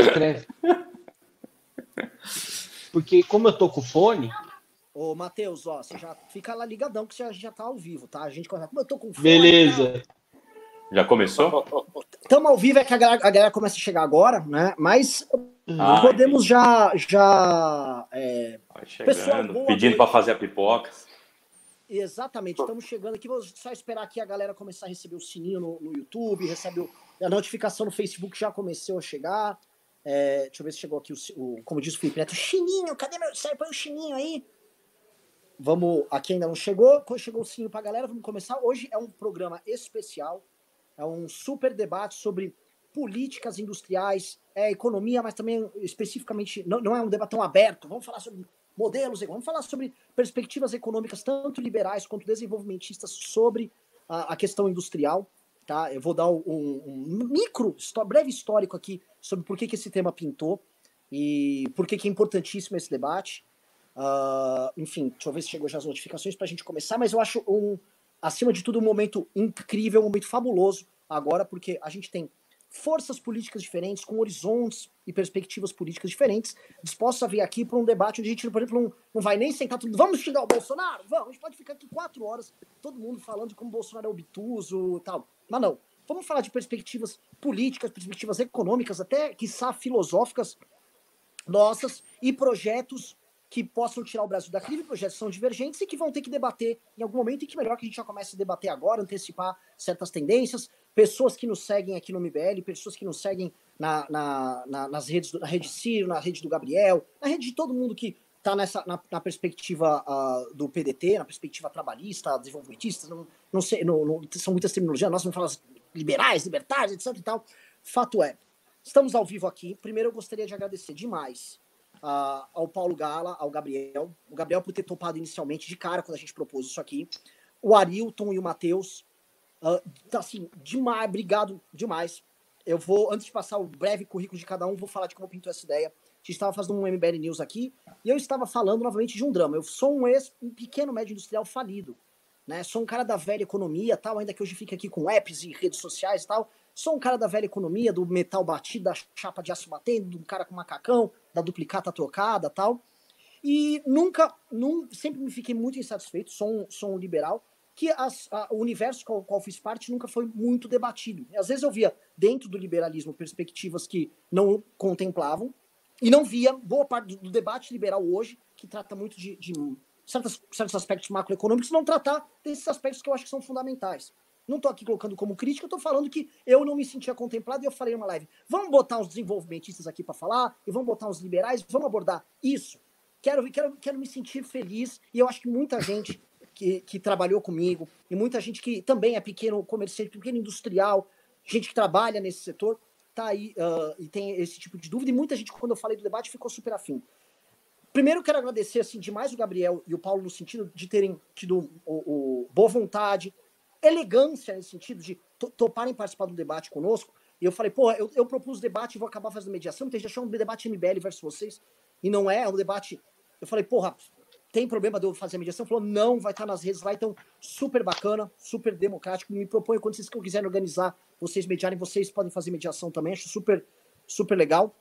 [0.00, 0.46] Escreve.
[2.92, 4.30] Porque como eu tô com fone,
[4.94, 8.08] Ô, Matheus, ó, você já fica lá ligadão que você já, já tá ao vivo,
[8.08, 8.22] tá?
[8.22, 10.02] A gente como eu tô com fone, beleza.
[10.90, 11.66] Já começou?
[12.22, 14.74] Estamos ao vivo, é que a galera, a galera começa a chegar agora, né?
[14.78, 15.28] Mas
[15.68, 16.92] Ah, podemos já.
[16.96, 18.58] já é,
[19.04, 20.90] Pessoal, chegando, boa pedindo para fazer a pipoca.
[21.88, 23.28] Exatamente, estamos chegando aqui.
[23.28, 26.80] Vou só esperar aqui a galera começar a receber o sininho no, no YouTube, receber
[26.80, 26.90] o-
[27.22, 29.58] a notificação no Facebook já começou a chegar.
[30.04, 32.94] É, deixa eu ver se chegou aqui o, o- como diz o Felipe Neto, chininho,
[32.96, 33.34] cadê meu.
[33.34, 34.44] Sai, põe o chininho aí.
[35.58, 37.00] Vamos, aqui ainda não chegou.
[37.02, 38.58] Quando chegou o sininho pra galera, vamos começar.
[38.62, 40.44] Hoje é um programa especial,
[40.96, 42.54] é um super debate sobre
[42.92, 47.88] políticas industriais, é economia, mas também especificamente não, não é um debate tão aberto.
[47.88, 48.44] Vamos falar sobre
[48.76, 53.72] modelos, vamos falar sobre perspectivas econômicas, tanto liberais quanto desenvolvimentistas, sobre
[54.08, 55.30] a, a questão industrial.
[55.66, 55.92] Tá?
[55.92, 57.74] Eu vou dar um, um micro,
[58.06, 60.62] breve histórico aqui sobre por que, que esse tema pintou
[61.10, 63.44] e por que, que é importantíssimo esse debate.
[63.96, 67.12] Ah, enfim, deixa eu ver se chegou já as notificações para a gente começar, mas
[67.12, 67.78] eu acho, um,
[68.20, 72.30] acima de tudo, um momento incrível, um momento fabuloso agora, porque a gente tem
[72.76, 77.84] forças políticas diferentes, com horizontes e perspectivas políticas diferentes, dispostos a vir aqui para um
[77.84, 79.96] debate onde a gente, por exemplo, não, não vai nem sentar tudo.
[79.96, 81.04] Vamos xingar o Bolsonaro?
[81.08, 84.10] Vamos, a gente pode ficar aqui quatro horas, todo mundo falando como o Bolsonaro é
[84.10, 85.28] obtuso e tal.
[85.48, 85.78] Mas não.
[86.06, 90.56] Vamos falar de perspectivas políticas, perspectivas econômicas, até, quiçá, filosóficas
[91.46, 93.16] nossas e projetos
[93.48, 96.20] que possam tirar o Brasil da crise, projetos que são divergentes e que vão ter
[96.20, 98.68] que debater em algum momento e que melhor que a gente já comece a debater
[98.68, 103.52] agora, antecipar certas tendências, pessoas que nos seguem aqui no MBL, pessoas que nos seguem
[103.78, 107.46] na, na- na- nas redes, do- na rede Ciro, na rede do Gabriel, na rede
[107.50, 112.38] de todo mundo que está nessa na, na perspectiva ah, do PDT, na perspectiva trabalhista,
[112.38, 113.82] desenvolvimentista, não, não sei,
[114.36, 115.50] são muitas terminologias, nós vamos falar
[115.94, 117.44] liberais, libertários, etc e tal.
[117.82, 118.38] Fato é,
[118.82, 119.74] estamos ao vivo aqui.
[119.82, 121.60] Primeiro eu gostaria de agradecer demais
[122.02, 124.10] ah, ao Paulo Gala, ao Gabriel.
[124.30, 127.06] O Gabriel por ter topado inicialmente de cara quando a gente propôs isso aqui.
[127.60, 129.04] O Arilton e o Matheus.
[129.62, 132.22] Ah, tá assim, demais, obrigado demais.
[132.64, 135.28] Eu vou, antes de passar o breve currículo de cada um, vou falar de como
[135.28, 135.88] pintou essa ideia.
[135.88, 137.72] A gente estava fazendo um MBL News aqui
[138.04, 139.56] e eu estava falando novamente de um drama.
[139.56, 141.96] Eu sou um ex, um pequeno médio industrial falido.
[142.46, 142.62] Né?
[142.64, 145.52] Sou um cara da velha economia, tal, ainda que hoje fique aqui com apps e
[145.52, 146.50] redes sociais e tal.
[146.74, 150.24] Sou um cara da velha economia, do metal batido, da chapa de aço batendo, do
[150.24, 152.82] cara com macacão, da duplicata trocada tal.
[153.42, 157.44] E nunca, num, sempre me fiquei muito insatisfeito, sou um, sou um liberal,
[157.76, 161.26] que as- a- o universo qual, qual fiz parte nunca foi muito debatido.
[161.36, 165.54] Às vezes eu via dentro do liberalismo perspectivas que não contemplavam,
[166.00, 169.52] e não via boa parte do, debate liberal hoje, que trata muito de, de
[170.06, 174.12] certas, certos aspectos macroeconômicos, não tratar desses aspectos que eu acho que são fundamentais.
[174.46, 177.66] Não estou aqui colocando como crítica, estou falando que eu não me sentia contemplado e
[177.66, 181.20] eu falei numa live: vamos botar uns desenvolvimentistas aqui para falar, e vamos botar uns
[181.20, 182.78] liberais, vamos abordar isso.
[183.20, 186.22] Quero, quero, quero me sentir feliz, e eu acho que muita gente
[186.56, 191.06] que, que trabalhou comigo, e muita gente que também é pequeno comerciante, pequeno industrial,
[191.44, 192.80] gente que trabalha nesse setor,
[193.14, 195.98] tá aí ah, e tem esse tipo de dúvida, e muita gente, quando eu falei
[195.98, 197.02] do debate, ficou super afim.
[197.92, 201.70] Primeiro, quero agradecer assim, demais o Gabriel e o Paulo no sentido de terem tido
[201.84, 203.34] o, o boa vontade,
[203.82, 207.14] elegância nesse sentido de to- toparem participar do debate conosco.
[207.38, 210.06] E eu falei, pô, eu, eu propus debate e vou acabar fazendo mediação, a gente
[210.06, 211.60] achou um debate MBL versus vocês,
[212.02, 212.98] e não é, é um debate.
[213.40, 213.94] Eu falei, porra,
[214.56, 215.66] tem problema de eu fazer a mediação?
[215.66, 219.30] Falou, não, vai estar nas redes lá, então super bacana, super democrático.
[219.30, 223.62] Me proponho quando vocês quiserem organizar, vocês mediarem, vocês podem fazer mediação também, acho super,
[224.06, 224.74] super legal.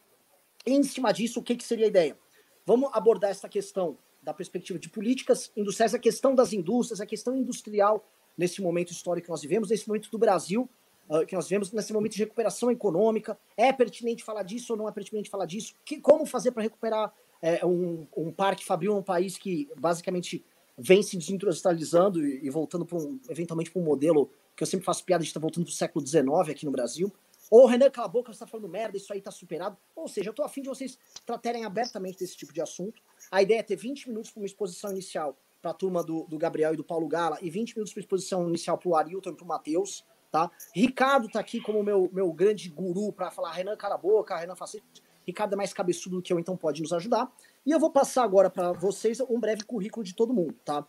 [0.65, 2.17] Em cima disso, o que, que seria a ideia?
[2.65, 7.35] Vamos abordar essa questão da perspectiva de políticas industriais, a questão das indústrias, a questão
[7.35, 10.69] industrial nesse momento histórico que nós vivemos, nesse momento do Brasil
[11.09, 13.37] ah, que nós vivemos, nesse momento de recuperação econômica.
[13.55, 15.75] É pertinente falar disso ou não é pertinente falar disso?
[15.83, 20.43] Que, como fazer para recuperar é, um, um parque fabril, um país que basicamente
[20.77, 24.85] vem se desindustrializando e, e voltando para um, eventualmente para um modelo que eu sempre
[24.85, 27.13] faço piada de estar voltando para o século XIX aqui no Brasil.
[27.51, 29.77] Ou Renan, cala a boca, você está falando merda, isso aí está superado.
[29.95, 33.01] Ou seja, eu estou afim de vocês tratarem abertamente desse tipo de assunto.
[33.31, 36.37] A ideia é ter 20 minutos para uma exposição inicial para a turma do, do
[36.37, 39.35] Gabriel e do Paulo Gala e 20 minutos para exposição inicial para o Arilton e
[39.35, 40.05] para o Matheus.
[40.31, 40.51] Tá?
[40.73, 44.55] Ricardo tá aqui como meu, meu grande guru para falar Renan, cala a boca, Renan
[44.55, 44.85] faça isso.
[45.25, 47.31] Ricardo é mais cabeçudo do que eu, então pode nos ajudar.
[47.65, 50.85] E eu vou passar agora para vocês um breve currículo de todo mundo, tá?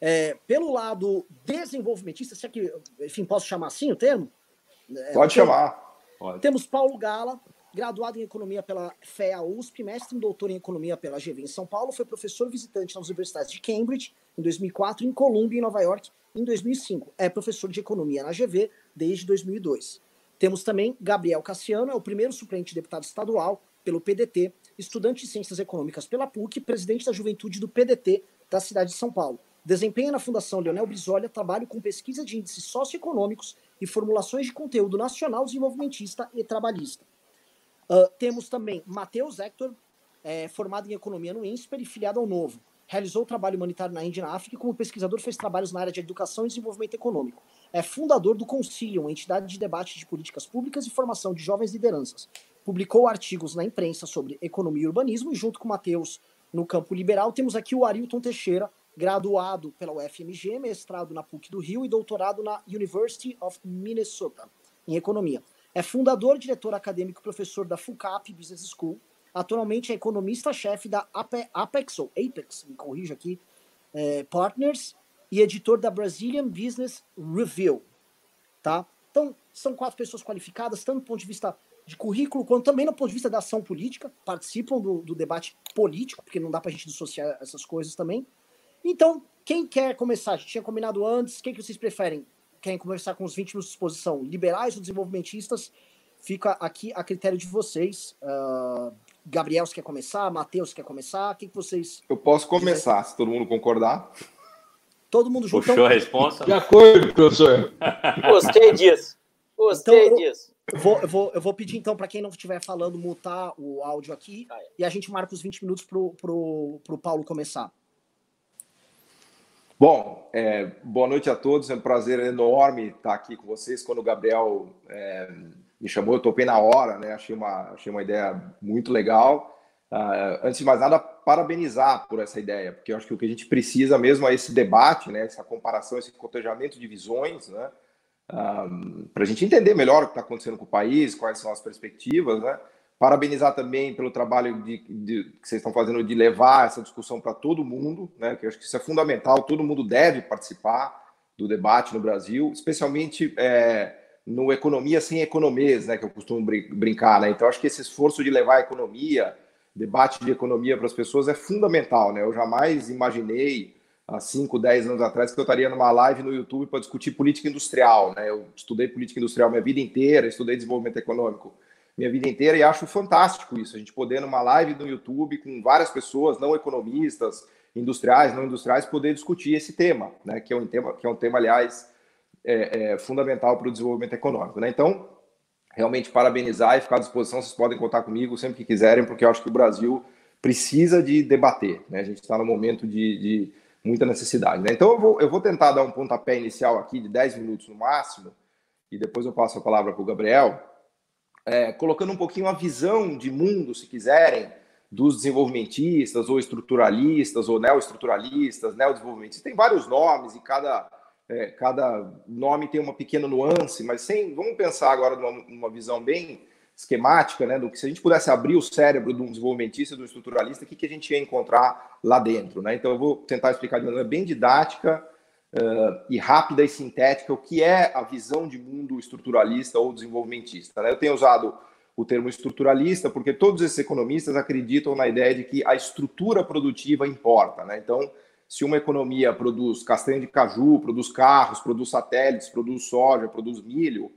[0.00, 4.30] É, pelo lado desenvolvimentista, será que, enfim, posso chamar assim o termo?
[4.94, 5.98] É, Pode chamar.
[6.40, 7.38] temos Paulo Gala,
[7.74, 11.66] graduado em Economia pela FEA USP, mestre e doutor em Economia pela GV em São
[11.66, 15.80] Paulo, foi professor visitante nas universidades de Cambridge em 2004 e em Columbia, em Nova
[15.80, 17.12] York, em 2005.
[17.18, 20.00] É professor de Economia na GV desde 2002.
[20.38, 25.30] Temos também Gabriel Cassiano, é o primeiro suplente de deputado estadual pelo PDT, estudante de
[25.30, 29.38] Ciências Econômicas pela PUC, presidente da juventude do PDT da cidade de São Paulo.
[29.64, 34.96] Desempenha na Fundação Leonel Brizola trabalho com pesquisa de índices socioeconômicos e formulações de conteúdo
[34.96, 37.04] nacional desenvolvimentista e trabalhista.
[37.88, 39.74] Uh, temos também Matheus Hector,
[40.22, 42.60] é, formado em Economia no INSPER e filiado ao Novo.
[42.86, 45.92] Realizou trabalho humanitário na Índia e na África e como pesquisador fez trabalhos na área
[45.92, 47.42] de educação e desenvolvimento econômico.
[47.72, 52.28] É fundador do Concilium, entidade de debate de políticas públicas e formação de jovens lideranças.
[52.64, 56.20] Publicou artigos na imprensa sobre economia e urbanismo e junto com Matheus
[56.52, 61.60] no campo liberal temos aqui o Arilton Teixeira, graduado pela UFMG, mestrado na PUC do
[61.60, 64.48] Rio e doutorado na University of Minnesota
[64.86, 65.42] em economia.
[65.72, 68.98] É fundador, diretor acadêmico e professor da FUCAP Business School.
[69.32, 71.06] Atualmente é economista-chefe da
[71.54, 73.38] Apex, ou Apex, me corrija aqui,
[73.94, 74.96] é, Partners,
[75.30, 77.82] e editor da Brazilian Business Review.
[78.60, 78.84] Tá?
[79.12, 82.92] Então, são quatro pessoas qualificadas, tanto do ponto de vista de currículo, quanto também do
[82.92, 86.70] ponto de vista da ação política, participam do, do debate político, porque não dá para
[86.70, 88.26] a gente dissociar essas coisas também.
[88.84, 90.32] Então, quem quer começar?
[90.32, 92.26] A gente tinha combinado antes, quem que vocês preferem?
[92.60, 94.22] Querem conversar com os 20 minutos de exposição?
[94.22, 95.72] Liberais ou desenvolvimentistas?
[96.18, 98.14] Fica aqui a critério de vocês.
[98.22, 98.92] Uh,
[99.24, 100.30] Gabriel, você quer começar?
[100.30, 101.32] Matheus, quer começar?
[101.32, 102.02] O que, que vocês.
[102.08, 104.12] Eu posso começar, se todo mundo concordar.
[105.10, 105.62] Todo mundo junto.
[105.62, 105.86] Puxou então...
[105.86, 106.44] a resposta?
[106.44, 107.72] De acordo, professor.
[108.30, 109.16] Gostei disso.
[109.56, 110.49] Gostei então, disso.
[110.72, 113.82] Eu vou, eu, vou, eu vou pedir, então, para quem não estiver falando, mutar o
[113.82, 114.66] áudio aqui ah, é.
[114.78, 117.72] e a gente marca os 20 minutos para o Paulo começar.
[119.78, 121.70] Bom, é, boa noite a todos.
[121.70, 123.82] É um prazer enorme estar aqui com vocês.
[123.82, 125.32] Quando o Gabriel é,
[125.80, 127.14] me chamou, eu topei na hora, né?
[127.14, 129.58] Achei uma, achei uma ideia muito legal.
[129.90, 133.24] Uh, antes de mais nada, parabenizar por essa ideia, porque eu acho que o que
[133.24, 135.24] a gente precisa mesmo é esse debate, né?
[135.24, 137.70] Essa comparação, esse cotejamento de visões, né?
[138.30, 141.60] Para a gente entender melhor o que está acontecendo com o país, quais são as
[141.60, 142.58] perspectivas, né?
[142.98, 147.34] Parabenizar também pelo trabalho de, de, que vocês estão fazendo de levar essa discussão para
[147.34, 148.36] todo mundo, né?
[148.36, 149.42] Que eu acho que isso é fundamental.
[149.42, 151.00] Todo mundo deve participar
[151.36, 153.94] do debate no Brasil, especialmente é,
[154.26, 155.96] no economia sem economês, né?
[155.96, 157.30] Que eu costumo brincar, né?
[157.30, 159.34] Então acho que esse esforço de levar a economia,
[159.74, 162.22] debate de economia para as pessoas é fundamental, né?
[162.22, 163.79] Eu jamais imaginei
[164.10, 167.48] há 5, 10 anos atrás que eu estaria numa live no YouTube para discutir política
[167.48, 168.28] industrial, né?
[168.28, 171.54] Eu estudei política industrial minha vida inteira, estudei desenvolvimento econômico
[171.96, 175.60] minha vida inteira e acho fantástico isso, a gente poder numa live no YouTube com
[175.60, 177.46] várias pessoas, não economistas,
[177.76, 181.14] industriais, não industriais, poder discutir esse tema, né, que é um tema, que é um
[181.14, 181.90] tema aliás,
[182.44, 184.58] é, é fundamental para o desenvolvimento econômico.
[184.60, 184.70] Né?
[184.70, 185.08] Então,
[185.72, 189.30] realmente parabenizar e ficar à disposição, vocês podem contar comigo sempre que quiserem, porque eu
[189.30, 190.02] acho que o Brasil
[190.40, 192.00] precisa de debater, né?
[192.00, 193.52] a gente está no momento de, de,
[193.84, 194.62] muita necessidade.
[194.62, 194.72] Né?
[194.72, 197.74] Então, eu vou, eu vou tentar dar um pontapé inicial aqui de 10 minutos no
[197.74, 198.32] máximo,
[198.90, 200.60] e depois eu passo a palavra para o Gabriel,
[201.46, 204.52] é, colocando um pouquinho a visão de mundo, se quiserem,
[204.90, 209.42] dos desenvolvimentistas, ou estruturalistas, ou neoestruturalistas, neodesenvolvimentistas.
[209.42, 210.90] Tem vários nomes e cada,
[211.28, 216.02] é, cada nome tem uma pequena nuance, mas sem, vamos pensar agora numa, numa visão
[216.02, 216.40] bem
[216.80, 220.02] esquemática, né, do que se a gente pudesse abrir o cérebro de um desenvolvimentista de
[220.02, 222.62] um estruturalista, o que, que a gente ia encontrar lá dentro.
[222.62, 222.74] Né?
[222.74, 225.06] Então, eu vou tentar explicar de maneira bem didática
[225.52, 230.80] uh, e rápida e sintética o que é a visão de mundo estruturalista ou desenvolvimentista.
[230.82, 230.90] Né?
[230.90, 231.54] Eu tenho usado
[231.94, 237.06] o termo estruturalista porque todos esses economistas acreditam na ideia de que a estrutura produtiva
[237.06, 237.62] importa.
[237.62, 237.76] Né?
[237.76, 238.10] Então,
[238.48, 244.10] se uma economia produz castanha de caju, produz carros, produz satélites, produz soja, produz milho,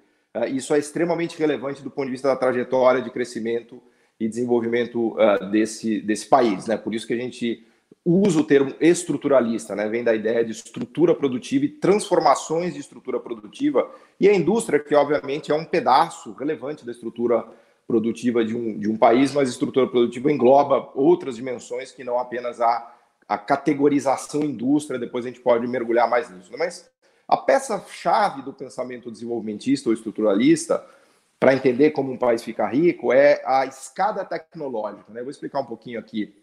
[0.49, 3.81] isso é extremamente relevante do ponto de vista da trajetória de crescimento
[4.19, 6.65] e desenvolvimento uh, desse, desse país.
[6.65, 6.77] Né?
[6.77, 7.65] Por isso que a gente
[8.05, 9.87] usa o termo estruturalista, né?
[9.87, 14.93] vem da ideia de estrutura produtiva e transformações de estrutura produtiva, e a indústria, que
[14.95, 17.45] obviamente é um pedaço relevante da estrutura
[17.87, 22.59] produtiva de um, de um país, mas estrutura produtiva engloba outras dimensões que não apenas
[22.59, 22.93] a,
[23.27, 26.51] a categorização indústria, depois a gente pode mergulhar mais nisso.
[26.51, 26.57] Né?
[26.57, 26.89] Mas
[27.27, 30.85] a peça-chave do pensamento desenvolvimentista ou estruturalista,
[31.39, 35.11] para entender como um país fica rico, é a escada tecnológica.
[35.11, 35.19] Né?
[35.19, 36.33] Eu vou explicar um pouquinho aqui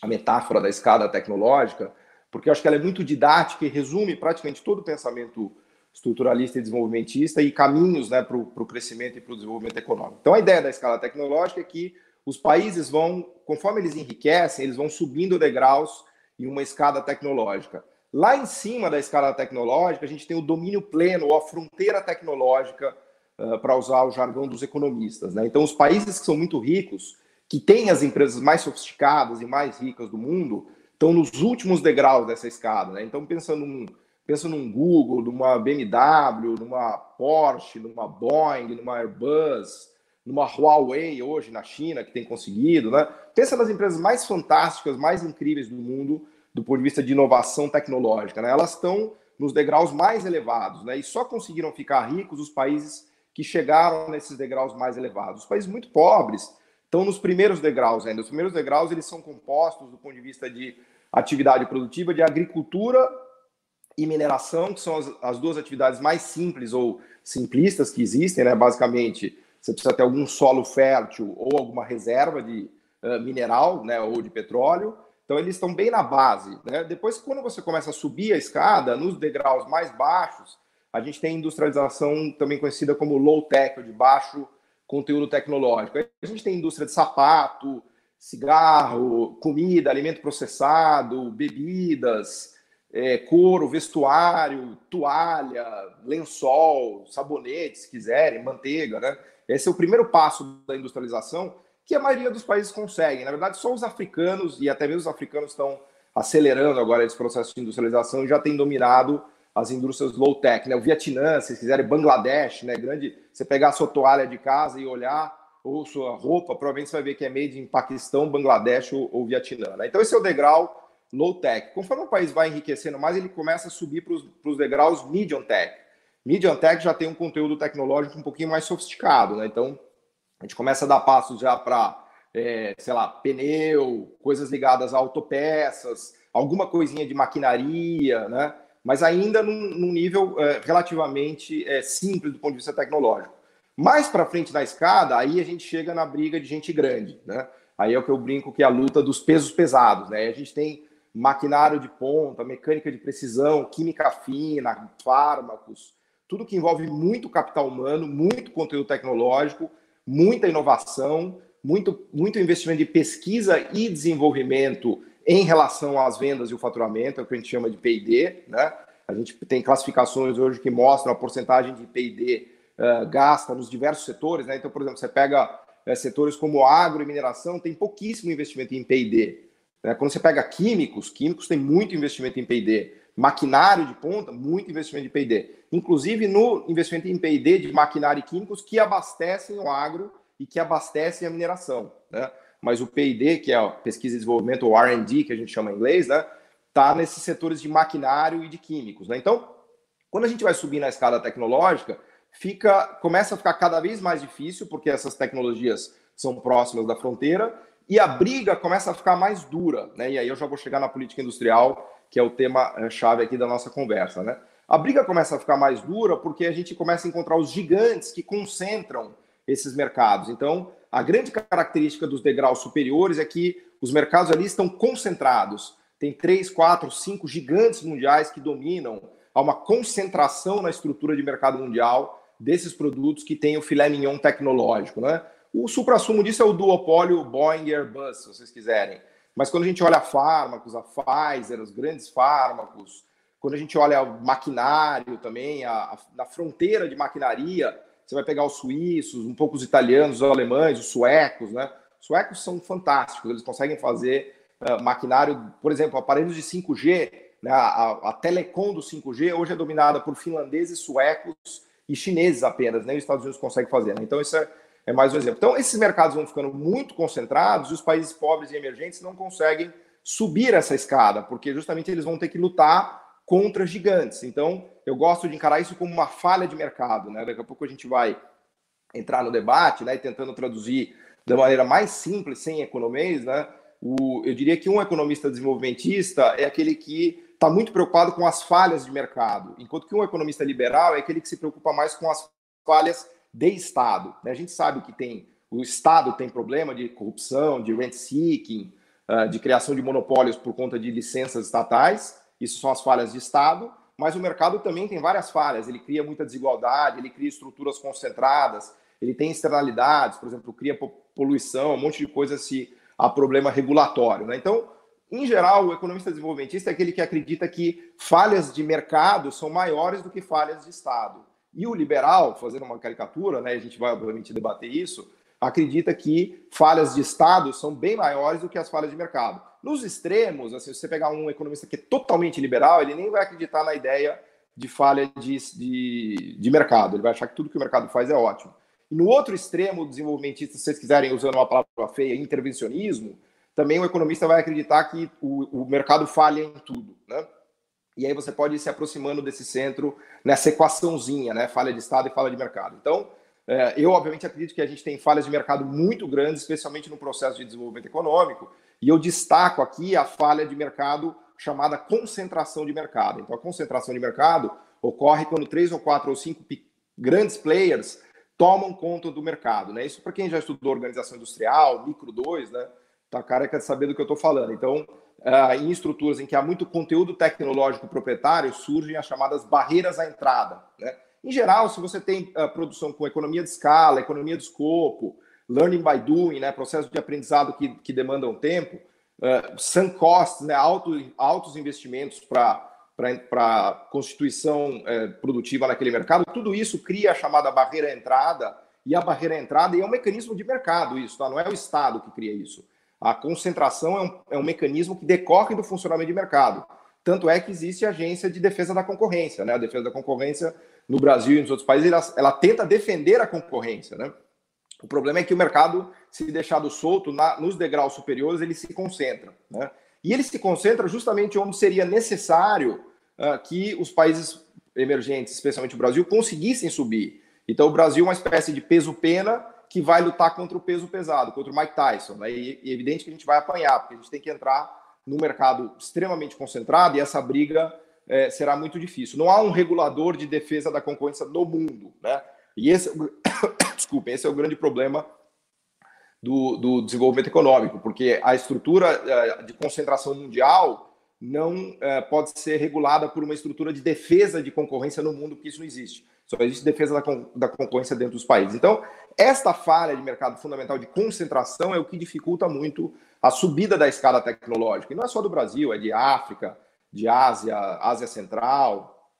[0.00, 1.92] a metáfora da escada tecnológica,
[2.30, 5.50] porque eu acho que ela é muito didática e resume praticamente todo o pensamento
[5.92, 10.18] estruturalista e desenvolvimentista e caminhos né, para o crescimento e para o desenvolvimento econômico.
[10.20, 14.76] Então, a ideia da escala tecnológica é que os países vão, conforme eles enriquecem, eles
[14.76, 16.04] vão subindo degraus
[16.38, 17.82] em uma escada tecnológica.
[18.12, 22.00] Lá em cima da escala tecnológica, a gente tem o domínio pleno, ou a fronteira
[22.00, 22.96] tecnológica,
[23.38, 25.34] uh, para usar o jargão dos economistas.
[25.34, 25.46] Né?
[25.46, 27.16] Então, os países que são muito ricos,
[27.48, 32.26] que tem as empresas mais sofisticadas e mais ricas do mundo, estão nos últimos degraus
[32.26, 32.92] dessa escada.
[32.92, 33.04] Né?
[33.04, 33.86] Então, pensando num,
[34.28, 39.88] Pensa num Google, numa BMW, numa Porsche, numa Boeing, numa Airbus,
[40.22, 43.08] numa Huawei hoje na China, que tem conseguido, né?
[43.34, 46.26] Pensa nas empresas mais fantásticas, mais incríveis do mundo,
[46.58, 48.50] do ponto de vista de inovação tecnológica, né?
[48.50, 50.96] Elas estão nos degraus mais elevados, né?
[50.96, 55.42] E só conseguiram ficar ricos os países que chegaram nesses degraus mais elevados.
[55.42, 56.52] Os países muito pobres
[56.84, 58.22] estão nos primeiros degraus ainda.
[58.22, 60.76] Os primeiros degraus eles são compostos do ponto de vista de
[61.12, 63.08] atividade produtiva de agricultura
[63.96, 68.54] e mineração, que são as, as duas atividades mais simples ou simplistas que existem, né?
[68.56, 72.68] Basicamente, você precisa ter algum solo fértil ou alguma reserva de
[73.04, 74.00] uh, mineral, né?
[74.00, 74.96] Ou de petróleo.
[75.28, 76.58] Então, eles estão bem na base.
[76.64, 76.82] Né?
[76.84, 80.58] Depois, quando você começa a subir a escada, nos degraus mais baixos,
[80.90, 84.48] a gente tem industrialização também conhecida como low-tech, de baixo
[84.86, 85.98] conteúdo tecnológico.
[85.98, 87.82] A gente tem indústria de sapato,
[88.18, 92.54] cigarro, comida, alimento processado, bebidas,
[92.90, 95.66] é, couro, vestuário, toalha,
[96.06, 98.98] lençol, sabonete, se quiserem, manteiga.
[98.98, 99.18] Né?
[99.46, 101.54] Esse é o primeiro passo da industrialização
[101.88, 103.24] que a maioria dos países conseguem.
[103.24, 105.80] Na verdade, só os africanos, e até mesmo os africanos estão
[106.14, 110.68] acelerando agora esse processo de industrialização e já têm dominado as indústrias low-tech.
[110.68, 110.76] Né?
[110.76, 112.76] O Vietnã, se quiserem, Bangladesh, né?
[112.76, 113.16] grande.
[113.32, 117.02] Você pegar a sua toalha de casa e olhar, ou sua roupa, provavelmente você vai
[117.02, 119.74] ver que é made em Paquistão, Bangladesh ou, ou Vietnã.
[119.78, 119.86] Né?
[119.86, 121.72] Então, esse é o degrau low-tech.
[121.72, 125.74] Conforme o país vai enriquecendo mais, ele começa a subir para os degraus medium-tech.
[126.22, 129.36] Medium-tech já tem um conteúdo tecnológico um pouquinho mais sofisticado.
[129.36, 129.46] Né?
[129.46, 129.78] Então,
[130.40, 134.98] a gente começa a dar passos já para, é, sei lá, pneu, coisas ligadas a
[134.98, 138.54] autopeças, alguma coisinha de maquinaria, né?
[138.84, 143.34] Mas ainda num, num nível é, relativamente é, simples do ponto de vista tecnológico.
[143.76, 147.48] Mais para frente na escada, aí a gente chega na briga de gente grande, né?
[147.76, 150.28] Aí é o que eu brinco que é a luta dos pesos pesados, né?
[150.28, 155.94] A gente tem maquinário de ponta, mecânica de precisão, química fina, fármacos,
[156.28, 159.70] tudo que envolve muito capital humano, muito conteúdo tecnológico
[160.08, 166.58] muita inovação, muito, muito investimento de pesquisa e desenvolvimento em relação às vendas e o
[166.58, 168.72] faturamento, é o que a gente chama de P&D, né?
[169.06, 172.48] A gente tem classificações hoje que mostram a porcentagem de P&D
[172.78, 174.56] uh, gasta nos diversos setores, né?
[174.56, 178.82] Então, por exemplo, você pega uh, setores como agro e mineração, tem pouquíssimo investimento em
[178.82, 179.44] P&D.
[179.84, 179.94] Né?
[179.94, 182.94] Quando você pega químicos, químicos tem muito investimento em P&D.
[183.18, 185.64] Maquinário de ponta, muito investimento em P&D.
[185.72, 190.60] Inclusive no investimento em P&D de maquinário e químicos que abastecem o agro e que
[190.60, 192.30] abastecem a mineração, né?
[192.62, 195.72] Mas o P&D, que é a pesquisa e desenvolvimento, ou R&D, que a gente chama
[195.72, 196.24] em inglês, né?
[196.72, 199.16] Tá nesses setores de maquinário e de químicos, né?
[199.16, 199.52] Então,
[200.12, 201.98] quando a gente vai subir na escala tecnológica,
[202.30, 207.52] fica, começa a ficar cada vez mais difícil, porque essas tecnologias são próximas da fronteira,
[207.88, 210.08] e a briga começa a ficar mais dura, né?
[210.12, 213.22] E aí eu já vou chegar na política industrial, que é o tema eh, chave
[213.22, 214.38] aqui da nossa conversa, né?
[214.66, 218.12] A briga começa a ficar mais dura porque a gente começa a encontrar os gigantes
[218.12, 219.14] que concentram
[219.46, 220.28] esses mercados.
[220.28, 225.76] Então, a grande característica dos degraus superiores é que os mercados ali estão concentrados.
[225.98, 229.02] Tem três, quatro, cinco gigantes mundiais que dominam.
[229.34, 234.18] Há uma concentração na estrutura de mercado mundial desses produtos que tem o filé mignon
[234.18, 235.22] tecnológico, né?
[235.52, 239.00] O supra-sumo disso é o duopólio Boeing e Airbus, se vocês quiserem.
[239.38, 243.04] Mas quando a gente olha fármacos, a Pfizer, os grandes fármacos,
[243.38, 248.24] quando a gente olha o maquinário também, a, a, na fronteira de maquinaria, você vai
[248.24, 251.70] pegar os suíços, um pouco os italianos, os alemães, os suecos, né?
[252.00, 257.52] Os suecos são fantásticos, eles conseguem fazer uh, maquinário, por exemplo, aparelhos de 5G, né?
[257.52, 261.36] a, a, telecom do 5G hoje é dominada por finlandeses, suecos
[261.88, 262.98] e chineses apenas, nem né?
[262.98, 263.94] os Estados Unidos conseguem fazer.
[263.94, 264.02] Né?
[264.02, 264.50] Então, isso é,
[264.88, 265.36] é mais um exemplo.
[265.36, 269.70] Então, esses mercados vão ficando muito concentrados e os países pobres e emergentes não conseguem
[270.02, 274.22] subir essa escada, porque justamente eles vão ter que lutar contra gigantes.
[274.22, 277.10] Então, eu gosto de encarar isso como uma falha de mercado.
[277.10, 277.22] Né?
[277.26, 278.18] Daqui a pouco a gente vai
[278.94, 283.46] entrar no debate, né, tentando traduzir da maneira mais simples, sem economês, né?
[283.82, 288.42] O, eu diria que um economista desenvolvimentista é aquele que está muito preocupado com as
[288.42, 292.10] falhas de mercado, enquanto que um economista liberal é aquele que se preocupa mais com
[292.10, 292.28] as
[292.64, 294.14] falhas de Estado.
[294.24, 294.32] Né?
[294.32, 298.74] A gente sabe que tem o Estado tem problema de corrupção, de rent seeking,
[299.08, 302.20] uh, de criação de monopólios por conta de licenças estatais.
[302.38, 303.72] Isso são as falhas de Estado.
[303.96, 305.66] Mas o mercado também tem várias falhas.
[305.66, 310.78] Ele cria muita desigualdade, ele cria estruturas concentradas, ele tem externalidades, por exemplo, cria
[311.14, 314.26] poluição, um monte de coisa se há problema regulatório.
[314.26, 314.36] Né?
[314.36, 314.68] Então,
[315.10, 320.02] em geral, o economista desenvolvimentista é aquele que acredita que falhas de mercado são maiores
[320.02, 321.24] do que falhas de Estado.
[321.54, 326.46] E o liberal, fazendo uma caricatura, né, a gente vai obviamente debater isso, acredita que
[326.50, 329.40] falhas de Estado são bem maiores do que as falhas de mercado.
[329.62, 333.22] Nos extremos, assim, se você pegar um economista que é totalmente liberal, ele nem vai
[333.22, 334.20] acreditar na ideia
[334.56, 336.96] de falha de, de, de mercado.
[336.96, 338.54] Ele vai achar que tudo que o mercado faz é ótimo.
[338.90, 343.18] E no outro extremo, desenvolvimentista, se vocês quiserem, usando uma palavra feia, intervencionismo,
[343.54, 347.26] também o economista vai acreditar que o, o mercado falha em tudo, né?
[347.98, 351.48] E aí você pode ir se aproximando desse centro nessa equaçãozinha, né?
[351.48, 352.76] Falha de Estado e falha de mercado.
[352.80, 353.08] Então,
[353.44, 356.96] é, eu obviamente acredito que a gente tem falhas de mercado muito grandes, especialmente no
[356.96, 358.48] processo de desenvolvimento econômico,
[358.80, 363.20] e eu destaco aqui a falha de mercado chamada concentração de mercado.
[363.20, 366.44] Então, a concentração de mercado ocorre quando três ou quatro ou cinco
[366.96, 368.00] grandes players
[368.36, 369.84] tomam conta do mercado, né?
[369.84, 372.68] Isso para quem já estudou organização industrial, micro 2, né?
[373.10, 374.52] Tá careca de saber do que eu estou falando.
[374.52, 374.86] Então,
[375.20, 380.08] uh, em estruturas em que há muito conteúdo tecnológico proprietário, surgem as chamadas barreiras à
[380.08, 380.94] entrada, né?
[381.24, 385.82] Em geral, se você tem uh, produção com economia de escala, economia de escopo, learning
[385.82, 390.92] by doing, né, processo de aprendizado que, que demandam tempo, uh, sunk costs, né, alto,
[391.16, 392.66] altos investimentos para
[393.30, 399.00] para constituição é, produtiva naquele mercado, tudo isso cria a chamada barreira entrada, e a
[399.00, 401.30] barreira entrada é um mecanismo de mercado, isso, tá?
[401.30, 402.66] não é o Estado que cria isso.
[403.00, 406.64] A concentração é um, é um mecanismo que decorre do funcionamento de mercado.
[407.04, 409.54] Tanto é que existe a agência de defesa da concorrência, né?
[409.54, 410.54] A defesa da concorrência
[410.88, 414.12] no Brasil e nos outros países, ela, ela tenta defender a concorrência, né?
[414.82, 418.72] O problema é que o mercado, se deixado solto na, nos degraus superiores, ele se
[418.72, 419.70] concentra, né?
[420.02, 422.84] E ele se concentra justamente onde seria necessário
[423.18, 424.44] uh, que os países
[424.76, 427.22] emergentes, especialmente o Brasil, conseguissem subir.
[427.48, 431.32] Então, o Brasil é uma espécie de peso-pena que vai lutar contra o peso pesado,
[431.32, 432.14] contra o Mike Tyson.
[432.14, 432.30] Né?
[432.30, 435.16] E, é evidente que a gente vai apanhar, porque a gente tem que entrar no
[435.16, 437.74] mercado extremamente concentrado e essa briga
[438.08, 439.18] é, será muito difícil.
[439.18, 441.92] Não há um regulador de defesa da concorrência no mundo.
[442.02, 442.22] Né?
[442.56, 442.90] E esse,
[443.76, 445.06] desculpe, esse é o grande problema
[446.22, 450.88] do, do desenvolvimento econômico, porque a estrutura é, de concentração mundial
[451.20, 455.48] não é, pode ser regulada por uma estrutura de defesa de concorrência no mundo, porque
[455.48, 456.06] isso não existe.
[456.28, 457.02] Só existe defesa da,
[457.34, 458.54] da concorrência dentro dos países.
[458.54, 458.84] Então,
[459.16, 463.88] esta falha de mercado fundamental de concentração é o que dificulta muito a subida da
[463.88, 464.92] escala tecnológica.
[464.92, 466.56] E não é só do Brasil, é de África,
[466.92, 469.10] de Ásia, Ásia Central,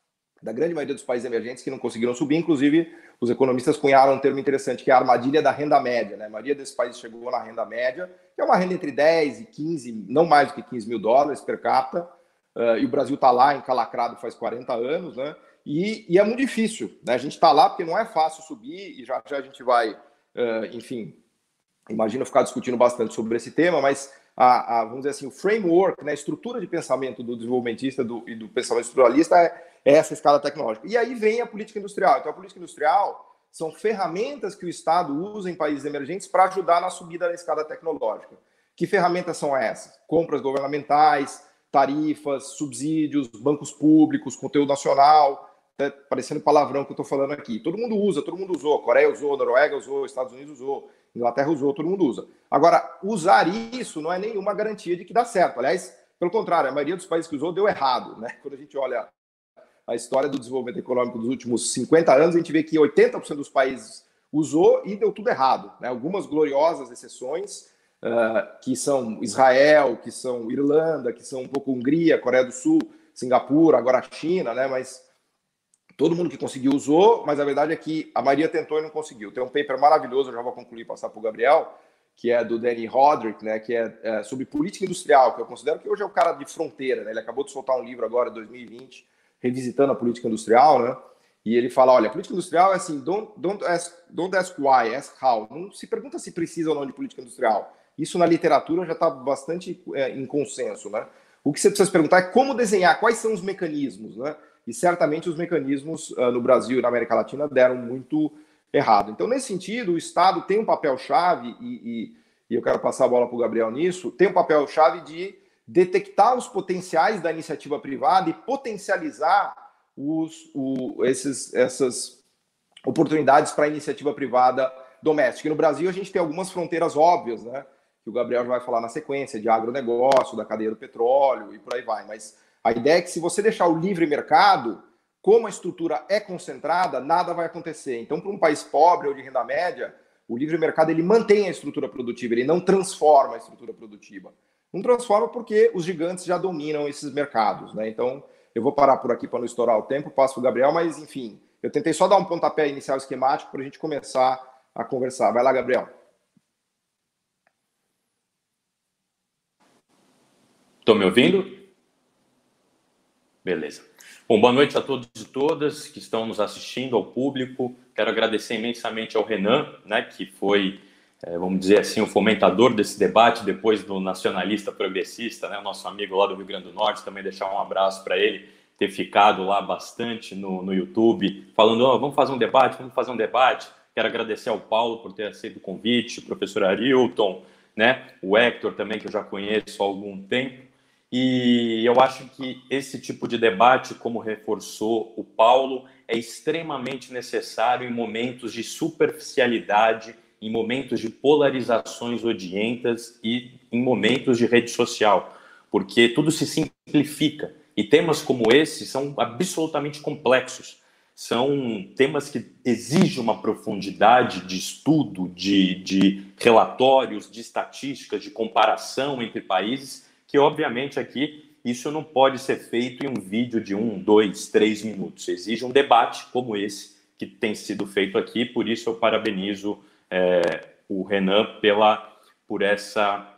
[0.43, 2.37] da grande maioria dos países emergentes que não conseguiram subir.
[2.37, 6.15] Inclusive, os economistas cunharam um termo interessante, que é a armadilha da renda média.
[6.15, 6.27] Né?
[6.27, 9.45] A maioria desses países chegou na renda média, que é uma renda entre 10 e
[9.47, 12.07] 15, não mais do que 15 mil dólares per capita.
[12.55, 15.35] Uh, e o Brasil está lá encalacrado faz 40 anos, né?
[15.71, 16.99] E, e é muito difícil.
[17.05, 17.13] Né?
[17.13, 19.91] A gente está lá porque não é fácil subir, e já, já a gente vai,
[19.91, 21.15] uh, enfim,
[21.91, 26.03] imagino ficar discutindo bastante sobre esse tema, mas a, a, vamos dizer assim, o framework,
[26.03, 30.15] né, a estrutura de pensamento do desenvolvimentista do, e do pensamento estruturalista é, é essa
[30.15, 30.87] escala tecnológica.
[30.87, 32.19] E aí vem a política industrial.
[32.19, 36.81] Então, a política industrial são ferramentas que o Estado usa em países emergentes para ajudar
[36.81, 38.39] na subida da escala tecnológica.
[38.75, 39.93] Que ferramentas são essas?
[40.07, 45.48] Compras governamentais, tarifas, subsídios, bancos públicos, conteúdo nacional,
[45.79, 47.61] né, parecendo palavrão que eu estou falando aqui.
[47.61, 48.83] Todo mundo usa, todo mundo usou.
[48.83, 52.27] Coreia usou, Noruega usou, Estados Unidos usou, Inglaterra usou, todo mundo usa.
[52.51, 55.59] Agora, usar isso não é nenhuma garantia de que dá certo.
[55.59, 58.21] Aliás, pelo contrário, a maioria dos países que usou deu errado.
[58.21, 58.29] Né?
[58.43, 59.09] Quando a gente olha
[59.87, 63.49] a história do desenvolvimento econômico dos últimos 50 anos, a gente vê que 80% dos
[63.49, 65.73] países usou e deu tudo errado.
[65.81, 65.89] Né?
[65.89, 67.71] Algumas gloriosas exceções,
[68.03, 72.81] uh, que são Israel, que são Irlanda, que são um pouco Hungria, Coreia do Sul,
[73.15, 74.67] Singapura, agora a China, né?
[74.67, 75.08] mas
[75.99, 78.89] Todo mundo que conseguiu usou, mas a verdade é que a maioria tentou e não
[78.89, 79.33] conseguiu.
[79.33, 81.77] Tem um paper maravilhoso, eu já vou concluir passar para o Gabriel,
[82.15, 85.81] que é do Danny Roderick, né, que é, é, sobre política industrial, que eu considero
[85.81, 87.03] que hoje é o cara de fronteira.
[87.03, 87.11] Né?
[87.11, 89.05] Ele acabou de soltar um livro agora, 2020,
[89.41, 90.97] revisitando a política industrial, né?
[91.45, 95.21] E ele fala, olha, política industrial é assim, don't, don't, ask, don't ask why, ask
[95.21, 95.49] how.
[95.51, 97.77] Não se pergunta se precisa ou não de política industrial.
[97.99, 101.09] Isso na literatura já está bastante é, em consenso, né?
[101.43, 104.37] O que você precisa perguntar é como desenhar, quais são os mecanismos, né?
[104.69, 108.31] E certamente os mecanismos uh, no Brasil e na América Latina deram muito
[108.71, 109.11] errado.
[109.11, 112.17] Então, nesse sentido, o Estado tem um papel-chave, e, e,
[112.51, 115.35] e, eu quero passar a bola para o Gabriel nisso, tem um papel-chave de
[115.67, 119.55] detectar os potenciais da iniciativa privada e potencializar
[119.97, 122.23] os, o, esses, essas
[122.85, 124.71] oportunidades para a iniciativa privada
[125.03, 125.49] doméstica.
[125.49, 127.65] E no Brasil, a gente tem algumas fronteiras óbvias, né?
[128.05, 131.59] Que o Gabriel já vai falar na sequência, de agronegócio, da cadeia do petróleo e
[131.59, 132.07] por aí vai.
[132.07, 132.37] Mas
[132.69, 134.83] a ideia é que se você deixar o livre mercado,
[135.23, 137.99] como a estrutura é concentrada, nada vai acontecer.
[137.99, 139.95] Então, para um país pobre ou de renda média,
[140.29, 144.35] o livre mercado ele mantém a estrutura produtiva, ele não transforma a estrutura produtiva.
[144.71, 147.89] Não transforma porque os gigantes já dominam esses mercados, né?
[147.89, 148.23] Então,
[148.55, 150.99] eu vou parar por aqui para não estourar o tempo, passo para o Gabriel, mas
[150.99, 154.39] enfim, eu tentei só dar um pontapé inicial esquemático para a gente começar
[154.75, 155.33] a conversar.
[155.33, 155.89] Vai lá, Gabriel.
[160.81, 161.58] Estão me ouvindo?
[163.49, 163.81] Beleza.
[164.29, 167.75] Bom, boa noite a todos e todas que estão nos assistindo, ao público.
[167.95, 170.79] Quero agradecer imensamente ao Renan, né, que foi,
[171.23, 176.15] é, vamos dizer assim, o fomentador desse debate, depois do nacionalista progressista, né, nosso amigo
[176.15, 179.63] lá do Rio Grande do Norte, também deixar um abraço para ele, ter ficado lá
[179.63, 183.67] bastante no, no YouTube, falando, oh, vamos fazer um debate, vamos fazer um debate.
[183.95, 187.43] Quero agradecer ao Paulo por ter aceito o convite, o professor Arilton,
[187.75, 190.68] né, o Hector também, que eu já conheço há algum tempo.
[191.11, 197.89] E eu acho que esse tipo de debate, como reforçou o Paulo, é extremamente necessário
[197.89, 205.35] em momentos de superficialidade, em momentos de polarizações odientas e em momentos de rede social,
[205.71, 207.55] porque tudo se simplifica.
[207.75, 210.79] E temas como esse são absolutamente complexos.
[211.15, 219.23] São temas que exigem uma profundidade de estudo, de, de relatórios, de estatísticas, de comparação
[219.23, 223.99] entre países que obviamente aqui isso não pode ser feito em um vídeo de um,
[223.99, 225.27] dois, três minutos.
[225.27, 228.45] Exige um debate como esse que tem sido feito aqui.
[228.45, 229.79] Por isso eu parabenizo
[230.11, 233.35] é, o Renan pela por essa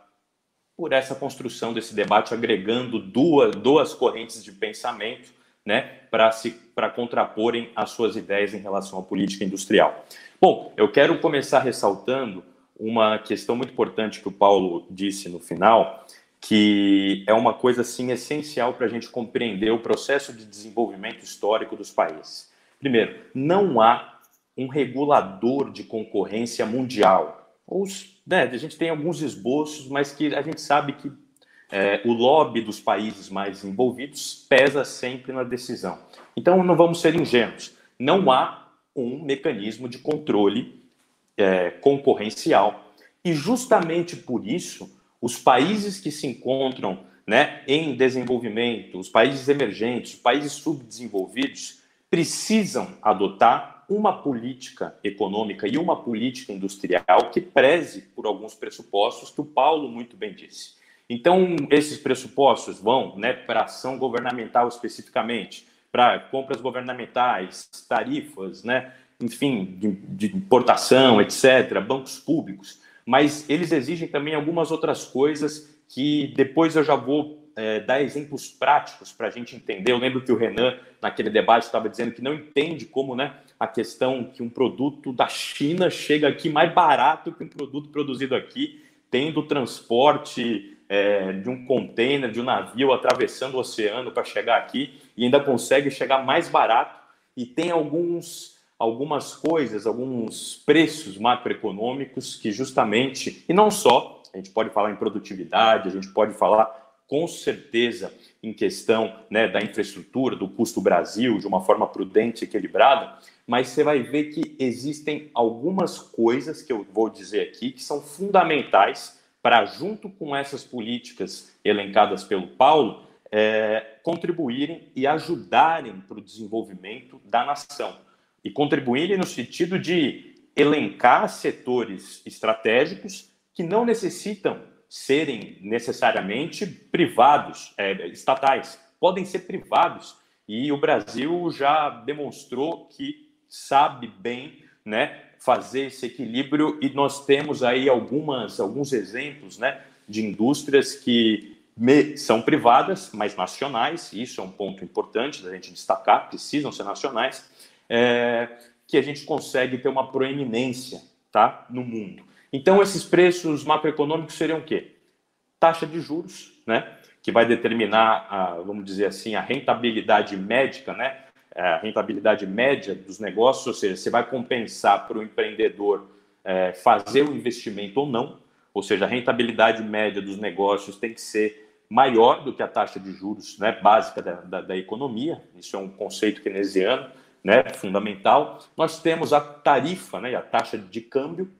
[0.77, 5.31] por essa construção desse debate, agregando duas, duas correntes de pensamento,
[5.63, 10.05] né, para se para contraporem as suas ideias em relação à política industrial.
[10.41, 12.43] Bom, eu quero começar ressaltando
[12.79, 16.03] uma questão muito importante que o Paulo disse no final,
[16.41, 21.75] que é uma coisa assim essencial para a gente compreender o processo de desenvolvimento histórico
[21.75, 22.51] dos países.
[22.79, 24.19] Primeiro, não há
[24.57, 27.55] um regulador de concorrência mundial.
[27.67, 31.11] Os, né, a gente tem alguns esboços, mas que a gente sabe que
[31.71, 35.99] é, o lobby dos países mais envolvidos pesa sempre na decisão.
[36.35, 37.73] Então, não vamos ser ingênuos.
[37.97, 40.83] Não há um mecanismo de controle
[41.37, 42.91] é, concorrencial.
[43.23, 44.89] E justamente por isso,
[45.21, 51.79] os países que se encontram né, em desenvolvimento, os países emergentes, os países subdesenvolvidos,
[52.09, 59.41] precisam adotar uma política econômica e uma política industrial que preze por alguns pressupostos que
[59.41, 60.75] o Paulo muito bem disse.
[61.09, 69.77] Então, esses pressupostos vão né, para ação governamental especificamente, para compras governamentais, tarifas, né, enfim,
[69.77, 72.79] de, de importação, etc., bancos públicos
[73.11, 78.47] mas eles exigem também algumas outras coisas que depois eu já vou é, dar exemplos
[78.47, 79.91] práticos para a gente entender.
[79.91, 83.67] Eu lembro que o Renan, naquele debate, estava dizendo que não entende como né, a
[83.67, 88.81] questão que um produto da China chega aqui mais barato que um produto produzido aqui,
[89.09, 95.01] tendo transporte é, de um container, de um navio atravessando o oceano para chegar aqui
[95.17, 96.97] e ainda consegue chegar mais barato
[97.35, 104.49] e tem alguns algumas coisas, alguns preços macroeconômicos que justamente, e não só, a gente
[104.49, 106.65] pode falar em produtividade, a gente pode falar
[107.07, 112.47] com certeza em questão né, da infraestrutura, do custo Brasil, de uma forma prudente e
[112.47, 117.83] equilibrada, mas você vai ver que existem algumas coisas que eu vou dizer aqui que
[117.83, 126.17] são fundamentais para, junto com essas políticas elencadas pelo Paulo, é, contribuírem e ajudarem para
[126.17, 127.95] o desenvolvimento da nação
[128.43, 138.07] e contribuírem no sentido de elencar setores estratégicos que não necessitam serem necessariamente privados, é,
[138.07, 140.17] estatais, podem ser privados.
[140.47, 147.63] E o Brasil já demonstrou que sabe bem né, fazer esse equilíbrio, e nós temos
[147.63, 151.57] aí algumas, alguns exemplos né, de indústrias que
[152.17, 157.49] são privadas, mas nacionais, isso é um ponto importante da gente destacar, precisam ser nacionais,
[157.93, 158.47] é,
[158.87, 162.23] que a gente consegue ter uma proeminência tá, no mundo.
[162.53, 164.95] Então, esses preços macroeconômicos seriam o quê?
[165.59, 166.87] Taxa de juros, né,
[167.21, 171.17] que vai determinar, a, vamos dizer assim, a rentabilidade médica, né,
[171.53, 176.09] é, a rentabilidade média dos negócios, ou seja, você vai compensar para o empreendedor
[176.45, 178.39] é, fazer o investimento ou não,
[178.73, 183.01] ou seja, a rentabilidade média dos negócios tem que ser maior do que a taxa
[183.01, 187.11] de juros né, básica da, da, da economia, isso é um conceito keynesiano,
[187.43, 188.59] né, fundamental.
[188.77, 191.51] Nós temos a tarifa, né, a taxa de câmbio,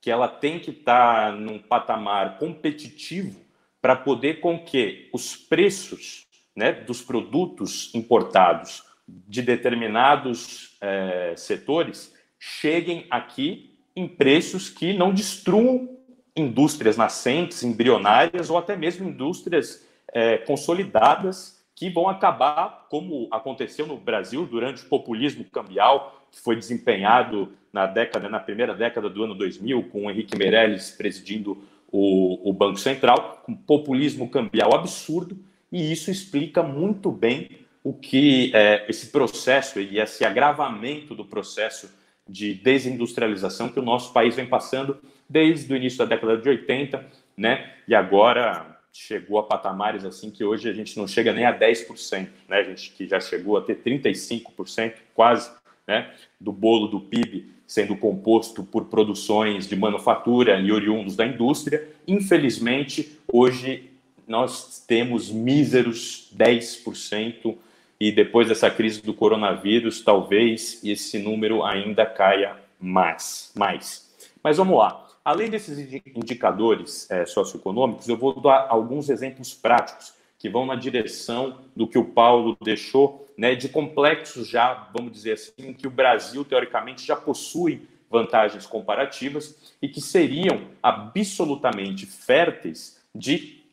[0.00, 3.40] que ela tem que estar tá num patamar competitivo
[3.80, 13.06] para poder com que os preços né, dos produtos importados de determinados é, setores cheguem
[13.10, 15.96] aqui em preços que não destruam
[16.34, 23.98] indústrias nascentes, embrionárias ou até mesmo indústrias é, consolidadas que vão acabar, como aconteceu no
[23.98, 29.34] Brasil durante o populismo cambial, que foi desempenhado na década, na primeira década do ano
[29.34, 31.62] 2000, com o Henrique Meirelles presidindo
[31.92, 35.38] o, o Banco Central, com populismo cambial absurdo,
[35.70, 37.50] e isso explica muito bem
[37.84, 41.94] o que é, esse processo e esse agravamento do processo
[42.26, 47.06] de desindustrialização que o nosso país vem passando desde o início da década de 80,
[47.36, 47.74] né?
[47.86, 52.28] E agora chegou a patamares assim que hoje a gente não chega nem a 10%,
[52.48, 52.58] né?
[52.58, 55.50] A gente que já chegou a ter 35% quase,
[55.86, 61.86] né, do bolo do PIB sendo composto por produções de manufatura e oriundos da indústria.
[62.06, 63.90] Infelizmente, hoje
[64.26, 67.56] nós temos míseros 10%
[67.98, 73.52] e depois dessa crise do coronavírus, talvez esse número ainda caia mais.
[73.56, 74.06] mais.
[74.42, 75.05] Mas vamos lá.
[75.26, 75.76] Além desses
[76.14, 81.98] indicadores é, socioeconômicos, eu vou dar alguns exemplos práticos que vão na direção do que
[81.98, 87.16] o Paulo deixou, né, de complexos já, vamos dizer assim, que o Brasil, teoricamente, já
[87.16, 93.64] possui vantagens comparativas e que seriam absolutamente férteis de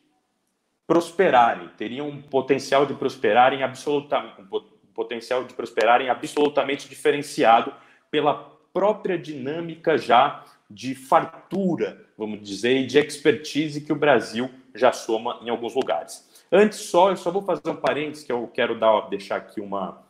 [0.88, 7.72] prosperarem, teriam um potencial de prosperarem absolutamente, um potencial de prosperarem absolutamente diferenciado
[8.10, 8.34] pela
[8.72, 15.38] própria dinâmica já de fartura, vamos dizer, e de expertise que o Brasil já soma
[15.42, 16.28] em alguns lugares.
[16.50, 20.02] Antes só, eu só vou fazer um parênteses que eu quero dar, deixar aqui uma,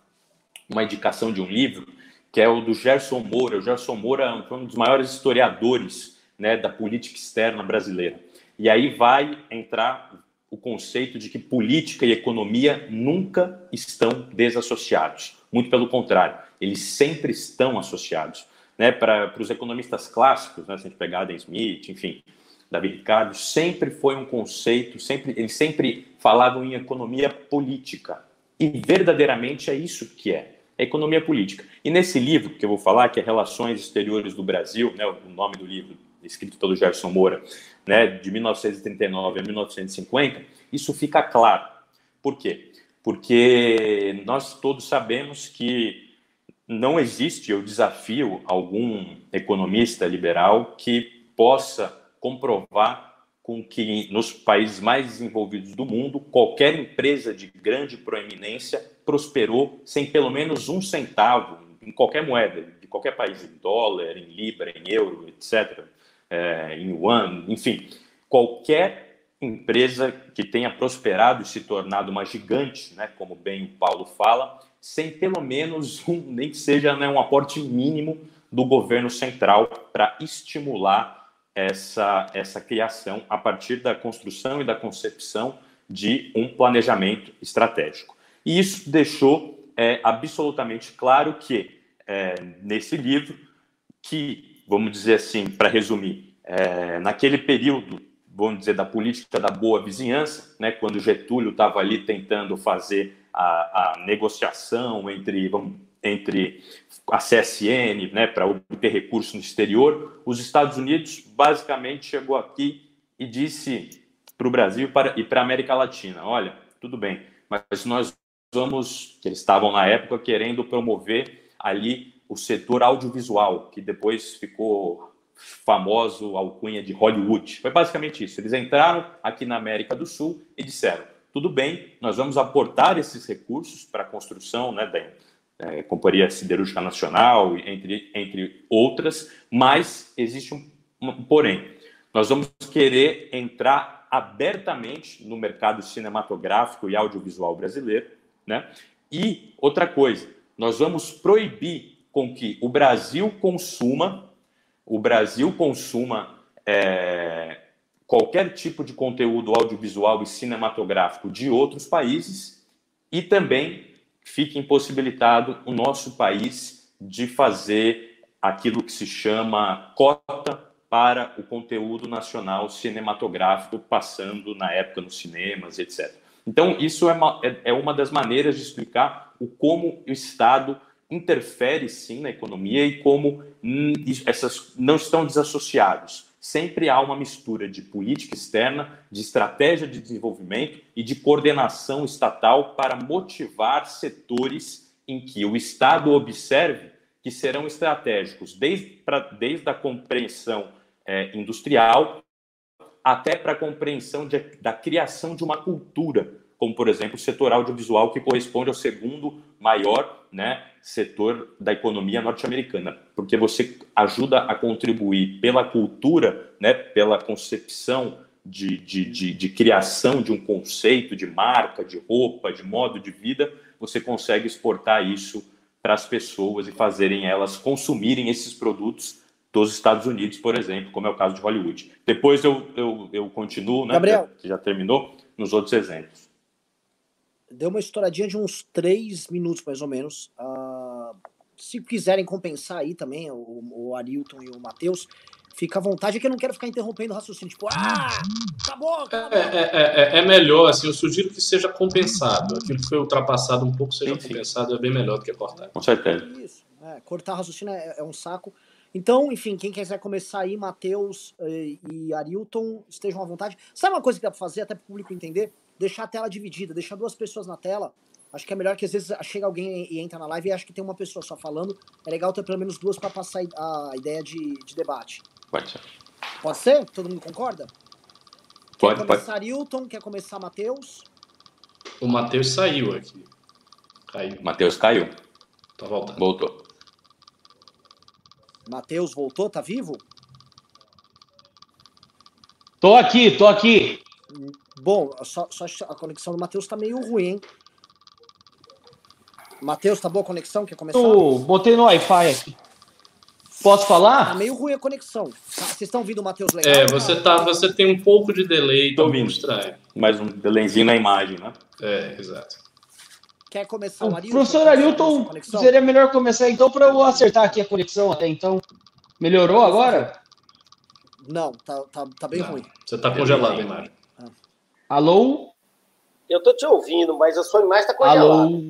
[0.69, 1.87] uma indicação de um livro,
[2.33, 3.59] que é o do Gerson Moura.
[3.59, 8.21] O Gerson Moura foi um dos maiores historiadores né, da política externa brasileira.
[8.59, 15.37] E aí vai entrar o conceito de que política e economia nunca estão desassociados.
[15.53, 18.47] Muito pelo contrário, eles sempre estão associados
[18.79, 22.23] né, para os economistas clássicos, né, se a gente pegar Adam Smith, enfim,
[22.71, 28.25] David Ricardo, sempre foi um conceito, sempre, eles sempre falavam em economia política.
[28.59, 31.65] E verdadeiramente é isso que é, é economia política.
[31.85, 35.29] E nesse livro que eu vou falar, que é Relações Exteriores do Brasil, né, o
[35.29, 37.43] nome do livro, escrito pelo Gerson Moura,
[37.87, 41.69] né, de 1939 a 1950, isso fica claro.
[42.23, 42.73] Por quê?
[43.03, 46.14] Porque nós todos sabemos que
[46.67, 51.89] não existe, eu desafio algum economista liberal que possa
[52.21, 59.83] comprovar com que nos países mais desenvolvidos do mundo, qualquer empresa de grande proeminência prosperou
[59.85, 64.73] sem pelo menos um centavo em qualquer moeda, de qualquer país, em dólar, em libra,
[64.75, 65.85] em euro, etc.,
[66.31, 67.91] é, em yuan, enfim,
[68.31, 74.07] qualquer empresa que tenha prosperado e se tornado uma gigante, né, como bem o Paulo
[74.07, 78.19] fala, sem pelo menos um, nem que seja né, um aporte mínimo
[78.53, 85.59] do governo central para estimular essa, essa criação a partir da construção e da concepção
[85.89, 88.15] de um planejamento estratégico.
[88.45, 93.35] E isso deixou é, absolutamente claro que, é, nesse livro,
[94.03, 99.83] que, vamos dizer assim, para resumir, é, naquele período, vamos dizer, da política da boa
[99.83, 105.51] vizinhança, né, quando Getúlio estava ali tentando fazer a, a negociação entre,
[106.03, 106.63] entre
[107.11, 113.27] a CSN né, para obter recursos no exterior, os Estados Unidos basicamente chegou aqui e
[113.27, 114.03] disse
[114.39, 118.17] para o Brasil e para a América Latina: olha, tudo bem, mas nós
[118.53, 125.13] vamos, que eles estavam na época querendo promover ali o setor audiovisual, que depois ficou
[125.35, 127.61] famoso alcunha de Hollywood.
[127.61, 128.41] Foi basicamente isso.
[128.41, 133.27] Eles entraram aqui na América do Sul e disseram: tudo bem, nós vamos aportar esses
[133.27, 140.55] recursos para a construção né, da é, Companhia Siderúrgica Nacional, entre, entre outras, mas existe
[140.55, 140.71] um,
[141.03, 141.75] um porém.
[142.15, 148.07] Nós vamos querer entrar abertamente no mercado cinematográfico e audiovisual brasileiro,
[148.47, 148.71] né?
[149.11, 154.33] E outra coisa, nós vamos proibir com que o Brasil consuma,
[154.87, 157.64] o Brasil consuma é,
[158.07, 162.65] qualquer tipo de conteúdo audiovisual e cinematográfico de outros países
[163.11, 163.87] e também
[164.23, 172.07] fique impossibilitado o nosso país de fazer aquilo que se chama cota para o conteúdo
[172.07, 176.15] nacional cinematográfico passando na época nos cinemas, etc.
[176.47, 180.79] Então, isso é uma, é, é uma das maneiras de explicar o como o Estado
[181.11, 183.43] interfere sim na economia e como
[184.27, 190.79] essas não estão desassociados sempre há uma mistura de política externa, de estratégia de desenvolvimento
[190.95, 196.91] e de coordenação estatal para motivar setores em que o Estado observe
[197.23, 200.71] que serão estratégicos, desde, pra, desde a compreensão
[201.07, 202.23] é, industrial
[203.03, 207.53] até para a compreensão de, da criação de uma cultura como por exemplo o setor
[207.53, 214.55] audiovisual, que corresponde ao segundo maior né, setor da economia norte-americana, porque você ajuda a
[214.55, 221.27] contribuir pela cultura, né, pela concepção de, de, de, de, criação de um conceito de
[221.27, 225.43] marca, de roupa, de modo de vida, você consegue exportar isso
[225.83, 231.07] para as pessoas e fazerem elas consumirem esses produtos dos Estados Unidos, por exemplo, como
[231.07, 231.93] é o caso de Hollywood.
[232.05, 233.95] Depois eu, eu, eu continuo, né?
[233.95, 234.29] Gabriel.
[234.37, 236.24] Que já terminou, nos outros exemplos.
[237.55, 240.31] Deu uma estouradinha de uns três minutos, mais ou menos.
[240.39, 241.17] Uh,
[241.57, 245.07] se quiserem compensar aí também, o, o Arilton e o Matheus,
[245.55, 248.09] fica à vontade, é que eu não quero ficar interrompendo o raciocínio, tipo, ah,
[248.63, 249.39] acabou, acabou.
[249.39, 252.57] É, é, é, é, melhor, assim, eu sugiro que seja compensado.
[252.57, 255.69] Aquilo que foi ultrapassado um pouco seja sim, compensado, é bem melhor do que cortar.
[255.69, 256.25] Com certeza.
[256.41, 258.53] Isso, é, cortar raciocínio é, é, um saco.
[258.93, 263.57] Então, enfim, quem quiser começar aí, Matheus e, eh, e Arilton, estejam à vontade.
[263.75, 265.53] Sabe uma coisa que dá pra fazer, até pro público entender?
[265.79, 267.93] Deixar a tela dividida, deixar duas pessoas na tela.
[268.33, 270.67] Acho que é melhor que às vezes chega alguém e entra na live e acha
[270.67, 271.79] que tem uma pessoa só falando.
[272.07, 275.23] É legal ter pelo menos duas para passar a ideia de, de debate.
[275.51, 275.81] Pode ser.
[276.43, 276.85] Pode ser?
[276.87, 277.67] Todo mundo concorda?
[278.79, 279.49] Pode, quer começar pode.
[279.49, 279.87] Hilton?
[279.87, 281.05] Quer começar Matheus?
[282.01, 283.25] O Matheus saiu aqui.
[284.09, 284.43] Caiu.
[284.43, 285.09] Matheus caiu.
[285.77, 286.19] Tá voltando.
[286.19, 286.63] Voltou.
[288.69, 289.49] Matheus voltou?
[289.49, 289.97] Tá vivo?
[292.81, 294.03] Tô aqui, tô aqui.
[294.81, 297.41] Bom, só, só a conexão do Matheus tá meio ruim, hein?
[299.61, 300.67] Matheus, tá boa a conexão?
[300.67, 300.99] Quer começar?
[300.99, 302.57] Eu botei no Wi-Fi aqui.
[303.63, 304.27] Posso falar?
[304.27, 305.25] Tá meio ruim a conexão.
[305.25, 306.73] Tá, vocês estão ouvindo o Matheus legal?
[306.75, 309.31] É, você, tá, você tem um pouco de delay, tô ouvindo.
[309.31, 309.75] estranho.
[309.97, 311.53] Mais um delayzinho na imagem, né?
[311.81, 312.57] É, exato.
[313.51, 314.37] Quer começar o Arilton?
[314.37, 318.61] Professor Arilton, seria melhor começar então para eu acertar aqui a conexão até então.
[319.19, 320.21] Melhorou agora?
[321.27, 322.51] Não, tá, tá, tá bem Não.
[322.51, 322.65] ruim.
[322.85, 323.91] Você tá congelado a imagem.
[324.95, 324.99] Ah.
[324.99, 325.53] Alô?
[326.31, 328.31] Eu tô te ouvindo, mas a sua imagem tá congelada.
[328.31, 328.61] Alô?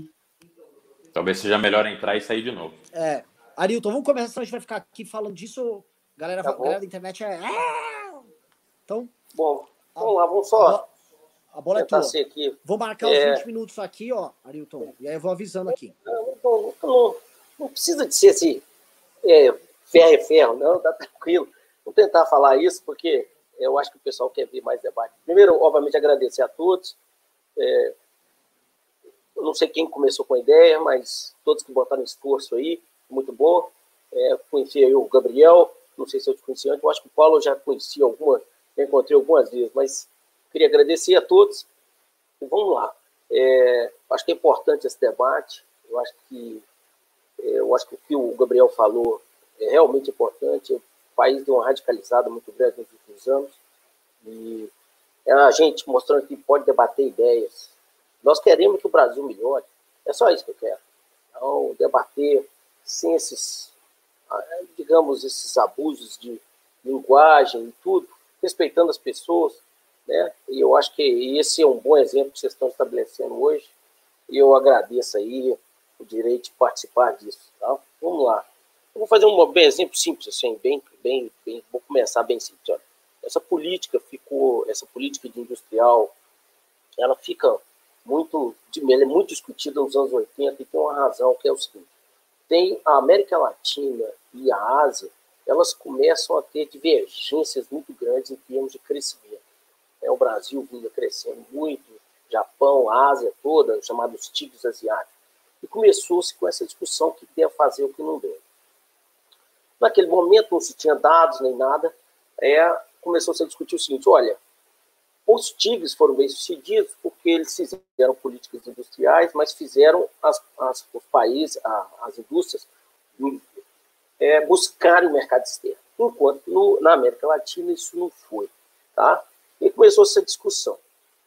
[1.12, 2.74] Talvez seja melhor entrar e sair de novo.
[2.94, 3.24] É.
[3.54, 5.84] Arilton, vamos começar, senão a gente vai ficar aqui falando disso.
[6.16, 7.38] Galera, tá galera da internet é.
[8.84, 9.06] Então.
[9.34, 10.88] Bom, vamos lá, vamos só.
[11.52, 12.00] A bola é tua.
[12.00, 12.56] Aqui.
[12.64, 13.32] Vou marcar é...
[13.32, 14.94] os 20 minutos aqui, ó, Arilton.
[14.98, 15.94] E aí eu vou avisando aqui.
[16.06, 17.16] Não, não, não,
[17.60, 18.62] não precisa de ser assim,
[19.22, 21.46] é, ferro é ferro, não, tá tranquilo.
[21.84, 25.12] Vou tentar falar isso, porque eu acho que o pessoal quer ver mais debate.
[25.24, 26.96] Primeiro, obviamente, agradecer a todos.
[27.58, 27.94] É,
[29.36, 33.32] eu não sei quem começou com a ideia, mas todos que botaram esforço aí, muito
[33.32, 33.68] bom.
[34.12, 37.08] É, conheci aí o Gabriel, não sei se eu te conheci antes, eu acho que
[37.08, 38.40] o Paulo eu já conheci alguma,
[38.76, 40.08] já encontrei algumas vezes, mas
[40.52, 41.66] queria agradecer a todos.
[42.40, 42.94] E vamos lá.
[43.30, 45.64] É, acho que é importante esse debate.
[45.88, 46.62] Eu acho que
[47.40, 49.20] é, eu acho que o que o Gabriel falou
[49.60, 50.72] é realmente importante.
[50.72, 50.82] O
[51.14, 53.50] país deu uma radicalizada muito grande nos últimos anos
[54.27, 54.70] e
[55.27, 57.70] é a gente mostrando que pode debater ideias,
[58.22, 59.64] nós queremos que o Brasil melhore.
[60.07, 60.79] É só isso que eu quero.
[61.31, 62.46] Então, debater
[62.85, 63.70] sem esses,
[64.31, 64.44] ah,
[64.77, 66.40] digamos, esses abusos de
[66.85, 68.07] linguagem e tudo,
[68.42, 69.55] respeitando as pessoas,
[70.07, 70.33] né?
[70.48, 73.66] E eu acho que esse é um bom exemplo que vocês estão estabelecendo hoje.
[74.29, 75.57] E eu agradeço aí
[75.98, 77.77] o direito de participar disso, tá?
[78.00, 78.44] Vamos lá.
[78.94, 82.68] Vou fazer um exemplo simples, assim, bem, bem, bem, vou começar bem simples.
[82.68, 82.80] Olha.
[83.24, 86.14] Essa política ficou, essa política de industrial,
[86.98, 87.59] ela fica
[88.04, 91.59] muito, ele é muito discutido nos anos 80 e tem uma razão, que é o
[91.59, 91.88] seguinte,
[92.48, 95.11] tem a América Latina e a Ásia,
[95.46, 99.42] elas começam a ter divergências muito grandes em termos de crescimento.
[100.02, 101.85] É, o Brasil vinha crescendo muito,
[102.30, 105.14] Japão, Ásia toda, os chamados tigres asiáticos.
[105.62, 108.43] E começou-se com essa discussão que a fazer o que não deve.
[109.80, 111.94] Naquele momento não se tinha dados nem nada,
[112.40, 114.37] é, começou-se a discutir o seguinte, olha,
[115.26, 121.02] os tigres foram bem sucedidos porque eles fizeram políticas industriais, mas fizeram as, as, os
[121.10, 122.66] países, a, as indústrias,
[124.20, 125.78] é, buscarem o mercado externo.
[125.98, 128.48] Enquanto no, na América Latina isso não foi.
[128.94, 129.24] Tá?
[129.60, 130.78] E começou essa discussão.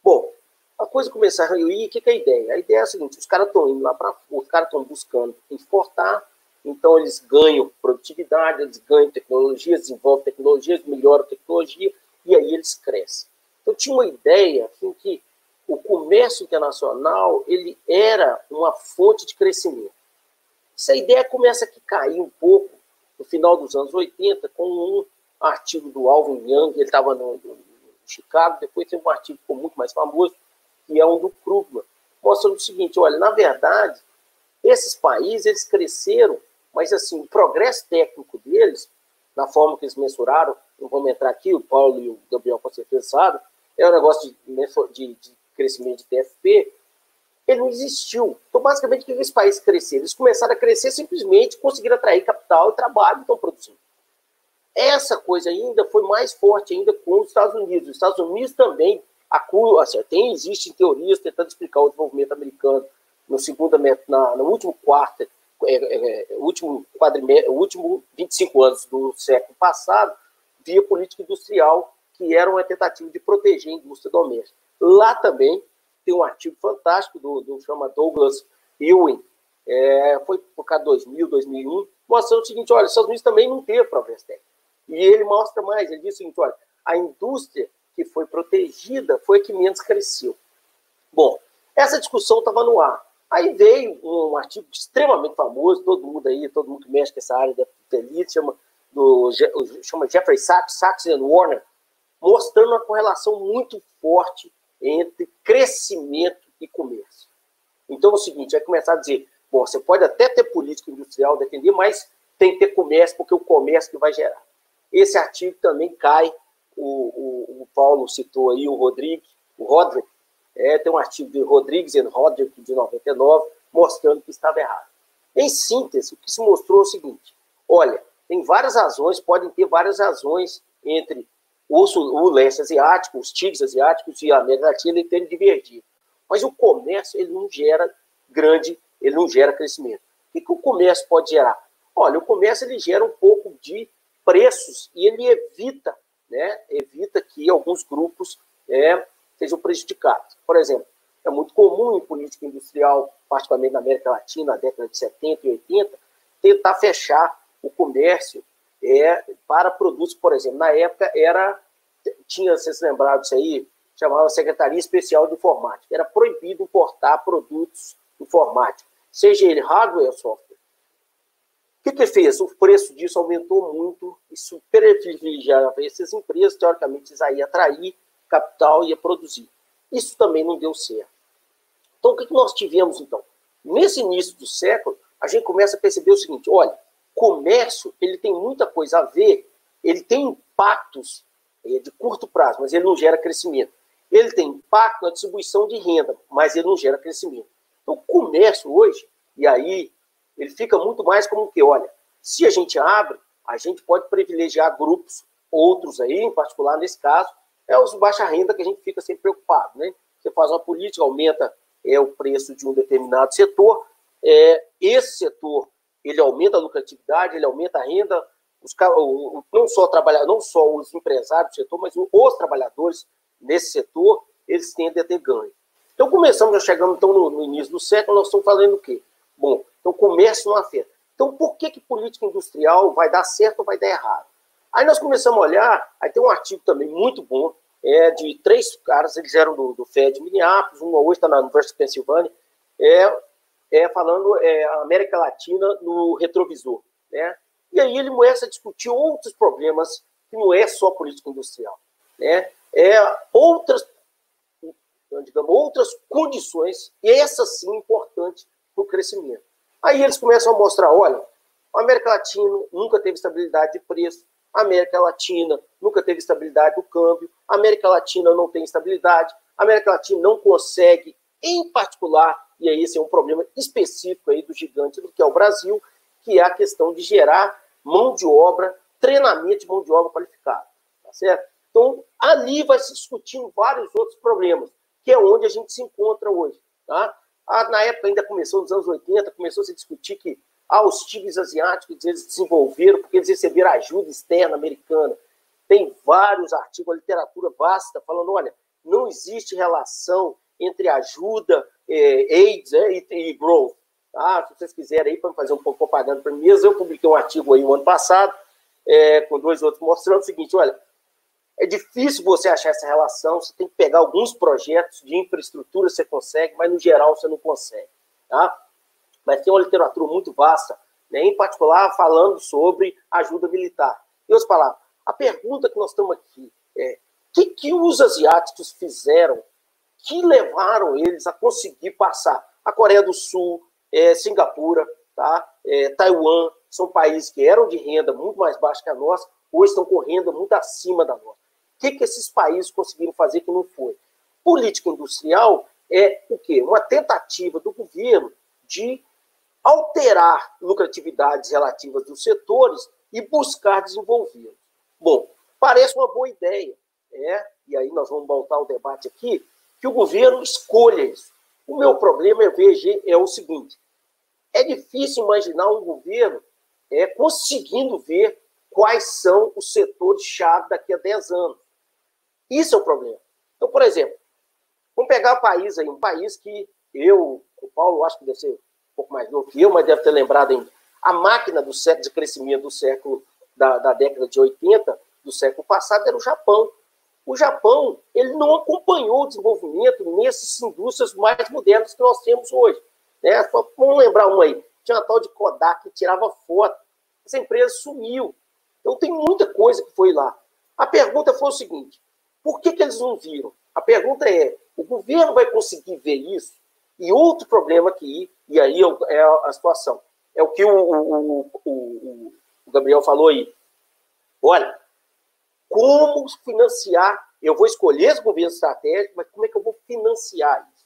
[0.03, 0.31] Bom,
[0.77, 2.53] a coisa começou a ruir, o que, que é a ideia?
[2.53, 5.35] A ideia é a seguinte: os caras estão indo lá para os caras estão buscando
[5.49, 6.23] exportar,
[6.63, 11.93] então eles ganham produtividade, eles ganham tecnologia, desenvolvem tecnologias, melhoram tecnologia,
[12.25, 13.29] e aí eles crescem.
[13.65, 15.21] Eu tinha uma ideia assim, que
[15.67, 19.91] o comércio internacional ele era uma fonte de crescimento.
[20.77, 22.69] Essa ideia começa a cair um pouco
[23.17, 25.05] no final dos anos 80, com um
[25.39, 27.57] artigo do Alvin Young, ele estava no, no,
[28.05, 30.33] Chicago, depois tem um artigo ficou muito mais famoso,
[30.85, 31.83] que é um do Krugman,
[32.23, 33.99] mostrando o seguinte, olha, na verdade,
[34.63, 36.39] esses países, eles cresceram,
[36.77, 38.87] mas assim, o progresso técnico deles,
[39.35, 42.71] na forma que eles mensuraram, não vamos entrar aqui, o Paulo e o Gabriel com
[42.71, 43.41] certeza sabem,
[43.75, 46.71] é um negócio de, de, de crescimento de TFP,
[47.47, 48.37] ele não existiu.
[48.47, 49.95] Então, basicamente, o que esse país crescer?
[49.95, 53.79] Eles começaram a crescer simplesmente conseguiram atrair capital e trabalho e estão produzindo.
[54.75, 57.89] Essa coisa ainda foi mais forte ainda com os Estados Unidos.
[57.89, 59.01] Os Estados Unidos também
[59.81, 62.85] assim, tem, existem teorias tentando explicar o desenvolvimento americano
[63.27, 63.75] no segundo,
[64.07, 65.27] na, no último quarto,
[65.65, 70.15] é, é, último quadrimestre, último 25 anos do século passado,
[70.63, 74.57] via política industrial, que era uma tentativa de proteger a indústria doméstica.
[74.79, 75.63] Lá também
[76.05, 78.45] tem um artigo fantástico do, do chama Douglas
[78.79, 79.23] Ewing,
[79.67, 83.61] é, foi por cá 2000, 2001, mostrando o seguinte, olha, os Estados Unidos também não
[83.61, 84.47] teve progresso técnico.
[84.87, 86.53] E ele mostra mais, ele diz o seguinte, olha,
[86.85, 90.35] a indústria que foi protegida foi a que menos cresceu.
[91.11, 91.37] Bom,
[91.75, 93.05] essa discussão estava no ar.
[93.29, 97.37] Aí veio um artigo extremamente famoso, todo mundo aí, todo mundo que mexe com essa
[97.37, 98.55] área da elite, chama,
[98.91, 99.29] do,
[99.83, 101.61] chama Jeffrey Sachs, Sachs and Warner,
[102.21, 104.51] mostrando uma correlação muito forte
[104.81, 107.27] entre crescimento e comércio.
[107.89, 111.37] Então é o seguinte, vai começar a dizer, bom, você pode até ter política industrial
[111.37, 114.41] defender, mas tem que ter comércio, porque é o comércio que vai gerar.
[114.91, 116.31] Esse artigo também cai,
[116.75, 119.23] o, o, o Paulo citou aí, o Rodrigo,
[119.57, 120.07] o Rodrigo,
[120.57, 124.87] é, tem um artigo de Rodrigues e Rodrigo, de 99, mostrando que estava errado.
[125.35, 127.35] Em síntese, o que se mostrou é o seguinte,
[127.69, 131.27] olha, tem várias razões, podem ter várias razões entre
[131.69, 135.83] o, o leste asiático, os tigres asiáticos e a América Latina terem divergido.
[136.29, 137.93] Mas o comércio ele não gera
[138.29, 140.01] grande, ele não gera crescimento.
[140.29, 141.57] O que, que o comércio pode gerar?
[141.95, 143.87] Olha, o comércio ele gera um pouco de
[144.25, 145.95] preços e ele evita,
[146.29, 148.37] né, evita que alguns grupos
[148.69, 149.05] é,
[149.37, 150.37] sejam prejudicados.
[150.45, 150.85] Por exemplo,
[151.25, 155.51] é muito comum em política industrial, particularmente na América Latina, na década de 70 e
[155.51, 155.99] 80,
[156.41, 158.43] tentar fechar o comércio
[158.83, 161.59] é, para produtos, por exemplo, na época era,
[162.27, 168.85] tinha, vocês lembraram disso aí, chamava Secretaria Especial de Informática, era proibido importar produtos informáticos,
[169.11, 170.55] seja ele hardware ou software.
[171.81, 172.39] O que, que fez?
[172.39, 177.95] O preço disso aumentou muito, isso privilegiava essas empresas, teoricamente, isso aí atrair
[178.27, 179.49] capital ia produzir.
[179.91, 181.09] Isso também não deu certo.
[181.99, 183.23] Então, o que, que nós tivemos, então?
[183.63, 186.77] Nesse início do século, a gente começa a perceber o seguinte, olha,
[187.15, 189.49] comércio ele tem muita coisa a ver,
[189.83, 191.23] ele tem impactos
[191.65, 193.71] é, de curto prazo, mas ele não gera crescimento.
[194.11, 197.47] Ele tem impacto na distribuição de renda, mas ele não gera crescimento.
[197.81, 199.91] Então, o comércio hoje, e aí
[200.37, 201.89] ele fica muito mais como que, olha,
[202.21, 207.29] se a gente abre, a gente pode privilegiar grupos, outros aí, em particular nesse caso,
[207.67, 209.93] é os baixa renda que a gente fica sempre preocupado, né?
[210.19, 211.53] Você faz uma política, aumenta
[211.85, 213.85] é, o preço de um determinado setor,
[214.23, 215.67] é, esse setor
[216.03, 218.25] ele aumenta a lucratividade, ele aumenta a renda,
[218.61, 218.73] os,
[219.53, 223.05] não só trabalhar, não só os empresários do setor, mas os trabalhadores
[223.39, 225.51] nesse setor, eles tendem a ter ganho.
[225.93, 229.01] Então começamos, já chegamos então no, no início do século, nós estamos falando o quê?
[229.35, 230.89] Bom, então comércio não afeta.
[231.13, 234.25] Então por que, que política industrial vai dar certo ou vai dar errado?
[234.77, 237.51] Aí nós começamos a olhar, aí tem um artigo também muito bom,
[237.83, 241.71] é de três caras, eles eram do, do FED Minneapolis, um hoje está na Universidade
[241.71, 242.31] de Pensilvânia,
[242.79, 243.21] é,
[243.71, 246.83] é, falando é, América Latina no retrovisor.
[247.11, 247.35] Né?
[247.73, 251.79] E aí ele começa a discutir outros problemas que não é só política industrial.
[252.19, 252.47] Né?
[252.71, 252.99] É
[253.33, 253.83] outras,
[255.23, 259.41] digamos, outras condições, e essas sim importantes para o crescimento.
[259.81, 261.19] Aí eles começam a mostrar, olha,
[261.75, 264.23] a América Latina nunca teve estabilidade de preço,
[264.57, 269.63] a América Latina nunca teve estabilidade do câmbio, a América Latina não tem estabilidade, a
[269.63, 274.55] América Latina não consegue, em particular, e aí esse é um problema específico aí do
[274.55, 275.79] gigante do que é o Brasil,
[276.23, 280.65] que é a questão de gerar mão de obra, treinamento de mão de obra qualificada,
[281.03, 281.47] tá certo?
[281.69, 284.71] Então, ali vai se discutindo vários outros problemas,
[285.03, 287.15] que é onde a gente se encontra hoje, tá?
[287.45, 290.39] Ah, na época ainda começou nos anos 80, começou a se discutir que
[290.69, 295.15] ah, os tigres asiáticos eles desenvolveram porque eles receberam ajuda externa americana.
[295.67, 298.53] Tem vários artigos, a literatura vasta, falando, olha,
[298.83, 303.75] não existe relação entre ajuda é, AIDS é, e, e, growth.
[304.11, 304.45] Tá?
[304.47, 307.09] Se vocês quiserem aí para fazer um pouco de propaganda para mim mesmo, eu publiquei
[307.09, 308.33] um artigo aí no ano passado,
[308.85, 310.77] é, com dois outros, mostrando o seguinte: olha,
[311.59, 316.03] é difícil você achar essa relação, você tem que pegar alguns projetos de infraestrutura, você
[316.05, 317.89] consegue, mas no geral você não consegue.
[318.29, 318.66] Tá?
[319.27, 320.79] Mas tem uma literatura muito vasta,
[321.11, 324.01] né, em particular falando sobre ajuda militar.
[324.27, 328.71] Em outras palavras, a pergunta que nós estamos aqui é: o que, que os asiáticos
[328.71, 329.43] fizeram
[329.97, 332.43] que levaram eles a conseguir passar.
[332.63, 333.61] A Coreia do Sul,
[333.91, 335.47] é, Singapura, tá?
[335.65, 339.71] É, Taiwan, são países que eram de renda muito mais baixa que a nossa, hoje
[339.71, 341.29] estão correndo muito acima da nossa.
[341.29, 343.95] O que, que esses países conseguiram fazer que não foi?
[344.47, 346.61] política industrial é o quê?
[346.61, 348.31] Uma tentativa do governo
[348.63, 349.03] de
[349.67, 354.55] alterar lucratividades relativas dos setores e buscar desenvolvê-los.
[354.97, 356.73] Bom, parece uma boa ideia,
[357.11, 357.45] né?
[357.67, 359.45] e aí nós vamos voltar ao debate aqui,
[359.81, 361.33] que o governo escolha isso.
[361.67, 363.77] O meu problema, eu vejo, é o seguinte:
[364.53, 366.41] é difícil imaginar um governo
[366.89, 371.57] é, conseguindo ver quais são os setores-chave daqui a 10 anos.
[372.49, 373.19] Isso é o problema.
[373.57, 374.17] Então, por exemplo,
[374.95, 378.57] vamos pegar um país aí, um país que eu, o Paulo, acho que deve ser
[378.97, 380.69] pouco mais novo que eu, mas deve ter lembrado ainda.
[380.99, 383.23] A máquina do século de crescimento do século,
[383.55, 386.71] da, da década de 80, do século passado, era o Japão.
[387.23, 392.81] O Japão, ele não acompanhou o desenvolvimento nessas indústrias mais modernas que nós temos hoje.
[393.21, 393.47] Né?
[393.77, 394.63] Vamos lembrar uma aí.
[394.83, 396.77] Tinha uma tal de Kodak que tirava foto.
[397.25, 398.33] Essa empresa sumiu.
[398.79, 400.37] Então tem muita coisa que foi lá.
[400.77, 402.01] A pergunta foi o seguinte:
[402.41, 403.51] por que, que eles não viram?
[403.75, 406.53] A pergunta é: o governo vai conseguir ver isso?
[406.99, 410.01] E outro problema aqui, e aí é a situação,
[410.35, 412.33] é o que o, o, o,
[412.65, 413.53] o Gabriel falou aí.
[414.41, 414.79] Olha,
[415.69, 417.27] como financiar?
[417.41, 420.85] Eu vou escolher esse governo estratégico, mas como é que eu vou financiar isso?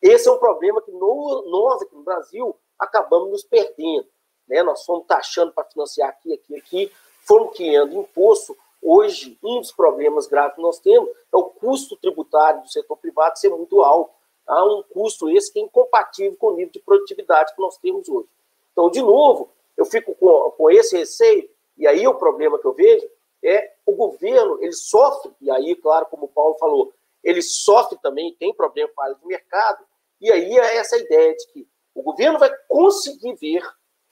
[0.00, 4.06] Esse é um problema que no, nós aqui no Brasil acabamos nos perdendo.
[4.48, 4.62] Né?
[4.62, 6.92] Nós fomos taxando para financiar aqui, aqui, aqui,
[7.26, 8.56] fomos criando imposto.
[8.82, 13.38] Hoje, um dos problemas graves que nós temos é o custo tributário do setor privado
[13.38, 14.12] ser muito alto.
[14.60, 18.28] Um custo esse que é incompatível com o nível de produtividade que nós temos hoje.
[18.72, 22.72] Então, de novo, eu fico com, com esse receio, e aí o problema que eu
[22.72, 23.08] vejo
[23.42, 26.92] é o governo, ele sofre, e aí, claro, como o Paulo falou,
[27.22, 29.84] ele sofre também, tem problema com a área de mercado,
[30.20, 33.62] e aí é essa ideia de que o governo vai conseguir ver,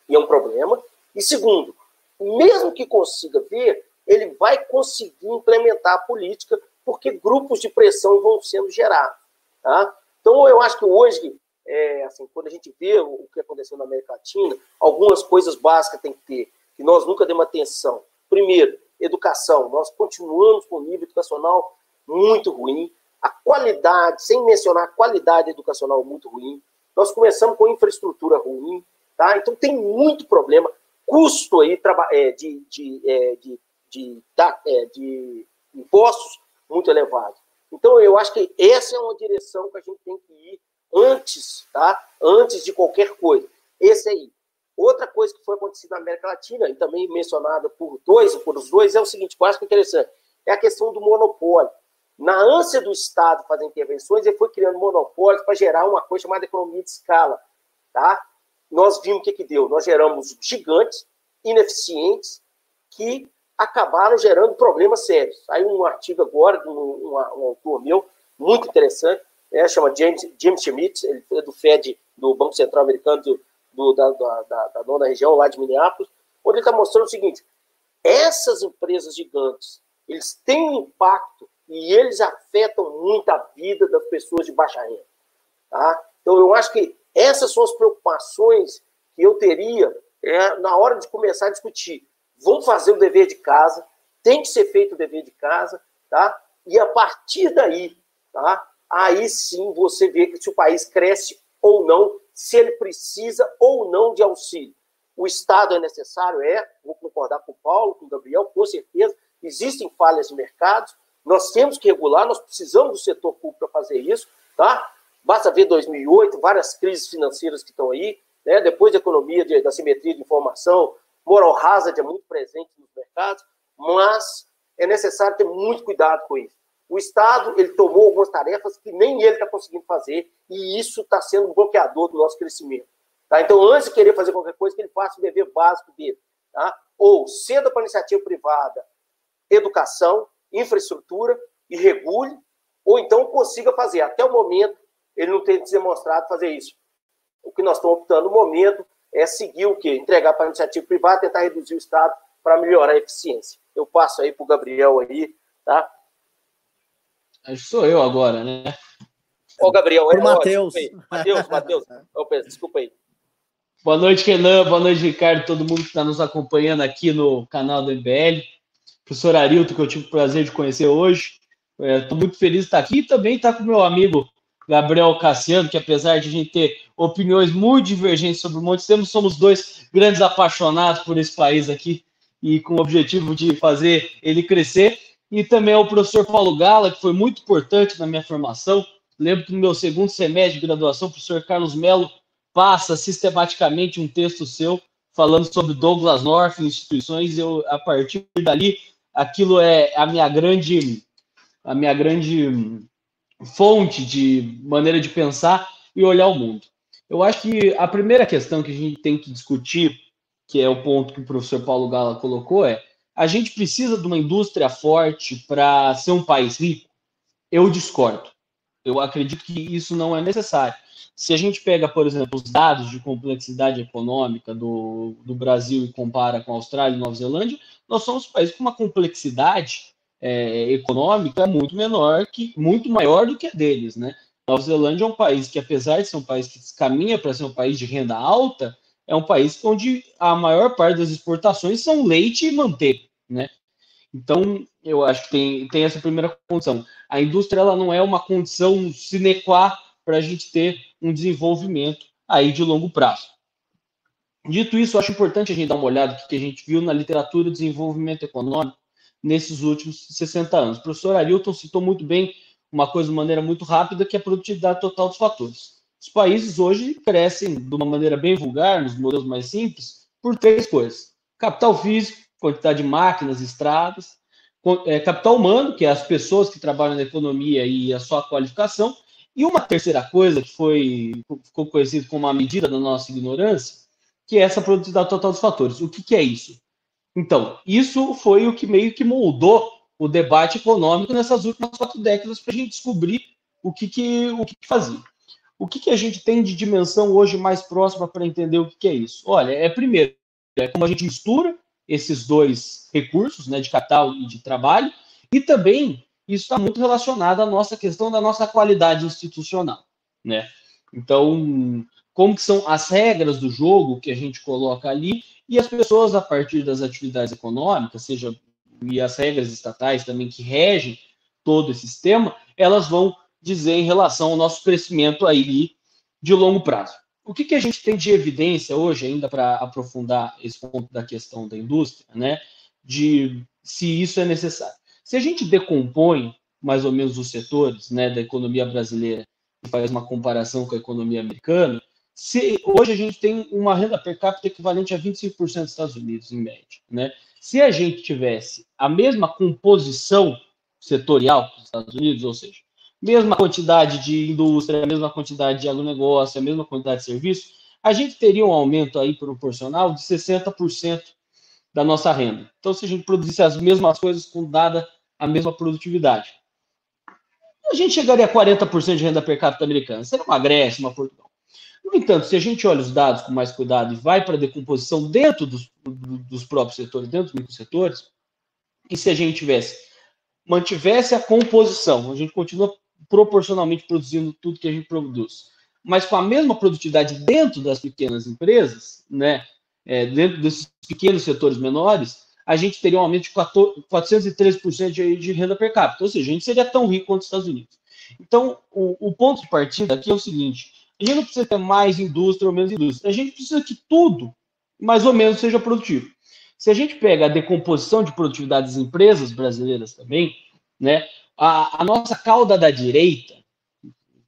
[0.09, 0.83] e é um problema,
[1.15, 1.75] e segundo,
[2.19, 8.41] mesmo que consiga ver, ele vai conseguir implementar a política, porque grupos de pressão vão
[8.43, 9.17] sendo gerados.
[9.63, 9.97] Tá?
[10.21, 13.85] Então, eu acho que hoje, é, assim, quando a gente vê o que aconteceu na
[13.85, 18.03] América Latina, algumas coisas básicas tem que ter, que nós nunca demos atenção.
[18.29, 19.69] Primeiro, educação.
[19.71, 26.05] Nós continuamos com um nível educacional muito ruim, a qualidade, sem mencionar a qualidade educacional
[26.05, 26.63] muito ruim.
[26.97, 28.85] Nós começamos com infraestrutura ruim,
[29.17, 29.37] tá?
[29.37, 30.71] Então tem muito problema,
[31.07, 31.81] custo aí
[32.13, 34.23] é, de, de, é, de, de,
[34.67, 37.37] é, de impostos muito elevado.
[37.73, 40.61] Então eu acho que essa é uma direção que a gente tem que ir
[40.95, 42.03] antes, tá?
[42.21, 43.49] Antes de qualquer coisa.
[43.79, 44.33] Esse aí.
[44.77, 48.71] Outra coisa que foi acontecida na América Latina, e também mencionada por dois, por os
[48.71, 50.11] dois, é o seguinte, eu acho que é interessante,
[50.47, 51.71] é a questão do monopólio.
[52.19, 56.45] Na ânsia do Estado fazer intervenções, ele foi criando monopólios para gerar uma coisa chamada
[56.45, 57.41] economia de escala.
[57.93, 58.23] Tá?
[58.71, 59.69] Nós vimos o que, que deu.
[59.69, 61.07] Nós geramos gigantes,
[61.45, 62.43] ineficientes,
[62.91, 63.27] que
[63.61, 65.45] acabaram gerando problemas sérios.
[65.51, 68.07] Aí um artigo agora de um, um, um autor meu,
[68.39, 73.23] muito interessante, né, chama James, James Schmidt, ele é do FED, do Banco Central Americano,
[73.23, 73.41] do,
[73.75, 76.11] do, da, da, da, nona região lá de Minneapolis,
[76.43, 77.45] onde ele está mostrando o seguinte:
[78.03, 84.47] essas empresas gigantes, eles têm um impacto e eles afetam muito a vida das pessoas
[84.47, 85.05] de baixa renda.
[85.69, 86.03] Tá?
[86.23, 88.83] Então, eu acho que essas são as preocupações
[89.15, 92.09] que eu teria é, na hora de começar a discutir.
[92.43, 93.87] Vamos fazer o dever de casa,
[94.23, 96.41] tem que ser feito o dever de casa, tá?
[96.67, 97.97] e a partir daí,
[98.33, 98.67] tá?
[98.89, 104.15] aí sim você vê se o país cresce ou não se ele precisa ou não
[104.15, 104.75] de auxílio.
[105.15, 106.41] O Estado é necessário?
[106.41, 109.15] É, vou concordar com o Paulo, com o Gabriel, com certeza.
[109.43, 113.99] Existem falhas de mercados, nós temos que regular, nós precisamos do setor público para fazer
[113.99, 114.27] isso,
[114.57, 114.91] tá?
[115.23, 118.63] Basta ver 2008, várias crises financeiras que estão aí, né?
[118.63, 120.95] depois da economia de, da simetria de informação,
[121.31, 123.45] moral hazard é muito presente nos mercados,
[123.79, 126.57] mas é necessário ter muito cuidado com isso.
[126.89, 131.21] O Estado ele tomou algumas tarefas que nem ele está conseguindo fazer, e isso está
[131.23, 132.89] sendo um bloqueador do nosso crescimento.
[133.29, 133.41] Tá?
[133.41, 136.19] Então, antes de querer fazer qualquer coisa, que ele faça o dever básico dele.
[136.53, 136.77] Tá?
[136.99, 138.85] Ou ceda para iniciativa privada
[139.49, 142.39] educação, infraestrutura e regule,
[142.85, 144.01] ou então consiga fazer.
[144.01, 144.79] Até o momento,
[145.17, 146.75] ele não tem demonstrado fazer isso.
[147.43, 149.97] O que nós estamos optando no momento é seguir o quê?
[149.97, 153.61] Entregar para a iniciativa privada, tentar reduzir o Estado para melhorar a eficiência.
[153.75, 155.35] Eu passo aí para o Gabriel aí,
[155.65, 155.91] tá?
[157.47, 158.75] Acho que sou eu agora, né?
[159.61, 160.75] Ô, Gabriel, é o Matheus.
[161.11, 161.85] Matheus, Matheus.
[162.45, 162.93] Desculpa aí.
[163.83, 164.65] Boa noite, Renan.
[164.65, 165.47] Boa noite, Ricardo.
[165.47, 168.43] Todo mundo que está nos acompanhando aqui no canal do MBL.
[169.05, 171.41] Professor Arilton, que eu tive o prazer de conhecer hoje.
[171.79, 174.29] Estou é, muito feliz de estar aqui e também estar com meu amigo
[174.71, 179.11] Gabriel Cassiano, que apesar de a gente ter opiniões muito divergentes sobre o Monte Temos,
[179.11, 182.05] somos dois grandes apaixonados por esse país aqui
[182.41, 184.97] e com o objetivo de fazer ele crescer.
[185.29, 188.87] e também ao professor Paulo Gala, que foi muito importante na minha formação.
[189.19, 192.09] Lembro que no meu segundo semestre de graduação, o professor Carlos Melo
[192.53, 194.81] passa sistematicamente um texto seu
[195.13, 197.37] falando sobre Douglas North instituições.
[197.39, 198.79] Eu, a partir dali,
[199.13, 201.03] aquilo é a minha grande,
[201.65, 202.89] a minha grande
[203.45, 206.63] fonte de maneira de pensar e olhar o mundo.
[207.09, 209.99] Eu acho que a primeira questão que a gente tem que discutir,
[210.47, 212.83] que é o ponto que o professor Paulo Gala colocou, é
[213.15, 216.89] a gente precisa de uma indústria forte para ser um país rico?
[217.51, 218.31] Eu discordo.
[218.85, 220.75] Eu acredito que isso não é necessário.
[221.15, 225.93] Se a gente pega, por exemplo, os dados de complexidade econômica do, do Brasil e
[225.93, 230.73] compara com a Austrália e Nova Zelândia, nós somos um país com uma complexidade é,
[230.73, 234.15] econômica muito menor, que muito maior do que a deles, né?
[234.47, 237.45] Nova Zelândia é um país que, apesar de ser um país que caminha para ser
[237.45, 242.05] um país de renda alta, é um país onde a maior parte das exportações são
[242.05, 243.49] leite e manteiga, né?
[244.13, 246.85] Então, eu acho que tem, tem essa primeira condição.
[247.09, 252.07] A indústria ela não é uma condição sine qua para a gente ter um desenvolvimento
[252.29, 253.29] aí de longo prazo.
[254.49, 256.93] Dito isso, acho importante a gente dar uma olhada no que a gente viu na
[256.93, 258.80] literatura de desenvolvimento econômico
[259.23, 260.79] nesses últimos 60 anos.
[260.79, 262.35] O professor Arilton citou muito bem
[262.73, 265.81] uma coisa de maneira muito rápida, que é a produtividade total dos fatores.
[266.01, 270.67] Os países hoje crescem de uma maneira bem vulgar, nos modelos mais simples, por três
[270.67, 274.17] coisas: capital físico, quantidade de máquinas, estradas,
[274.87, 278.97] é, capital humano, que é as pessoas que trabalham na economia e a sua qualificação,
[279.37, 281.13] e uma terceira coisa que foi
[281.45, 283.77] ficou conhecido como a medida da nossa ignorância,
[284.27, 285.81] que é essa produtividade total dos fatores.
[285.81, 286.61] O que, que é isso?
[287.15, 292.41] Então, isso foi o que meio que moldou o debate econômico nessas últimas quatro décadas
[292.41, 293.23] para a gente descobrir
[293.63, 295.01] o que, que, o que, que fazia.
[295.59, 298.77] O que, que a gente tem de dimensão hoje mais próxima para entender o que,
[298.77, 299.23] que é isso?
[299.27, 300.15] Olha, é primeiro,
[300.57, 301.55] é como a gente mistura
[301.87, 304.91] esses dois recursos, né, de capital e de trabalho,
[305.33, 309.85] e também isso está muito relacionado à nossa questão da nossa qualidade institucional,
[310.25, 310.49] né?
[310.95, 311.85] Então,
[312.15, 316.15] como que são as regras do jogo que a gente coloca ali e as pessoas
[316.15, 318.33] a partir das atividades econômicas, seja
[318.83, 320.99] e as regras estatais também que regem
[321.45, 325.73] todo esse sistema, elas vão dizer em relação ao nosso crescimento aí
[326.23, 326.95] de longo prazo.
[327.25, 331.03] O que, que a gente tem de evidência hoje, ainda para aprofundar esse ponto da
[331.03, 332.41] questão da indústria, né,
[332.83, 334.75] de se isso é necessário?
[335.05, 339.25] Se a gente decompõe mais ou menos os setores né, da economia brasileira
[339.65, 341.83] e faz uma comparação com a economia americana,
[342.23, 346.31] se, hoje a gente tem uma renda per capita equivalente a 25% dos Estados Unidos,
[346.31, 346.79] em média.
[346.91, 347.11] Né?
[347.41, 350.39] Se a gente tivesse a mesma composição
[350.79, 352.61] setorial dos Estados Unidos, ou seja,
[353.01, 357.53] mesma quantidade de indústria, a mesma quantidade de agronegócio, a mesma quantidade de serviço,
[357.83, 361.03] a gente teria um aumento aí proporcional de 60%
[361.73, 362.51] da nossa renda.
[362.59, 364.87] Então, se a gente produzisse as mesmas coisas com dada
[365.19, 366.29] a mesma produtividade,
[367.73, 370.05] a gente chegaria a 40% de renda per capita americana.
[370.05, 371.30] Seria uma Grécia, uma Portugal.
[371.85, 374.39] No entanto, se a gente olha os dados com mais cuidado e vai para a
[374.39, 375.71] decomposição dentro dos,
[376.29, 378.05] dos próprios setores, dentro dos microsetores,
[378.89, 379.77] e se a gente tivesse,
[380.47, 382.73] mantivesse a composição, a gente continua
[383.09, 385.47] proporcionalmente produzindo tudo que a gente produz,
[385.83, 389.45] mas com a mesma produtividade dentro das pequenas empresas, né,
[389.87, 395.33] é, dentro desses pequenos setores menores, a gente teria um aumento de 413% de, de
[395.33, 397.79] renda per capita, ou seja, a gente seria tão rico quanto os Estados Unidos.
[398.21, 401.57] Então, o, o ponto de partida aqui é o seguinte: a gente não precisa ter
[401.57, 403.09] mais indústria ou menos indústria.
[403.09, 404.35] A gente precisa que tudo,
[404.79, 406.11] mais ou menos, seja produtivo.
[406.59, 410.37] Se a gente pega a decomposição de produtividade das empresas brasileiras também,
[410.79, 413.35] né, a, a nossa cauda da direita,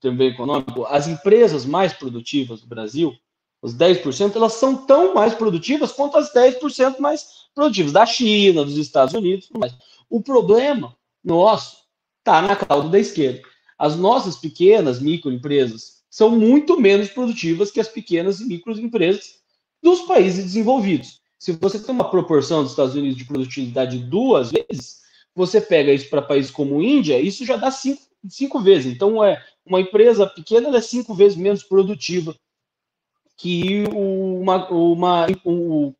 [0.01, 3.15] também econômico, as empresas mais produtivas do Brasil,
[3.61, 8.79] os 10%, elas são tão mais produtivas quanto as 10% mais produtivas da China, dos
[8.79, 9.49] Estados Unidos.
[9.57, 9.77] Mas
[10.09, 11.77] o problema nosso
[12.19, 13.43] está na cauda da esquerda.
[13.79, 19.39] As nossas pequenas microempresas são muito menos produtivas que as pequenas e microempresas
[19.83, 21.23] dos países desenvolvidos.
[21.39, 25.01] Se você tem uma proporção dos Estados Unidos de produtividade duas vezes,
[25.35, 28.93] você pega isso para países como Índia, isso já dá cinco, cinco vezes.
[28.93, 32.37] Então, é uma empresa pequena é cinco vezes menos produtiva
[33.39, 35.95] que uma, uma um,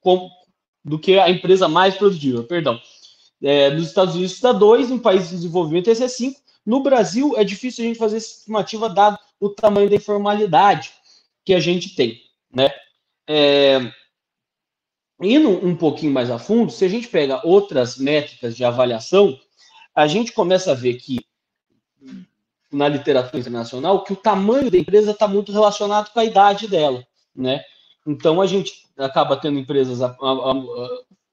[0.85, 2.79] do que a empresa mais produtiva, perdão.
[3.43, 6.39] É, nos Estados Unidos dá dois, em países de desenvolvimento esse é cinco.
[6.67, 10.93] No Brasil é difícil a gente fazer essa estimativa dado o tamanho da informalidade
[11.45, 12.23] que a gente tem,
[12.55, 12.71] né?
[13.29, 13.81] É,
[15.21, 19.37] indo um pouquinho mais a fundo, se a gente pega outras métricas de avaliação,
[19.93, 21.19] a gente começa a ver que
[22.71, 27.05] na literatura internacional que o tamanho da empresa está muito relacionado com a idade dela,
[27.35, 27.65] né?
[28.07, 30.53] Então a gente acaba tendo empresas, a, a, a,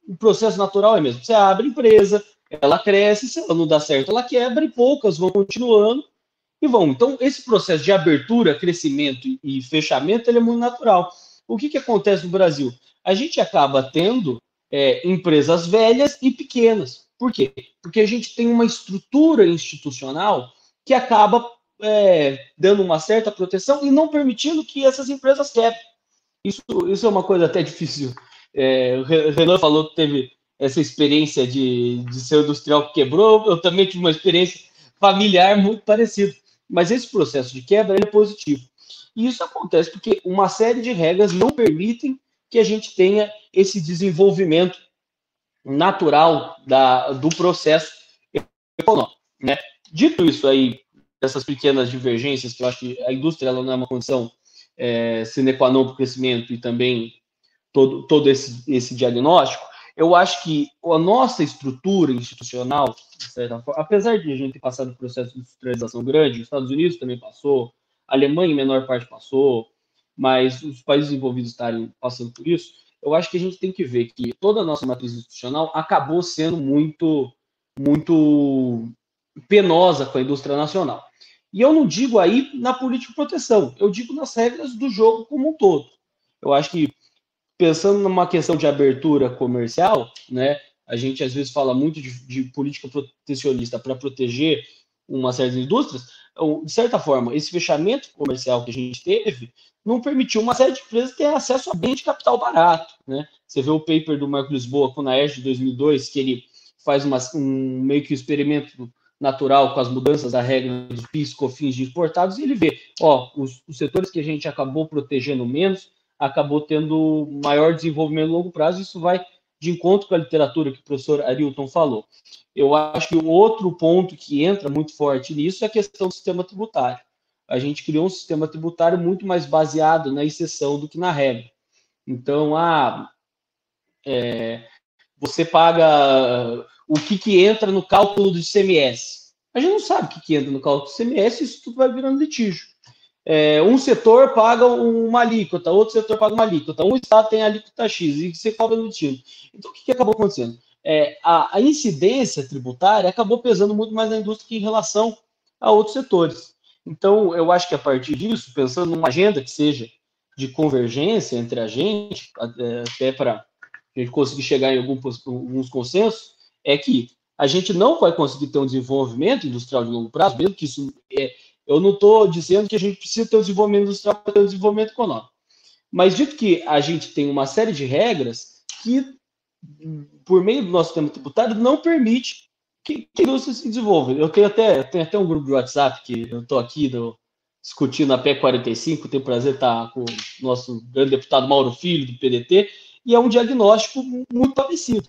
[0.08, 1.24] o processo natural é mesmo.
[1.24, 5.30] Você abre empresa, ela cresce, se ela não dá certo, ela quebra e poucas vão
[5.30, 6.04] continuando
[6.62, 6.88] e vão.
[6.88, 11.12] Então, esse processo de abertura, crescimento e fechamento, ele é muito natural.
[11.48, 12.74] O que, que acontece no Brasil?
[13.04, 14.42] A gente acaba tendo
[14.72, 17.08] é, empresas velhas e pequenas.
[17.18, 17.54] Por quê?
[17.82, 20.52] Porque a gente tem uma estrutura institucional
[20.86, 21.46] que acaba
[21.82, 25.80] é, dando uma certa proteção e não permitindo que essas empresas quebrem.
[26.46, 28.14] Isso, isso é uma coisa até difícil.
[28.54, 33.62] É, o Renan falou que teve essa experiência de, de ser industrial que quebrou, eu
[33.62, 34.60] também tive uma experiência
[35.00, 36.36] familiar muito parecida.
[36.70, 38.62] Mas esse processo de quebra é positivo.
[39.16, 43.82] E isso acontece porque uma série de regras não permitem que a gente tenha esse
[43.82, 44.80] desenvolvimento
[45.64, 47.92] natural da, do processo
[48.78, 49.18] econômico.
[49.42, 49.58] Né?
[49.92, 50.80] Dito isso aí,
[51.22, 54.32] essas pequenas divergências, que eu acho que a indústria ela não é uma condição
[54.78, 57.14] é, sine qua non para o crescimento e também
[57.74, 59.64] todo, todo esse, esse diagnóstico,
[60.00, 62.96] eu acho que a nossa estrutura institucional,
[63.36, 66.98] forma, apesar de a gente ter passado um processo de industrialização grande, os Estados Unidos
[66.98, 67.74] também passou,
[68.08, 69.68] a Alemanha em menor parte passou,
[70.16, 72.72] mas os países envolvidos estarem passando por isso,
[73.04, 76.24] eu acho que a gente tem que ver que toda a nossa matriz institucional acabou
[76.24, 77.30] sendo muito,
[77.78, 78.88] muito
[79.50, 81.04] penosa com a indústria nacional.
[81.52, 85.26] E eu não digo aí na política de proteção, eu digo nas regras do jogo
[85.26, 85.90] como um todo.
[86.42, 86.88] Eu acho que,
[87.60, 90.58] pensando numa questão de abertura comercial, né,
[90.88, 94.64] a gente às vezes fala muito de, de política protecionista para proteger
[95.08, 96.08] uma série de indústrias,
[96.64, 99.52] de certa forma, esse fechamento comercial que a gente teve
[99.86, 102.94] não permitiu uma série de empresas ter acesso a bem de capital barato.
[103.06, 103.28] Né?
[103.46, 106.44] Você vê o paper do Marco Lisboa com a Naerd de 2002, que ele
[106.84, 108.90] faz uma, um meio que um experimento
[109.20, 113.32] natural com as mudanças da regra dos PIS, COFINS de importados, e ele vê, ó,
[113.36, 118.52] os, os, setores que a gente acabou protegendo menos, acabou tendo maior desenvolvimento no longo
[118.52, 119.26] prazo, isso vai
[119.60, 122.06] de encontro com a literatura que o professor Arilton falou.
[122.56, 126.14] Eu acho que o outro ponto que entra muito forte nisso é a questão do
[126.14, 127.00] sistema tributário.
[127.48, 131.50] A gente criou um sistema tributário muito mais baseado na exceção do que na regra.
[132.06, 133.10] Então, ah,
[134.06, 134.68] é,
[135.18, 139.34] você paga o que, que entra no cálculo do ICMS.
[139.54, 141.92] A gente não sabe o que, que entra no cálculo do ICMS, isso tudo vai
[141.92, 142.68] virando litígio.
[143.32, 147.88] É, um setor paga uma alíquota, outro setor paga uma alíquota, um estado tem alíquota
[147.88, 149.20] X e você cobra no destino.
[149.54, 150.58] Então, o que, que acabou acontecendo?
[150.84, 155.16] É, a, a, incidência tributária acabou pesando muito mais na indústria que em relação
[155.62, 156.56] a outros setores.
[156.84, 159.88] Então, eu acho que a partir disso, pensando numa agenda que seja
[160.36, 163.46] de convergência entre a gente, até para
[163.96, 166.32] a gente conseguir chegar em alguns, alguns consensos,
[166.66, 170.56] é que a gente não vai conseguir ter um desenvolvimento industrial de longo prazo, mesmo
[170.56, 171.32] que isso é.
[171.70, 174.46] Eu não estou dizendo que a gente precisa ter um desenvolvimento industrial para ter um
[174.46, 175.30] desenvolvimento econômico.
[175.92, 179.06] Mas dito que a gente tem uma série de regras que,
[180.26, 182.50] por meio do nosso sistema tributário, não permite
[182.84, 184.14] que, que a indústria se desenvolva.
[184.14, 187.16] Eu tenho até, tenho até um grupo de WhatsApp que eu estou aqui no,
[187.62, 190.06] discutindo a PEC 45, tenho o prazer de estar com o
[190.42, 192.68] nosso grande deputado Mauro Filho, do PDT,
[193.06, 194.04] e é um diagnóstico
[194.34, 195.08] muito parecido.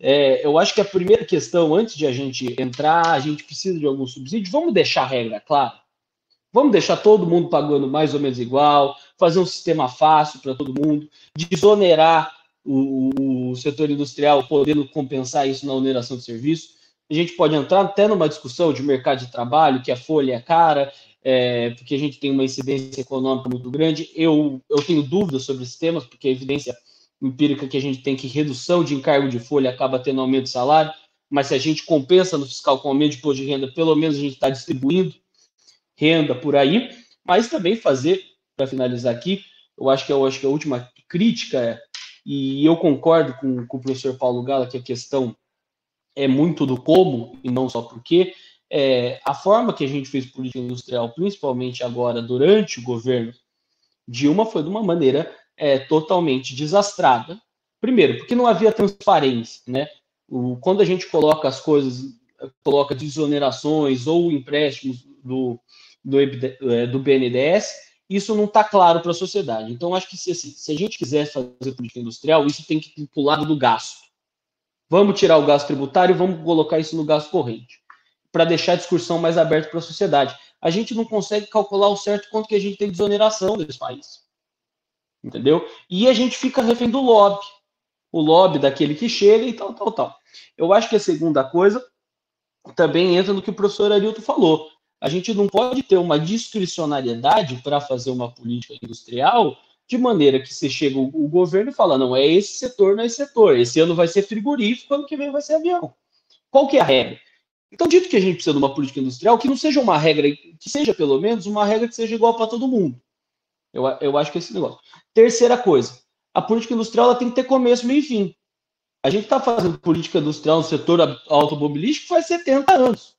[0.00, 3.78] É, eu acho que a primeira questão, antes de a gente entrar, a gente precisa
[3.78, 4.50] de algum subsídio.
[4.50, 5.81] Vamos deixar a regra clara.
[6.52, 10.74] Vamos deixar todo mundo pagando mais ou menos igual, fazer um sistema fácil para todo
[10.78, 16.74] mundo, desonerar o, o, setor industrial, podendo compensar isso na oneração de serviço.
[17.10, 20.40] A gente pode entrar até numa discussão de mercado de trabalho, que a folha é
[20.40, 20.92] cara,
[21.24, 24.10] é, porque a gente tem uma incidência econômica muito grande.
[24.14, 26.76] Eu, eu tenho dúvidas sobre esses temas, porque a evidência
[27.20, 30.50] empírica que a gente tem que redução de encargo de folha acaba tendo aumento de
[30.50, 30.92] salário,
[31.30, 34.16] mas se a gente compensa no fiscal com aumento de imposto de renda, pelo menos
[34.16, 35.14] a gente está distribuindo
[36.02, 36.90] renda por aí,
[37.24, 38.20] mas também fazer,
[38.56, 39.44] para finalizar aqui,
[39.78, 41.80] eu acho que eu acho que a última crítica é,
[42.26, 45.36] e eu concordo com, com o professor Paulo Gala que a questão
[46.16, 48.34] é muito do como e não só porque
[48.68, 53.32] é, a forma que a gente fez política industrial, principalmente agora durante o governo
[54.08, 57.40] Dilma, foi de uma maneira é, totalmente desastrada.
[57.80, 59.88] Primeiro, porque não havia transparência, né?
[60.28, 62.02] O, quando a gente coloca as coisas,
[62.64, 65.60] coloca desonerações ou empréstimos do,
[66.04, 67.72] do, é, do BNDES,
[68.08, 69.72] isso não está claro para a sociedade.
[69.72, 72.92] Então, acho que se, assim, se a gente quiser fazer política industrial, isso tem que
[73.00, 74.02] ir para o lado do gasto.
[74.88, 77.80] Vamos tirar o gasto tributário vamos colocar isso no gasto corrente,
[78.30, 80.36] para deixar a discussão mais aberta para a sociedade.
[80.60, 83.78] A gente não consegue calcular o certo quanto que a gente tem de desoneração desse
[83.78, 84.22] país
[85.22, 85.66] entendeu?
[85.88, 87.44] E a gente fica refém do lobby,
[88.10, 90.16] o lobby daquele que chega e tal, tal, tal.
[90.56, 91.84] Eu acho que a segunda coisa
[92.74, 94.68] também entra no que o professor Arilton falou.
[95.02, 100.54] A gente não pode ter uma discricionariedade para fazer uma política industrial de maneira que
[100.54, 103.58] você chega o, governo e fala, não, é esse setor, não é esse setor.
[103.58, 105.92] Esse ano vai ser frigorífico, ano que vem vai ser avião.
[106.52, 107.18] qual que é a regra?
[107.72, 110.30] Então, dito que a gente precisa de uma política industrial, que não seja uma regra,
[110.30, 112.96] que seja pelo menos uma regra que seja igual para todo mundo.
[113.72, 114.78] Eu, eu acho que é esse negócio.
[115.12, 115.98] Terceira coisa,
[116.32, 118.34] a política industrial ela tem que ter começo, meio e fim.
[119.02, 123.16] A gente está fazendo política industrial no setor automobilístico faz 70 anos.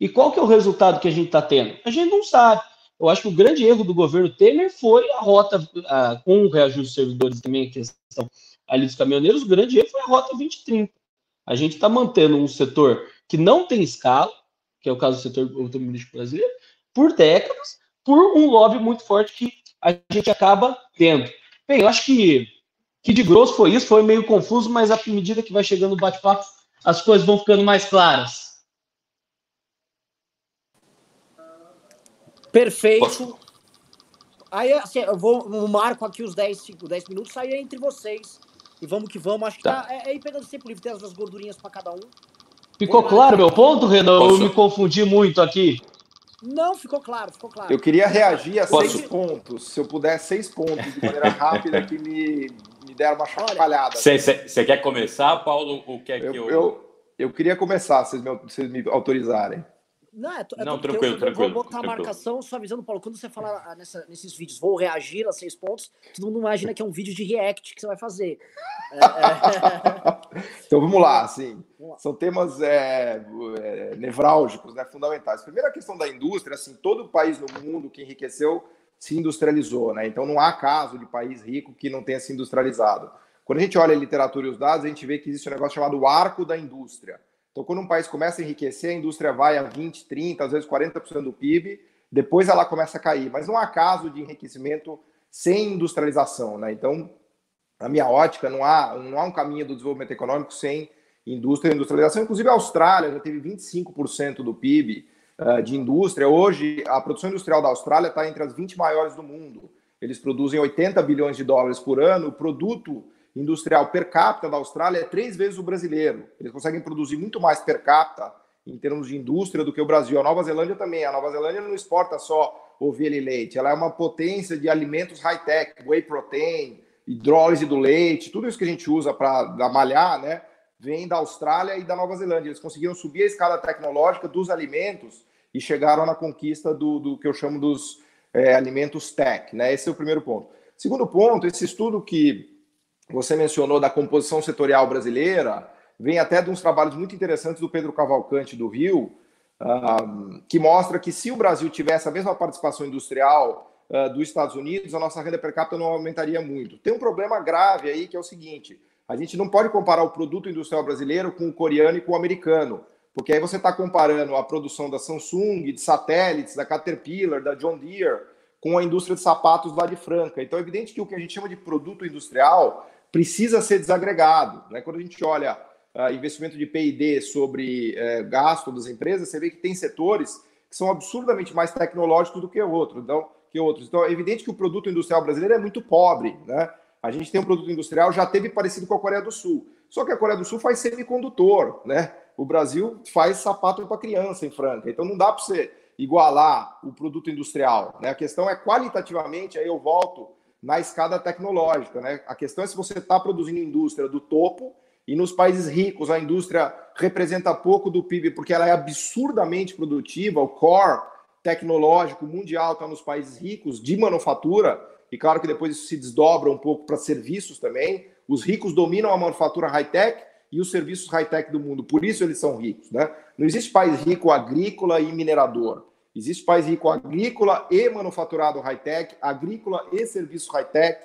[0.00, 1.76] E qual que é o resultado que a gente está tendo?
[1.84, 2.62] A gente não sabe.
[2.98, 6.50] Eu acho que o grande erro do governo Temer foi a rota, a, com o
[6.50, 8.30] reajuste dos servidores também, a questão
[8.68, 10.92] ali dos caminhoneiros, o grande erro foi a rota 2030.
[11.46, 14.32] A gente está mantendo um setor que não tem escala,
[14.80, 16.52] que é o caso do setor automobilístico brasileiro,
[16.92, 21.30] por décadas, por um lobby muito forte que a gente acaba tendo.
[21.66, 22.46] Bem, eu acho que,
[23.02, 25.96] que de grosso foi isso, foi meio confuso, mas à medida que vai chegando o
[25.96, 26.44] bate-papo,
[26.84, 28.53] as coisas vão ficando mais claras.
[32.54, 33.36] Perfeito.
[34.50, 37.78] Aí, assim, eu vou eu marco aqui os 10, 5, 10 minutos, aí é entre
[37.78, 38.38] vocês.
[38.80, 39.48] E vamos que vamos.
[39.48, 39.82] Acho que tá.
[39.82, 42.00] tá é, é ir pegando sempre livre, tem as gordurinhas para cada um.
[42.78, 44.20] Ficou claro meu ponto, Renan?
[44.20, 44.34] Posso?
[44.36, 45.80] Eu me confundi muito aqui.
[46.40, 47.72] Não, ficou claro, ficou claro.
[47.72, 48.90] Eu queria reagir a Posso?
[48.90, 49.68] seis pontos.
[49.68, 52.50] Se eu puder, seis pontos de maneira rápida que me,
[52.86, 53.96] me deram uma chacoalhada.
[53.96, 56.50] Você quer começar, Paulo, ou quer eu, que eu...
[56.50, 56.84] eu...
[57.16, 59.64] Eu queria começar, se vocês me, me autorizarem.
[60.14, 61.52] Não, é, é não tranquilo, eu, tranquilo.
[61.52, 61.92] Vou botar tranquilo.
[61.92, 65.32] a marcação só avisando, Paulo, quando você falar ah, nessa, nesses vídeos, vou reagir a
[65.32, 68.38] seis pontos, todo mundo imagina que é um vídeo de react que você vai fazer.
[68.92, 68.96] É,
[70.38, 70.42] é...
[70.66, 71.98] então vamos lá, assim, vamos lá.
[71.98, 73.24] são temas é,
[73.60, 75.42] é, nevrálgicos, né, fundamentais.
[75.42, 78.64] Primeiro a questão da indústria, assim, todo país no mundo que enriqueceu
[78.98, 80.06] se industrializou, né?
[80.06, 83.10] Então não há caso de país rico que não tenha se industrializado.
[83.44, 85.52] Quando a gente olha a literatura e os dados, a gente vê que existe um
[85.52, 87.20] negócio chamado arco da indústria.
[87.54, 90.68] Então, quando um país começa a enriquecer, a indústria vai a 20, 30, às vezes
[90.68, 91.80] 40% do PIB,
[92.10, 93.30] depois ela começa a cair.
[93.30, 94.98] Mas não há caso de enriquecimento
[95.30, 96.58] sem industrialização.
[96.58, 96.72] Né?
[96.72, 97.08] Então,
[97.80, 100.90] na minha ótica, não há, não há um caminho do desenvolvimento econômico sem
[101.24, 102.24] indústria e industrialização.
[102.24, 105.06] Inclusive, a Austrália já teve 25% do PIB
[105.38, 106.28] uh, eh, de indústria.
[106.28, 109.70] Hoje, a produção industrial da Austrália está entre as 20 maiores do mundo.
[110.00, 112.28] Eles produzem 80 bilhões de dólares por ano.
[112.28, 113.04] O produto
[113.34, 116.26] industrial per capita da Austrália é três vezes o brasileiro.
[116.38, 118.32] Eles conseguem produzir muito mais per capita
[118.66, 120.18] em termos de indústria do que o Brasil.
[120.18, 121.04] A Nova Zelândia também.
[121.04, 125.20] A Nova Zelândia não exporta só ovelha e leite, ela é uma potência de alimentos
[125.20, 130.42] high-tech, whey protein, hidrólise do leite, tudo isso que a gente usa para malhar, né?
[130.78, 132.48] Vem da Austrália e da Nova Zelândia.
[132.48, 137.28] Eles conseguiram subir a escala tecnológica dos alimentos e chegaram na conquista do, do que
[137.28, 139.72] eu chamo dos é, alimentos tech, né?
[139.72, 140.48] Esse é o primeiro ponto.
[140.76, 142.53] Segundo ponto, esse estudo que
[143.10, 147.92] você mencionou da composição setorial brasileira, vem até de uns trabalhos muito interessantes do Pedro
[147.92, 149.12] Cavalcante do Rio,
[150.48, 153.70] que mostra que se o Brasil tivesse a mesma participação industrial
[154.14, 156.78] dos Estados Unidos, a nossa renda per capita não aumentaria muito.
[156.78, 160.10] Tem um problema grave aí que é o seguinte: a gente não pode comparar o
[160.10, 162.84] produto industrial brasileiro com o coreano e com o americano,
[163.14, 167.78] porque aí você está comparando a produção da Samsung, de satélites, da Caterpillar, da John
[167.78, 168.22] Deere,
[168.60, 170.42] com a indústria de sapatos lá de Franca.
[170.42, 174.64] Então é evidente que o que a gente chama de produto industrial precisa ser desagregado.
[174.72, 174.80] Né?
[174.80, 175.56] Quando a gente olha
[175.94, 180.76] uh, investimento de P&D sobre uh, gasto das empresas, você vê que tem setores que
[180.76, 183.04] são absurdamente mais tecnológicos do que outros.
[183.04, 183.86] Então, que outros.
[183.86, 186.36] Então, é evidente que o produto industrial brasileiro é muito pobre.
[186.44, 186.68] Né?
[187.00, 189.68] A gente tem um produto industrial, já teve parecido com a Coreia do Sul.
[189.88, 191.82] Só que a Coreia do Sul faz semicondutor.
[191.84, 192.12] Né?
[192.36, 194.90] O Brasil faz sapato para criança em Franca.
[194.90, 197.96] Então, não dá para você igualar o produto industrial.
[198.02, 198.10] Né?
[198.10, 200.33] A questão é qualitativamente, aí eu volto
[200.64, 202.00] na escada tecnológica.
[202.00, 202.20] Né?
[202.26, 204.74] A questão é se você está produzindo indústria do topo
[205.06, 210.40] e nos países ricos a indústria representa pouco do PIB porque ela é absurdamente produtiva,
[210.40, 211.02] o core
[211.42, 214.80] tecnológico mundial está nos países ricos de manufatura,
[215.12, 218.06] e claro que depois isso se desdobra um pouco para serviços também.
[218.26, 222.38] Os ricos dominam a manufatura high-tech e os serviços high-tech do mundo, por isso eles
[222.38, 222.90] são ricos.
[222.90, 223.10] Né?
[223.36, 225.84] Não existe país rico agrícola e minerador.
[226.14, 231.00] Existe país rico agrícola e manufaturado high-tech, agrícola e serviços high-tech,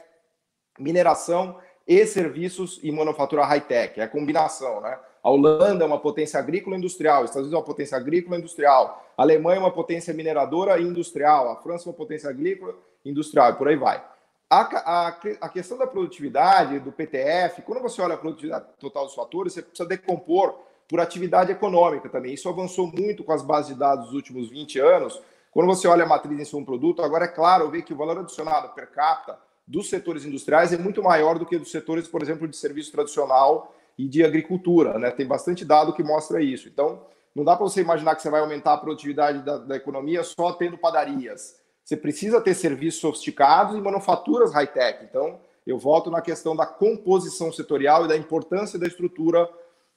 [0.78, 3.99] mineração e serviços e manufatura high-tech.
[3.99, 4.99] É a combinação, né?
[5.24, 8.36] A Holanda é uma potência agrícola e industrial, os Estados Unidos é uma potência agrícola
[8.38, 12.30] e industrial, a Alemanha é uma potência mineradora e industrial, a França é uma potência
[12.30, 14.01] agrícola e industrial, e por aí vai.
[14.49, 15.07] A, a,
[15.41, 19.62] a questão da produtividade, do PTF, quando você olha a produtividade total dos fatores, você
[19.62, 20.57] precisa decompor
[20.90, 22.34] por atividade econômica também.
[22.34, 25.22] Isso avançou muito com as bases de dados dos últimos 20 anos.
[25.52, 28.18] Quando você olha a matriz em um produto, agora é claro ver que o valor
[28.18, 29.38] adicionado per capita
[29.68, 33.74] dos setores industriais é muito maior do que dos setores, por exemplo, de serviço tradicional
[33.96, 34.98] e de agricultura.
[34.98, 35.12] Né?
[35.12, 36.68] Tem bastante dado que mostra isso.
[36.68, 40.24] Então, não dá para você imaginar que você vai aumentar a produtividade da, da economia
[40.24, 41.56] só tendo padarias.
[41.84, 45.06] Você precisa ter serviços sofisticados e manufaturas high-tech.
[45.06, 49.48] Então, eu volto na questão da composição setorial e da importância da estrutura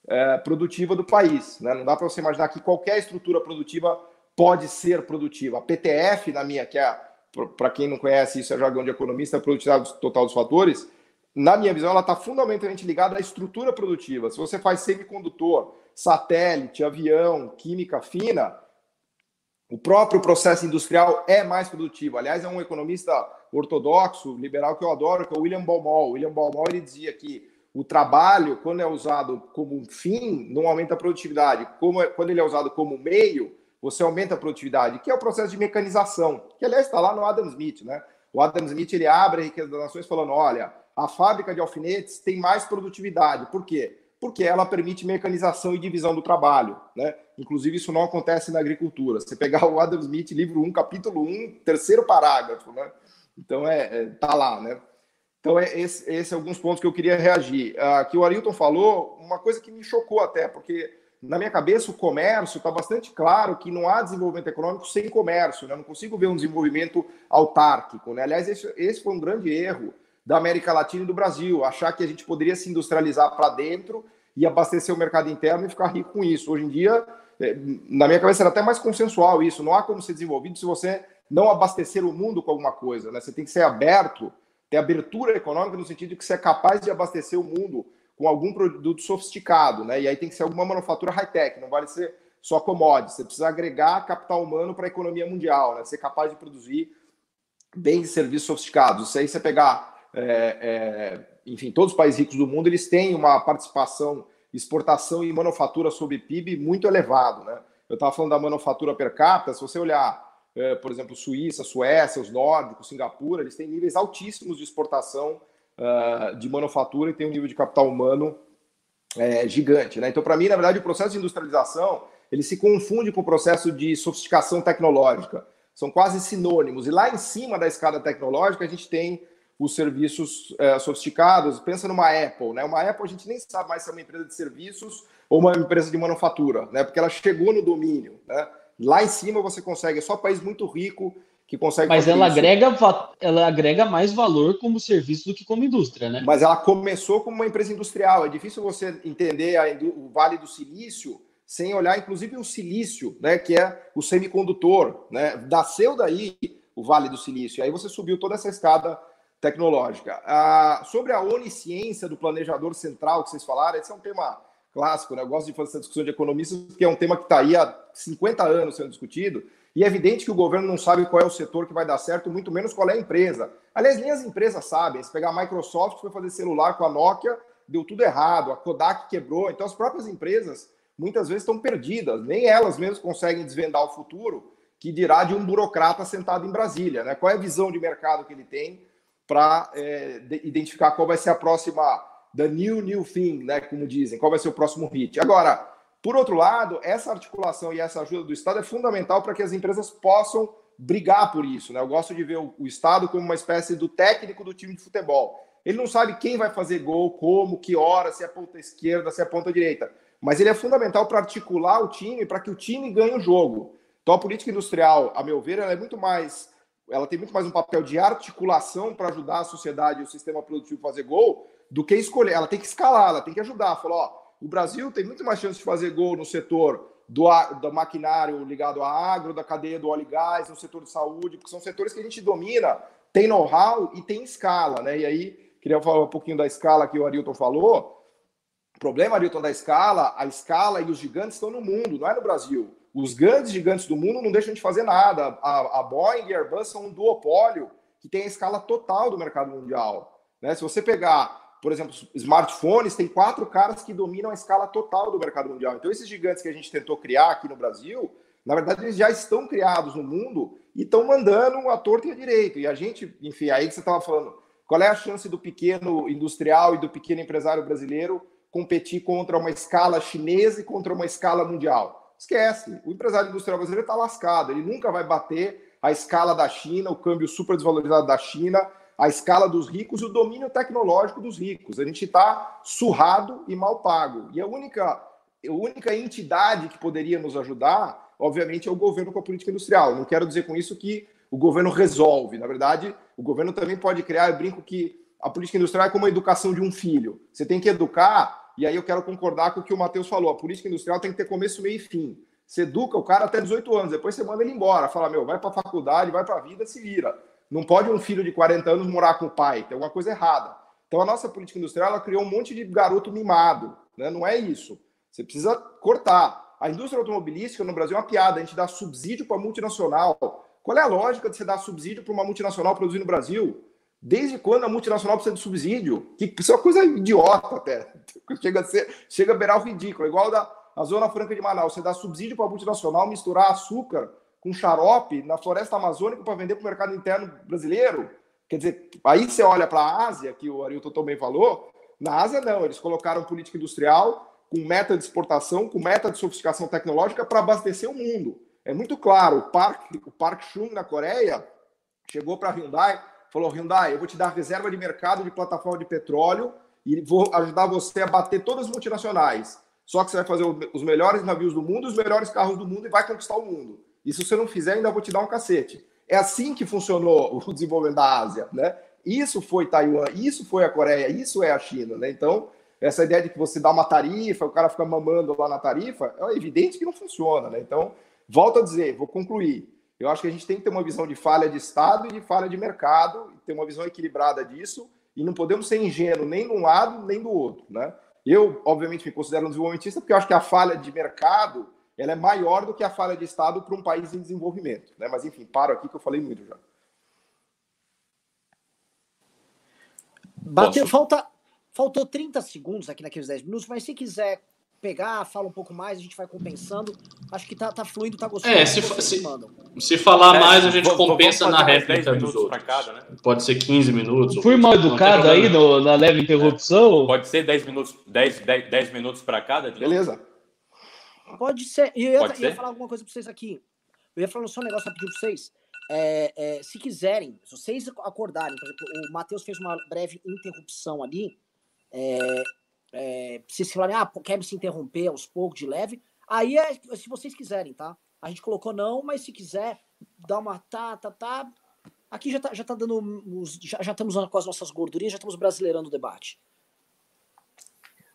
[0.08, 1.60] é, produtiva do país.
[1.60, 1.74] Né?
[1.74, 3.98] Não dá para você imaginar que qualquer estrutura produtiva
[4.36, 5.58] pode ser produtiva.
[5.58, 6.98] A PTF, na minha, que é,
[7.56, 10.88] para quem não conhece, isso é jargão de economista, produtividade total dos fatores,
[11.34, 14.30] na minha visão, ela está fundamentalmente ligada à estrutura produtiva.
[14.30, 18.54] Se você faz semicondutor, satélite, avião, química fina,
[19.70, 22.18] o próprio processo industrial é mais produtivo.
[22.18, 23.12] Aliás, é um economista
[23.50, 26.10] ortodoxo, liberal que eu adoro, que é o William Baumol.
[26.10, 30.94] William Baumol ele dizia que o trabalho, quando é usado como um fim, não aumenta
[30.94, 31.66] a produtividade.
[31.80, 35.18] Como é, quando ele é usado como meio, você aumenta a produtividade, que é o
[35.18, 38.02] processo de mecanização, que aliás está lá no Adam Smith, né?
[38.32, 42.18] O Adam Smith ele abre a riqueza das nações falando: olha, a fábrica de alfinetes
[42.18, 43.50] tem mais produtividade.
[43.50, 43.98] Por quê?
[44.20, 47.14] Porque ela permite mecanização e divisão do trabalho, né?
[47.38, 49.18] Inclusive, isso não acontece na agricultura.
[49.18, 52.92] Você pegar o Adam Smith, livro 1, capítulo 1, terceiro parágrafo, né?
[53.36, 54.78] Então, é, é tá lá, né?
[55.42, 57.74] Então, é esse, esse é alguns pontos que eu queria reagir.
[57.76, 60.88] Ah, que o Arilton falou, uma coisa que me chocou até, porque
[61.20, 65.66] na minha cabeça o comércio está bastante claro que não há desenvolvimento econômico sem comércio,
[65.66, 65.74] né?
[65.74, 68.22] Eu não consigo ver um desenvolvimento autárquico, né?
[68.22, 69.92] Aliás, esse, esse foi um grande erro
[70.24, 74.04] da América Latina e do Brasil, achar que a gente poderia se industrializar para dentro
[74.36, 76.52] e abastecer o mercado interno e ficar rico com isso.
[76.52, 77.04] Hoje em dia,
[77.40, 77.56] é,
[77.88, 81.04] na minha cabeça era até mais consensual isso, não há como ser desenvolvido se você
[81.28, 83.20] não abastecer o mundo com alguma coisa, né?
[83.20, 84.32] Você tem que ser aberto
[84.72, 87.84] ter abertura econômica no sentido de que você é capaz de abastecer o mundo
[88.16, 90.00] com algum produto sofisticado, né?
[90.00, 93.16] E aí tem que ser alguma manufatura high-tech, não vale ser só commodities.
[93.16, 95.84] Você precisa agregar capital humano para a economia mundial, né?
[95.84, 96.90] Ser capaz de produzir
[97.76, 99.10] bens e serviços sofisticados.
[99.10, 103.14] Isso aí você pegar, é, é, enfim, todos os países ricos do mundo, eles têm
[103.14, 107.60] uma participação, exportação e manufatura sobre PIB muito elevado, né?
[107.90, 110.31] Eu estava falando da manufatura per capita, se você olhar
[110.80, 115.40] por exemplo, Suíça, Suécia, os nórdicos, Singapura, eles têm níveis altíssimos de exportação
[115.78, 118.36] uh, de manufatura e tem um nível de capital humano
[119.16, 120.00] é, gigante.
[120.00, 120.08] Né?
[120.08, 123.70] Então, para mim, na verdade, o processo de industrialização ele se confunde com o processo
[123.70, 125.46] de sofisticação tecnológica.
[125.74, 126.86] São quase sinônimos.
[126.86, 129.22] E lá em cima da escada tecnológica, a gente tem
[129.58, 131.60] os serviços é, sofisticados.
[131.60, 132.64] Pensa numa Apple, né?
[132.64, 135.52] Uma Apple a gente nem sabe mais se é uma empresa de serviços ou uma
[135.52, 136.82] empresa de manufatura, né?
[136.84, 138.48] Porque ela chegou no domínio, né?
[138.78, 141.14] Lá em cima você consegue, é só país muito rico
[141.46, 141.88] que consegue.
[141.88, 142.38] Mas ela isso.
[142.38, 142.76] agrega,
[143.20, 146.22] ela agrega mais valor como serviço do que como indústria, né?
[146.24, 148.24] Mas ela começou como uma empresa industrial.
[148.24, 149.64] É difícil você entender a,
[149.96, 153.36] o Vale do Silício sem olhar, inclusive, o silício, né?
[153.36, 155.36] Que é o semicondutor, né?
[155.50, 156.38] Nasceu daí
[156.74, 157.62] o Vale do Silício.
[157.62, 158.98] Aí você subiu toda essa escada
[159.38, 160.22] tecnológica.
[160.24, 164.40] Ah, sobre a onisciência do planejador central que vocês falaram, esse é um tema
[164.72, 165.22] clássico, né?
[165.22, 167.54] Eu gosto de fazer essa discussão de economistas, porque é um tema que está aí
[167.54, 169.42] há 50 anos sendo discutido,
[169.74, 171.98] e é evidente que o governo não sabe qual é o setor que vai dar
[171.98, 173.50] certo, muito menos qual é a empresa.
[173.74, 175.02] Aliás, nem as empresas sabem.
[175.02, 179.08] Se pegar a Microsoft, foi fazer celular com a Nokia, deu tudo errado, a Kodak
[179.08, 179.50] quebrou.
[179.50, 180.68] Então, as próprias empresas
[180.98, 185.44] muitas vezes estão perdidas, nem elas mesmas conseguem desvendar o futuro, que dirá de um
[185.44, 187.02] burocrata sentado em Brasília.
[187.02, 187.14] Né?
[187.14, 188.86] Qual é a visão de mercado que ele tem
[189.26, 191.82] para é, identificar qual vai ser a próxima
[192.36, 195.20] the new new thing, né, como dizem, qual vai ser o próximo hit.
[195.20, 195.68] Agora,
[196.02, 199.52] por outro lado, essa articulação e essa ajuda do Estado é fundamental para que as
[199.52, 201.80] empresas possam brigar por isso, né?
[201.80, 204.82] Eu gosto de ver o, o Estado como uma espécie do técnico do time de
[204.82, 205.38] futebol.
[205.64, 209.22] Ele não sabe quem vai fazer gol, como, que hora, se é ponta esquerda, se
[209.22, 212.92] é ponta direita, mas ele é fundamental para articular o time, para que o time
[212.92, 213.76] ganhe o jogo.
[214.02, 216.50] Então a política industrial, a meu ver, ela é muito mais
[216.90, 220.42] ela tem muito mais um papel de articulação para ajudar a sociedade e o sistema
[220.42, 222.32] produtivo a fazer gol do que escolher.
[222.32, 223.76] Ela tem que escalar, ela tem que ajudar.
[223.76, 227.24] Falar, ó, o Brasil tem muito mais chance de fazer gol no setor do,
[227.60, 231.38] do maquinário ligado à agro, da cadeia do óleo e gás, no setor de saúde,
[231.38, 232.74] porque são setores que a gente domina,
[233.10, 234.98] tem know-how e tem escala, né?
[234.98, 235.30] E aí,
[235.62, 237.98] queria falar um pouquinho da escala que o Arilton falou.
[238.76, 242.14] O problema, Arilton, da escala, a escala e os gigantes estão no mundo, não é
[242.14, 242.76] no Brasil.
[242.94, 245.38] Os grandes gigantes do mundo não deixam de fazer nada.
[245.42, 249.16] A, a Boeing e a Airbus são um duopólio que tem a escala total do
[249.16, 250.22] mercado mundial.
[250.42, 250.54] Né?
[250.54, 255.18] Se você pegar por exemplo, smartphones, tem quatro caras que dominam a escala total do
[255.18, 255.76] mercado mundial.
[255.76, 258.10] Então, esses gigantes que a gente tentou criar aqui no Brasil,
[258.44, 262.16] na verdade, eles já estão criados no mundo e estão mandando a torta e a
[262.16, 262.58] direito.
[262.58, 264.34] E a gente, enfim, aí que você estava falando,
[264.66, 269.50] qual é a chance do pequeno industrial e do pequeno empresário brasileiro competir contra uma
[269.50, 272.12] escala chinesa e contra uma escala mundial?
[272.18, 272.82] Esquece.
[272.84, 274.50] O empresário industrial brasileiro está lascado.
[274.50, 278.68] Ele nunca vai bater a escala da China, o câmbio super desvalorizado da China
[279.02, 281.80] a escala dos ricos e o domínio tecnológico dos ricos.
[281.80, 284.30] A gente está surrado e mal pago.
[284.32, 289.18] E a única, a única entidade que poderia nos ajudar, obviamente, é o governo com
[289.18, 289.96] a política industrial.
[289.96, 292.38] Não quero dizer com isso que o governo resolve.
[292.38, 296.06] Na verdade, o governo também pode criar, eu brinco que a política industrial é como
[296.06, 297.20] a educação de um filho.
[297.32, 300.30] Você tem que educar, e aí eu quero concordar com o que o Matheus falou:
[300.30, 302.16] a política industrial tem que ter começo, meio e fim.
[302.46, 304.88] Você educa o cara até 18 anos, depois você manda ele embora.
[304.88, 307.18] Fala, meu, vai para a faculdade, vai para a vida, se vira.
[307.52, 310.56] Não pode um filho de 40 anos morar com o pai, tem alguma coisa errada.
[310.88, 313.76] Então a nossa política industrial ela criou um monte de garoto mimado.
[313.94, 314.08] Né?
[314.08, 314.80] Não é isso.
[315.10, 316.56] Você precisa cortar.
[316.58, 318.38] A indústria automobilística no Brasil é uma piada.
[318.38, 320.16] A gente dá subsídio para multinacional.
[320.62, 323.62] Qual é a lógica de você dar subsídio para uma multinacional produzir no Brasil?
[324.00, 326.14] Desde quando a multinacional precisa de subsídio?
[326.16, 327.92] Que isso é uma coisa idiota até.
[328.40, 330.08] Chega a, ser, chega a beirar o ridículo.
[330.08, 331.74] Igual da a Zona Franca de Manaus.
[331.74, 334.10] Você dá subsídio para a multinacional misturar açúcar
[334.42, 338.10] com xarope na floresta amazônica para vender para o mercado interno brasileiro.
[338.48, 342.40] Quer dizer, aí você olha para a Ásia, que o Arilton também falou, na Ásia
[342.40, 347.38] não, eles colocaram política industrial com meta de exportação, com meta de sofisticação tecnológica para
[347.38, 348.38] abastecer o mundo.
[348.64, 351.46] É muito claro, o Park, o Park Chung na Coreia
[352.10, 353.00] chegou para a Hyundai,
[353.32, 356.52] falou, Hyundai, eu vou te dar reserva de mercado de plataforma de petróleo
[356.84, 359.58] e vou ajudar você a bater todas as multinacionais.
[359.86, 362.86] Só que você vai fazer os melhores navios do mundo, os melhores carros do mundo
[362.86, 363.82] e vai conquistar o mundo.
[364.04, 365.84] E se você não fizer, ainda vou te dar um cacete.
[366.08, 368.76] É assim que funcionou o desenvolvimento da Ásia, né?
[369.04, 372.10] Isso foi Taiwan, isso foi a Coreia, isso é a China, né?
[372.10, 372.50] Então,
[372.80, 376.14] essa ideia de que você dá uma tarifa, o cara fica mamando lá na tarifa,
[376.18, 377.60] é evidente que não funciona, né?
[377.60, 377.92] Então,
[378.28, 379.68] volto a dizer, vou concluir.
[379.98, 382.12] Eu acho que a gente tem que ter uma visão de falha de Estado e
[382.12, 386.46] de falha de mercado, ter uma visão equilibrada disso, e não podemos ser ingênuos nem
[386.46, 387.94] de um lado nem do outro, né?
[388.24, 391.68] Eu, obviamente, me considero um desenvolvimentista porque eu acho que a falha de mercado
[392.02, 394.92] ela é maior do que a falha de Estado para um país em desenvolvimento.
[394.98, 395.06] Né?
[395.06, 396.56] Mas, enfim, paro aqui que eu falei muito já.
[400.36, 401.24] Bateu, falta,
[401.70, 404.42] faltou 30 segundos aqui naqueles 10 minutos, mas se quiser
[404.80, 406.92] pegar, fala um pouco mais, a gente vai compensando.
[407.30, 408.52] Acho que tá, tá fluindo, tá gostoso.
[408.52, 409.22] É, se, se,
[409.78, 412.64] se, falar é, mais, a gente vou, compensa vou na réplica dos outros.
[412.64, 413.02] Cada, né?
[413.22, 414.42] Pode ser 15 minutos.
[414.42, 417.04] Fui mal educado aí no, na leve interrupção.
[417.04, 417.06] É.
[417.06, 419.70] Pode ser 10 minutos, 10, 10, 10 minutos para cada?
[419.70, 420.31] Beleza.
[421.38, 421.92] Pode ser.
[421.96, 423.62] E eu ia, ia, falar alguma coisa para vocês aqui.
[424.14, 425.52] Eu ia falar só um negócio rapidinho para vocês.
[425.90, 431.02] É, é, se quiserem, se vocês acordarem, por exemplo, o Matheus fez uma breve interrupção
[431.02, 431.38] ali.
[431.90, 432.42] É,
[432.92, 437.08] é, se vocês falarem, ah, quer se interromper aos poucos, de leve, aí é se
[437.08, 437.96] vocês quiserem, tá?
[438.20, 439.80] A gente colocou não, mas se quiser,
[440.16, 441.52] dá uma tá, tá, tá.
[442.10, 443.02] Aqui já tá, já tá dando.
[443.60, 446.38] Já, já estamos com as nossas gordurinhas, já estamos brasileirando o debate.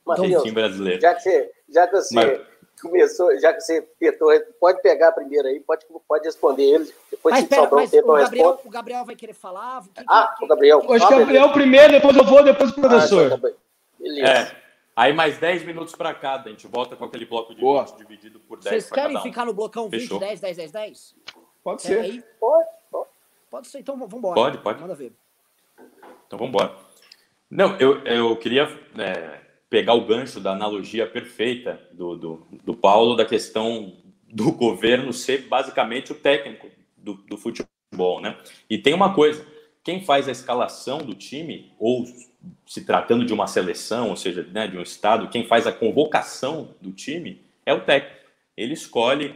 [0.07, 1.01] Matheus, então, brasileiro.
[1.01, 2.41] Já que você, já que você mas...
[2.81, 6.93] começou, já que você petou, pode pegar primeiro aí, pode, pode responder ele.
[7.11, 9.83] Depois mas, pera, mas um tempo, o, Gabriel, o Gabriel vai querer falar.
[9.83, 10.79] Que, ah, que, o Gabriel.
[10.91, 13.23] Acho que o Gabriel primeiro, depois eu vou, depois o professor.
[13.23, 13.57] Ah, então tá
[13.99, 14.27] Beleza.
[14.27, 14.67] É.
[14.95, 16.49] Aí mais 10 minutos para cada.
[16.49, 17.85] A gente volta com aquele bloco de Boa.
[17.85, 19.21] 20 dividido por 10 Vocês querem um.
[19.21, 20.19] ficar no blocão 20, Fechou.
[20.19, 21.15] 10, 10, 10, 10?
[21.63, 21.99] Pode ser.
[21.99, 22.23] Aí?
[22.39, 23.09] Pode, pode.
[23.49, 24.33] Pode ser, então vamos embora.
[24.33, 24.81] Pode, pode.
[24.81, 25.13] Manda ver.
[26.25, 26.75] Então vamos embora.
[27.49, 28.63] Não, eu, eu queria
[28.97, 29.39] é,
[29.69, 33.93] pegar o gancho da analogia perfeita do, do, do Paulo da questão
[34.31, 38.37] do governo ser basicamente o técnico do, do futebol, né?
[38.69, 39.45] E tem uma coisa,
[39.83, 42.05] quem faz a escalação do time, ou
[42.65, 46.75] se tratando de uma seleção, ou seja, né, de um estado, quem faz a convocação
[46.81, 48.17] do time é o técnico.
[48.55, 49.35] Ele escolhe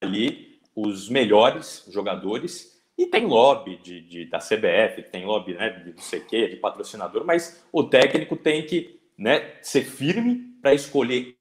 [0.00, 5.92] ali os melhores jogadores e tem lobby de, de da CBF, tem lobby né, de
[5.92, 10.72] não sei o quê, de patrocinador, mas o técnico tem que né, ser firme para
[10.72, 11.36] escolher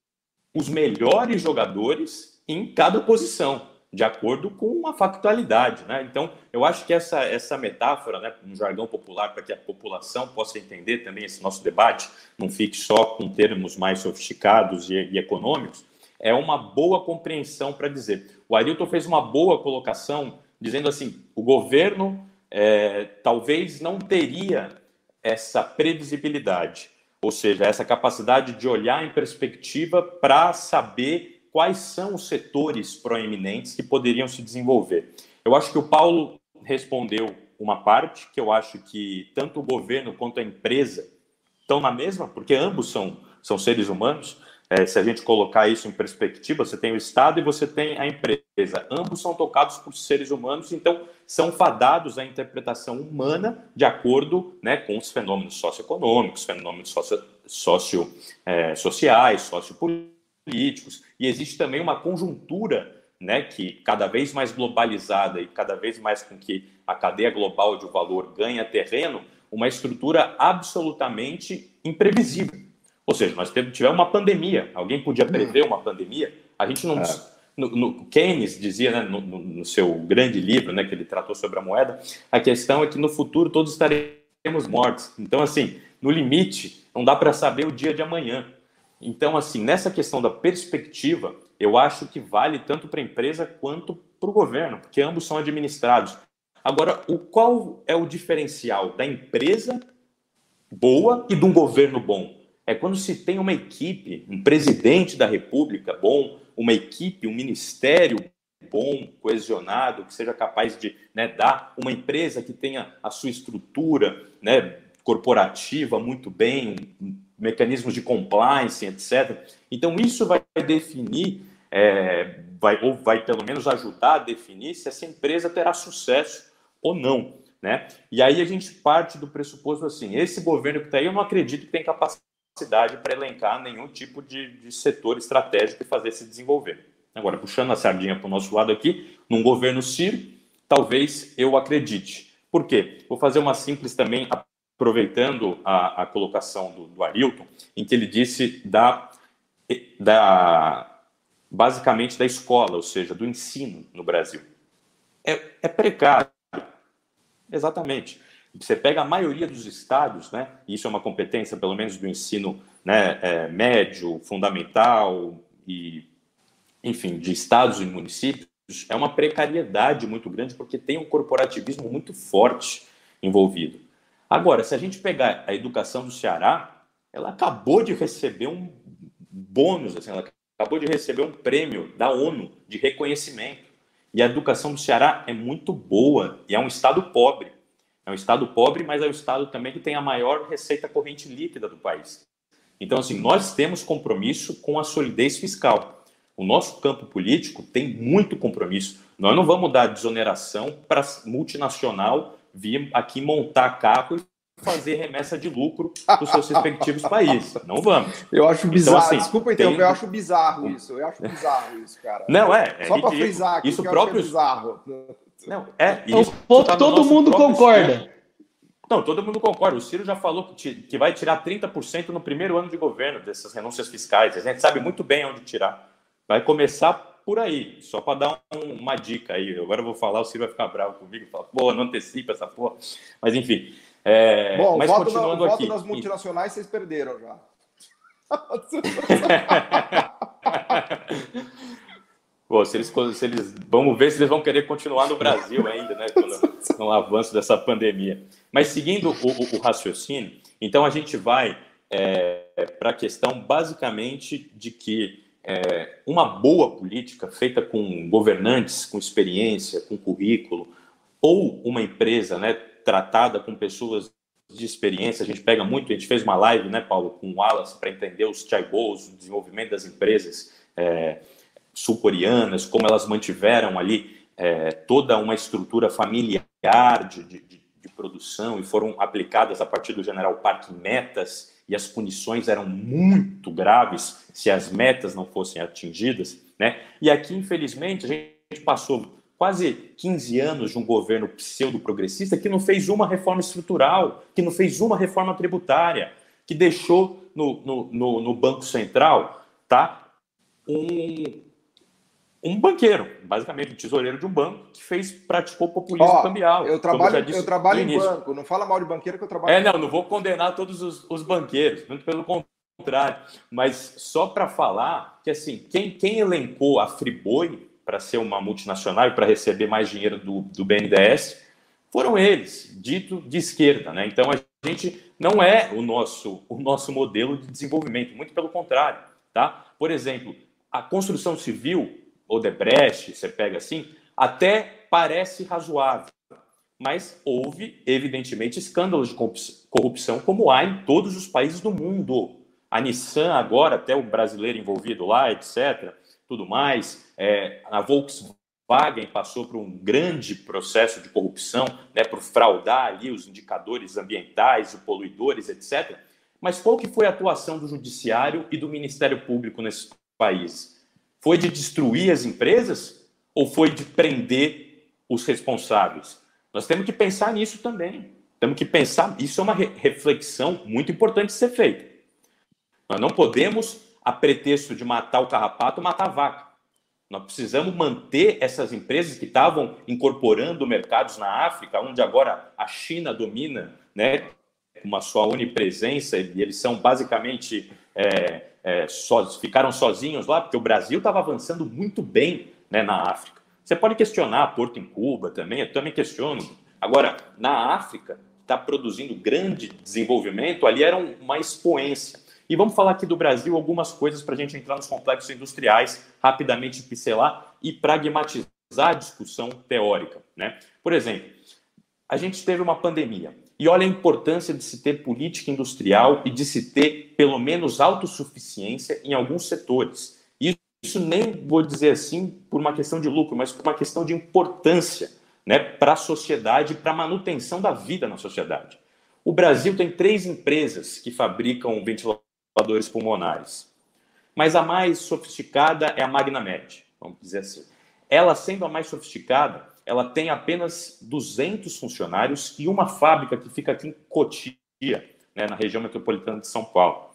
[0.54, 5.86] os melhores jogadores em cada posição de acordo com a factualidade.
[5.86, 6.04] Né?
[6.04, 10.28] Então, eu acho que essa, essa metáfora, né, um jargão popular, para que a população
[10.28, 15.18] possa entender também esse nosso debate, não fique só com termos mais sofisticados e, e
[15.18, 15.86] econômicos,
[16.20, 18.44] é uma boa compreensão para dizer.
[18.48, 24.70] O Arilton fez uma boa colocação, dizendo assim: o governo é, talvez não teria
[25.24, 26.90] essa previsibilidade,
[27.22, 33.74] ou seja, essa capacidade de olhar em perspectiva para saber quais são os setores proeminentes
[33.74, 35.16] que poderiam se desenvolver.
[35.44, 40.14] Eu acho que o Paulo respondeu uma parte, que eu acho que tanto o governo
[40.14, 41.10] quanto a empresa
[41.60, 44.42] estão na mesma, porque ambos são, são seres humanos.
[44.70, 47.98] É, se a gente colocar isso em perspectiva, você tem o Estado e você tem
[47.98, 48.86] a empresa.
[48.92, 54.78] Ambos são tocados por seres humanos, então são fadados à interpretação humana de acordo né,
[54.78, 58.14] com os fenômenos socioeconômicos, fenômenos socio, socio,
[58.46, 60.20] é, sociais, sociopolíticos
[60.50, 66.00] políticos, e existe também uma conjuntura né, que cada vez mais globalizada e cada vez
[66.00, 69.22] mais com que a cadeia global de valor ganha terreno,
[69.52, 72.69] uma estrutura absolutamente imprevisível.
[73.10, 74.70] Ou seja, nós tivemos uma pandemia.
[74.76, 75.30] Alguém podia hum.
[75.30, 76.32] prever uma pandemia?
[76.60, 77.00] A gente não.
[77.00, 77.04] É.
[77.58, 81.58] No, no, Keynes dizia né, no, no, seu grande livro, né, que ele tratou sobre
[81.58, 82.00] a moeda,
[82.32, 85.12] a questão é que no futuro todos estaremos mortos.
[85.18, 88.46] Então, assim, no limite, não dá para saber o dia de amanhã.
[89.02, 93.96] Então, assim, nessa questão da perspectiva, eu acho que vale tanto para a empresa quanto
[94.20, 96.16] para o governo, porque ambos são administrados.
[96.64, 99.80] Agora, o qual é o diferencial da empresa
[100.72, 102.39] boa e de um governo bom?
[102.70, 108.20] É quando se tem uma equipe, um presidente da República bom, uma equipe, um ministério
[108.70, 114.24] bom, coesionado, que seja capaz de né, dar uma empresa que tenha a sua estrutura
[114.40, 116.76] né, corporativa muito bem,
[117.36, 119.48] mecanismos de compliance, etc.
[119.72, 121.42] Então, isso vai definir,
[121.72, 126.52] é, vai, ou vai pelo menos ajudar a definir se essa empresa terá sucesso
[126.84, 127.34] ou não.
[127.64, 127.88] Né?
[128.12, 131.20] E aí a gente parte do pressuposto assim: esse governo que está aí, eu não
[131.20, 132.29] acredito que tem capacidade
[132.98, 136.86] para elencar nenhum tipo de, de setor estratégico e fazer se desenvolver.
[137.14, 140.18] Agora, puxando a sardinha para o nosso lado aqui, num governo Ciro,
[140.68, 142.34] talvez eu acredite.
[142.52, 143.00] Por quê?
[143.08, 144.28] Vou fazer uma simples também
[144.80, 147.46] aproveitando a, a colocação do, do, Arilton,
[147.76, 149.10] em que ele disse da,
[150.00, 151.02] da
[151.52, 154.42] basicamente da escola, ou seja, do ensino no Brasil.
[155.24, 156.32] É, é precário.
[157.52, 158.22] Exatamente.
[158.54, 160.50] Você pega a maioria dos estados, né?
[160.68, 166.06] Isso é uma competência, pelo menos, do ensino né, é, médio, fundamental e,
[166.84, 168.48] enfim, de estados e municípios.
[168.90, 172.88] É uma precariedade muito grande porque tem um corporativismo muito forte
[173.22, 173.80] envolvido.
[174.30, 178.72] Agora, se a gente pegar a educação do Ceará, ela acabou de receber um
[179.30, 180.24] bônus, assim, ela
[180.58, 183.70] acabou de receber um prêmio da ONU de reconhecimento.
[184.14, 187.52] E a educação do Ceará é muito boa e é um estado pobre.
[188.10, 191.30] É um estado pobre, mas é um estado também que tem a maior receita corrente
[191.30, 192.26] líquida do país.
[192.82, 196.04] Então, assim, nós temos compromisso com a solidez fiscal.
[196.36, 199.00] O nosso campo político tem muito compromisso.
[199.18, 204.24] Nós não vamos dar desoneração para multinacional vir aqui montar carro e
[204.64, 207.54] fazer remessa de lucro dos seus respectivos países.
[207.68, 208.26] Não vamos.
[208.32, 208.98] Eu acho então, bizarro.
[208.98, 209.80] Então, assim, Desculpa, então, tem...
[209.82, 210.98] eu acho bizarro isso.
[210.98, 212.26] Eu acho bizarro isso, cara.
[212.28, 212.76] Não, é.
[212.80, 214.20] é Só para frisar aqui, isso próprio...
[214.20, 214.80] é bizarro.
[215.50, 216.04] Não, é.
[216.06, 218.08] Então, tá todo mundo concorda.
[218.88, 219.78] Não, todo mundo concorda.
[219.78, 223.52] O Ciro já falou que, que vai tirar 30% no primeiro ano de governo dessas
[223.52, 224.38] renúncias fiscais.
[224.38, 225.92] A gente sabe muito bem onde tirar.
[226.28, 226.94] Vai começar
[227.26, 229.60] por aí, só para dar um, uma dica aí.
[229.60, 232.46] Agora eu vou falar, o Ciro vai ficar bravo comigo, fala, pô, não antecipa essa
[232.46, 232.76] porra.
[233.20, 233.74] Mas enfim.
[234.06, 235.66] É, Bom, mas voto continuando na, aqui.
[235.66, 237.36] voto nas multinacionais vocês perderam já.
[242.50, 245.94] Pô, se eles, se eles, vamos ver se eles vão querer continuar no Brasil ainda,
[245.94, 246.08] né?
[246.16, 248.24] No, no avanço dessa pandemia.
[248.52, 251.56] Mas seguindo o, o, o raciocínio, então a gente vai
[251.92, 252.46] é,
[252.80, 259.82] para a questão basicamente de que é, uma boa política feita com governantes com experiência,
[259.82, 260.70] com currículo,
[261.22, 262.54] ou uma empresa né,
[262.84, 264.12] tratada com pessoas
[264.50, 267.36] de experiência, a gente pega muito, a gente fez uma live, né, Paulo, com o
[267.36, 271.20] Wallace para entender os chaibos, o desenvolvimento das empresas é,
[271.74, 276.44] sul-coreanas, como elas mantiveram ali é, toda uma estrutura familiar
[277.10, 277.60] de, de, de,
[277.96, 283.52] produção e foram aplicadas a partir do General Park metas e as punições eram muito
[283.52, 286.80] graves se as metas não fossem atingidas, né?
[287.02, 292.60] E aqui, infelizmente, a gente passou quase 15 anos de um governo pseudo-progressista que não
[292.60, 296.14] fez uma reforma estrutural, que não fez uma reforma tributária,
[296.48, 300.12] que deixou no, no, no, no Banco Central tá,
[300.68, 301.49] um,
[302.44, 306.66] um banqueiro, basicamente um tesoureiro de um banco, que fez, praticou populismo oh, cambial.
[306.66, 309.54] Eu trabalho, eu, eu trabalho em banco, não fala mal de banqueiro que eu trabalho.
[309.54, 313.18] É, não, não vou condenar todos os, os banqueiros, muito pelo contrário.
[313.52, 319.08] Mas só para falar que assim, quem, quem elencou a Friboi para ser uma multinacional
[319.08, 321.44] e para receber mais dinheiro do, do BNDES
[321.92, 324.06] foram eles, dito de esquerda, né?
[324.06, 329.00] Então a gente não é o nosso, o nosso modelo de desenvolvimento, muito pelo contrário,
[329.34, 329.66] tá?
[329.78, 330.36] Por exemplo,
[330.72, 332.00] a construção civil
[332.30, 336.08] Odebrecht, você pega assim, até parece razoável.
[336.82, 339.16] Mas houve, evidentemente, escândalos de
[339.70, 342.40] corrupção, como há em todos os países do mundo.
[342.72, 345.94] A Nissan, agora, até o brasileiro envolvido lá, etc.,
[346.28, 347.12] tudo mais.
[347.18, 353.28] É, a Volkswagen passou por um grande processo de corrupção, né, por fraudar ali os
[353.28, 355.98] indicadores ambientais, os poluidores, etc.
[356.40, 360.79] Mas qual que foi a atuação do Judiciário e do Ministério Público nesses países?
[361.22, 363.06] Foi de destruir as empresas
[363.36, 366.20] ou foi de prender os responsáveis?
[366.54, 368.12] Nós temos que pensar nisso também.
[368.40, 371.86] Temos que pensar, isso é uma re reflexão muito importante ser feita.
[372.88, 376.48] Nós não podemos, a pretexto de matar o carrapato, matar a vaca.
[377.10, 383.14] Nós precisamos manter essas empresas que estavam incorporando mercados na África, onde agora a China
[383.14, 384.30] domina, né,
[384.84, 388.88] uma sua onipresença, e eles são basicamente é, é,
[389.40, 393.42] ficaram sozinhos lá, porque o Brasil estava avançando muito bem né, na África.
[393.64, 396.42] Você pode questionar Porto em Cuba também, eu também questiono.
[396.82, 402.20] Agora, na África, está produzindo grande desenvolvimento, ali era uma expoência.
[402.50, 406.12] E vamos falar aqui do Brasil algumas coisas para a gente entrar nos complexos industriais,
[406.22, 410.20] rapidamente pincelar e pragmatizar a discussão teórica.
[410.36, 410.58] Né?
[410.82, 411.30] Por exemplo,
[412.10, 413.38] a gente teve uma pandemia.
[413.60, 417.82] E olha a importância de se ter política industrial e de se ter, pelo menos,
[417.82, 420.18] autossuficiência em alguns setores.
[420.82, 424.14] Isso nem vou dizer assim por uma questão de lucro, mas por uma questão de
[424.14, 425.12] importância
[425.46, 428.80] né, para a sociedade, para a manutenção da vida na sociedade.
[429.26, 433.70] O Brasil tem três empresas que fabricam ventiladores pulmonares,
[434.34, 437.66] mas a mais sofisticada é a Magnamed, vamos dizer assim.
[438.10, 443.72] Ela, sendo a mais sofisticada, ela tem apenas 200 funcionários e uma fábrica que fica
[443.72, 444.56] aqui em Cotia,
[445.36, 447.10] né, na região metropolitana de São Paulo.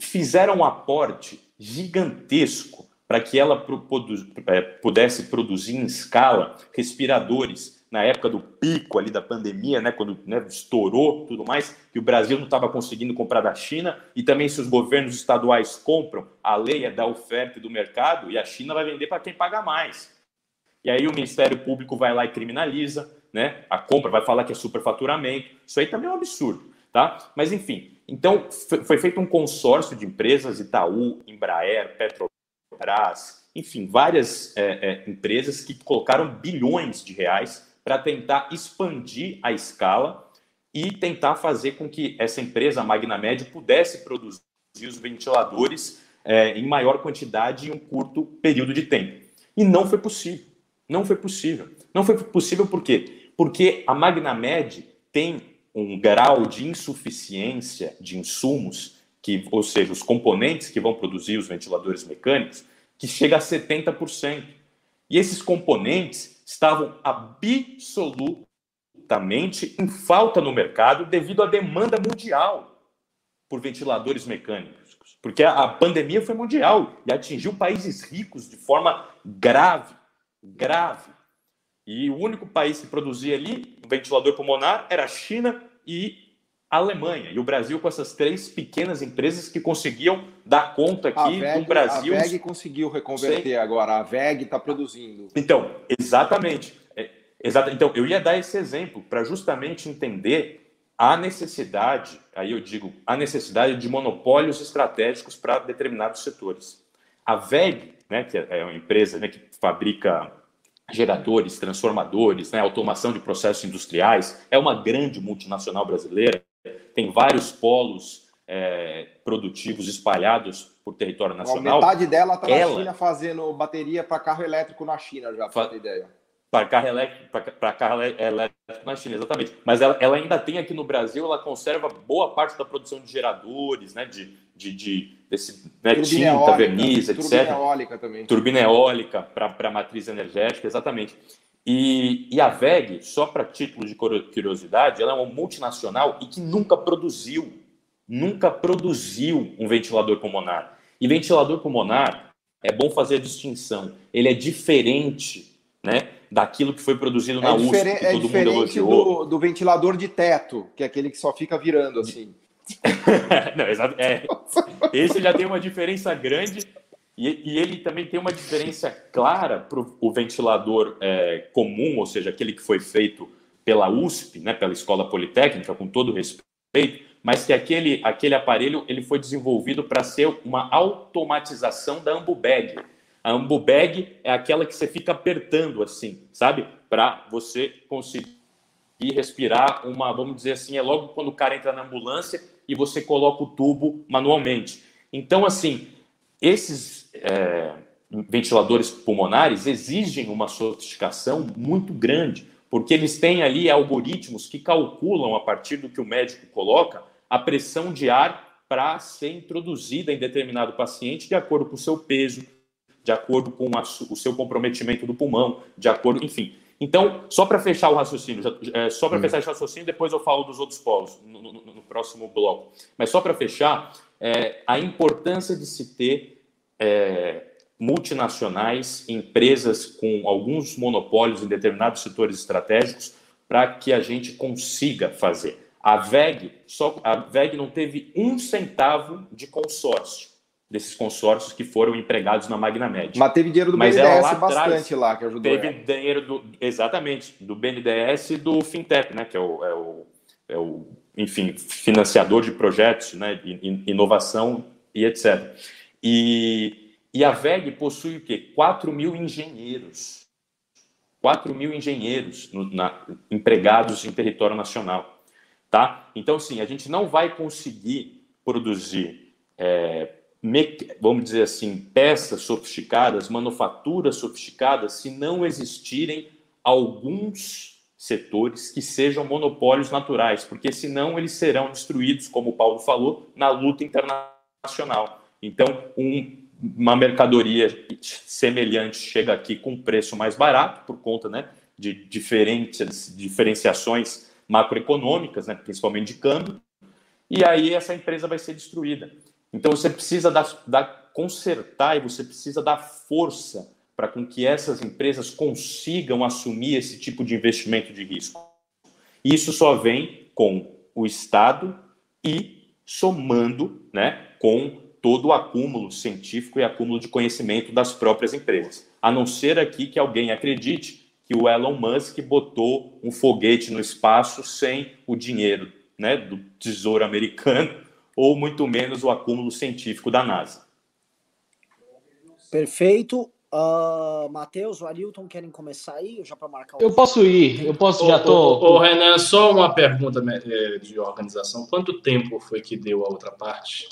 [0.00, 3.66] Fizeram um aporte gigantesco para que ela
[4.46, 10.18] é, pudesse produzir em escala respiradores na época do pico ali da pandemia, né, quando
[10.24, 14.48] né, estourou tudo mais, que o Brasil não estava conseguindo comprar da China, e também
[14.48, 18.44] se os governos estaduais compram, a lei é da oferta e do mercado, e a
[18.44, 20.13] China vai vender para quem paga mais.
[20.84, 23.64] E aí o Ministério Público vai lá e criminaliza, né?
[23.70, 25.48] A compra vai falar que é superfaturamento.
[25.66, 27.32] Isso aí também é um absurdo, tá?
[27.34, 35.04] Mas enfim, então foi feito um consórcio de empresas, Itaú, Embraer, Petrobras, enfim, várias é,
[35.06, 40.28] é, empresas que colocaram bilhões de reais para tentar expandir a escala
[40.72, 44.40] e tentar fazer com que essa empresa, a Magnamed, pudesse produzir
[44.76, 49.24] os ventiladores é, em maior quantidade em um curto período de tempo.
[49.56, 50.53] E não foi possível.
[50.88, 51.68] Não foi possível.
[51.94, 53.30] Não foi possível por quê?
[53.36, 55.42] Porque a Magnamed tem
[55.74, 61.48] um grau de insuficiência de insumos, que, ou seja, os componentes que vão produzir os
[61.48, 62.64] ventiladores mecânicos,
[62.98, 64.44] que chega a 70%.
[65.10, 72.80] E esses componentes estavam absolutamente em falta no mercado devido à demanda mundial
[73.48, 74.96] por ventiladores mecânicos.
[75.20, 79.94] Porque a pandemia foi mundial e atingiu países ricos de forma grave
[80.44, 81.10] grave.
[81.86, 86.24] E o único país que produzia ali um ventilador pulmonar era a China e
[86.70, 87.30] a Alemanha.
[87.30, 91.64] E o Brasil com essas três pequenas empresas que conseguiam dar conta aqui VEG, no
[91.66, 92.16] Brasil.
[92.16, 93.56] A VEG conseguiu reconverter Sei.
[93.56, 95.28] agora, a VEG está produzindo.
[95.36, 96.80] Então, exatamente.
[96.96, 97.10] É,
[97.42, 100.64] exata, então, eu ia dar esse exemplo para justamente entender
[100.96, 106.82] a necessidade, aí eu digo, a necessidade de monopólios estratégicos para determinados setores.
[107.26, 110.30] A VEG, né, que é uma empresa né, que fabrica
[110.92, 116.44] geradores, transformadores, né, automação de processos industriais, é uma grande multinacional brasileira,
[116.94, 121.78] tem vários polos é, produtivos espalhados por território nacional.
[121.78, 125.68] A metade dela está na China fazendo bateria para carro elétrico na China, já para
[125.68, 126.08] ter ideia
[126.54, 128.53] para carro elétrico, para carro elétrico
[128.84, 129.52] na China, exatamente.
[129.64, 133.10] Mas ela, ela, ainda tem aqui no Brasil, ela conserva boa parte da produção de
[133.10, 137.20] geradores, né, de, de, de desse né, tinta, eólica, verniz, etc.
[137.20, 138.26] Turbina eólica também.
[138.26, 141.14] Turbina eólica para matriz energética, exatamente.
[141.66, 146.40] E, e a VEG, só para título de curiosidade, ela é uma multinacional e que
[146.40, 147.52] nunca produziu,
[148.08, 150.78] nunca produziu um ventilador pulmonar.
[151.00, 152.32] E ventilador pulmonar,
[152.62, 155.53] é bom fazer a distinção, ele é diferente
[156.34, 159.18] daquilo que foi produzido na é USP, que é todo mundo elogiou.
[159.20, 162.34] Do, do ventilador de teto, que é aquele que só fica virando assim.
[163.56, 163.64] Não,
[163.96, 164.26] é.
[164.92, 166.66] Esse já tem uma diferença grande
[167.16, 172.30] e, e, ele também tem uma diferença clara para o ventilador é, comum, ou seja,
[172.30, 173.28] aquele que foi feito
[173.64, 179.02] pela USP, né, pela Escola Politécnica, com todo respeito, mas que aquele, aquele aparelho ele
[179.02, 182.74] foi desenvolvido para ser uma automatização da Ambubag,
[183.24, 186.66] a ambubag é aquela que você fica apertando assim, sabe?
[186.90, 188.36] Para você conseguir
[189.14, 193.00] respirar uma, vamos dizer assim, é logo quando o cara entra na ambulância e você
[193.00, 194.82] coloca o tubo manualmente.
[195.10, 195.88] Então, assim,
[196.38, 197.72] esses é,
[198.28, 205.40] ventiladores pulmonares exigem uma sofisticação muito grande, porque eles têm ali algoritmos que calculam, a
[205.40, 210.74] partir do que o médico coloca, a pressão de ar para ser introduzida em determinado
[210.74, 212.44] paciente de acordo com o seu peso,
[213.04, 216.54] de acordo com a, o seu comprometimento do pulmão, de acordo, enfim.
[216.80, 219.20] Então, só para fechar o raciocínio, já, é, só para hum.
[219.20, 222.72] fechar esse raciocínio, depois eu falo dos outros polos no, no, no próximo bloco.
[222.96, 226.42] Mas só para fechar, é, a importância de se ter
[226.78, 227.44] é,
[227.78, 233.14] multinacionais, empresas com alguns monopólios em determinados setores estratégicos,
[233.46, 235.70] para que a gente consiga fazer.
[235.78, 240.33] A VEG, só, a VEG não teve um centavo de consórcio
[240.74, 243.16] desses consórcios que foram empregados na Magnamed.
[243.16, 245.42] Mas teve dinheiro do Mas BNDES lá bastante lá que ajudou.
[245.42, 245.78] Teve ela.
[245.78, 250.06] dinheiro do exatamente do BNDES e do FinTech, né, que é o, é o,
[250.48, 250.84] é o
[251.16, 253.40] enfim financiador de projetos, né,
[253.86, 255.54] inovação e etc.
[256.02, 258.50] E, e a VEG possui o quê?
[258.56, 260.26] 4 mil engenheiros.
[261.22, 265.22] 4 mil engenheiros no, na, empregados em território nacional.
[265.70, 266.10] Tá?
[266.16, 270.12] Então, sim, a gente não vai conseguir produzir, é,
[271.00, 276.28] vamos dizer assim, peças sofisticadas, manufaturas sofisticadas, se não existirem
[276.62, 283.30] alguns setores que sejam monopólios naturais, porque senão eles serão destruídos, como o Paulo falou,
[283.34, 285.24] na luta internacional.
[285.40, 285.66] Então,
[285.96, 286.36] um,
[286.76, 291.48] uma mercadoria semelhante chega aqui com um preço mais barato, por conta né,
[291.78, 296.60] de diferentes diferenciações macroeconômicas, né, principalmente de câmbio,
[297.30, 299.10] e aí essa empresa vai ser destruída.
[299.54, 304.82] Então você precisa dar, dar consertar e você precisa dar força para com que essas
[304.82, 308.44] empresas consigam assumir esse tipo de investimento de risco.
[309.24, 311.78] Isso só vem com o Estado
[312.24, 318.90] e somando né, com todo o acúmulo científico e acúmulo de conhecimento das próprias empresas.
[319.00, 323.78] A não ser aqui que alguém acredite que o Elon Musk botou um foguete no
[323.78, 327.83] espaço sem o dinheiro né, do Tesouro Americano,
[328.16, 330.66] ou muito menos o acúmulo científico da NASA.
[332.50, 333.30] Perfeito.
[333.52, 336.20] Uh, Matheus, o Arilton querem começar aí?
[336.24, 336.82] Já para marcar o...
[336.82, 338.58] Eu posso ir, eu posso, já tô.
[338.58, 341.64] Ô, Renan, só uma pergunta é, de organização.
[341.66, 343.88] Quanto tempo foi que deu a outra parte?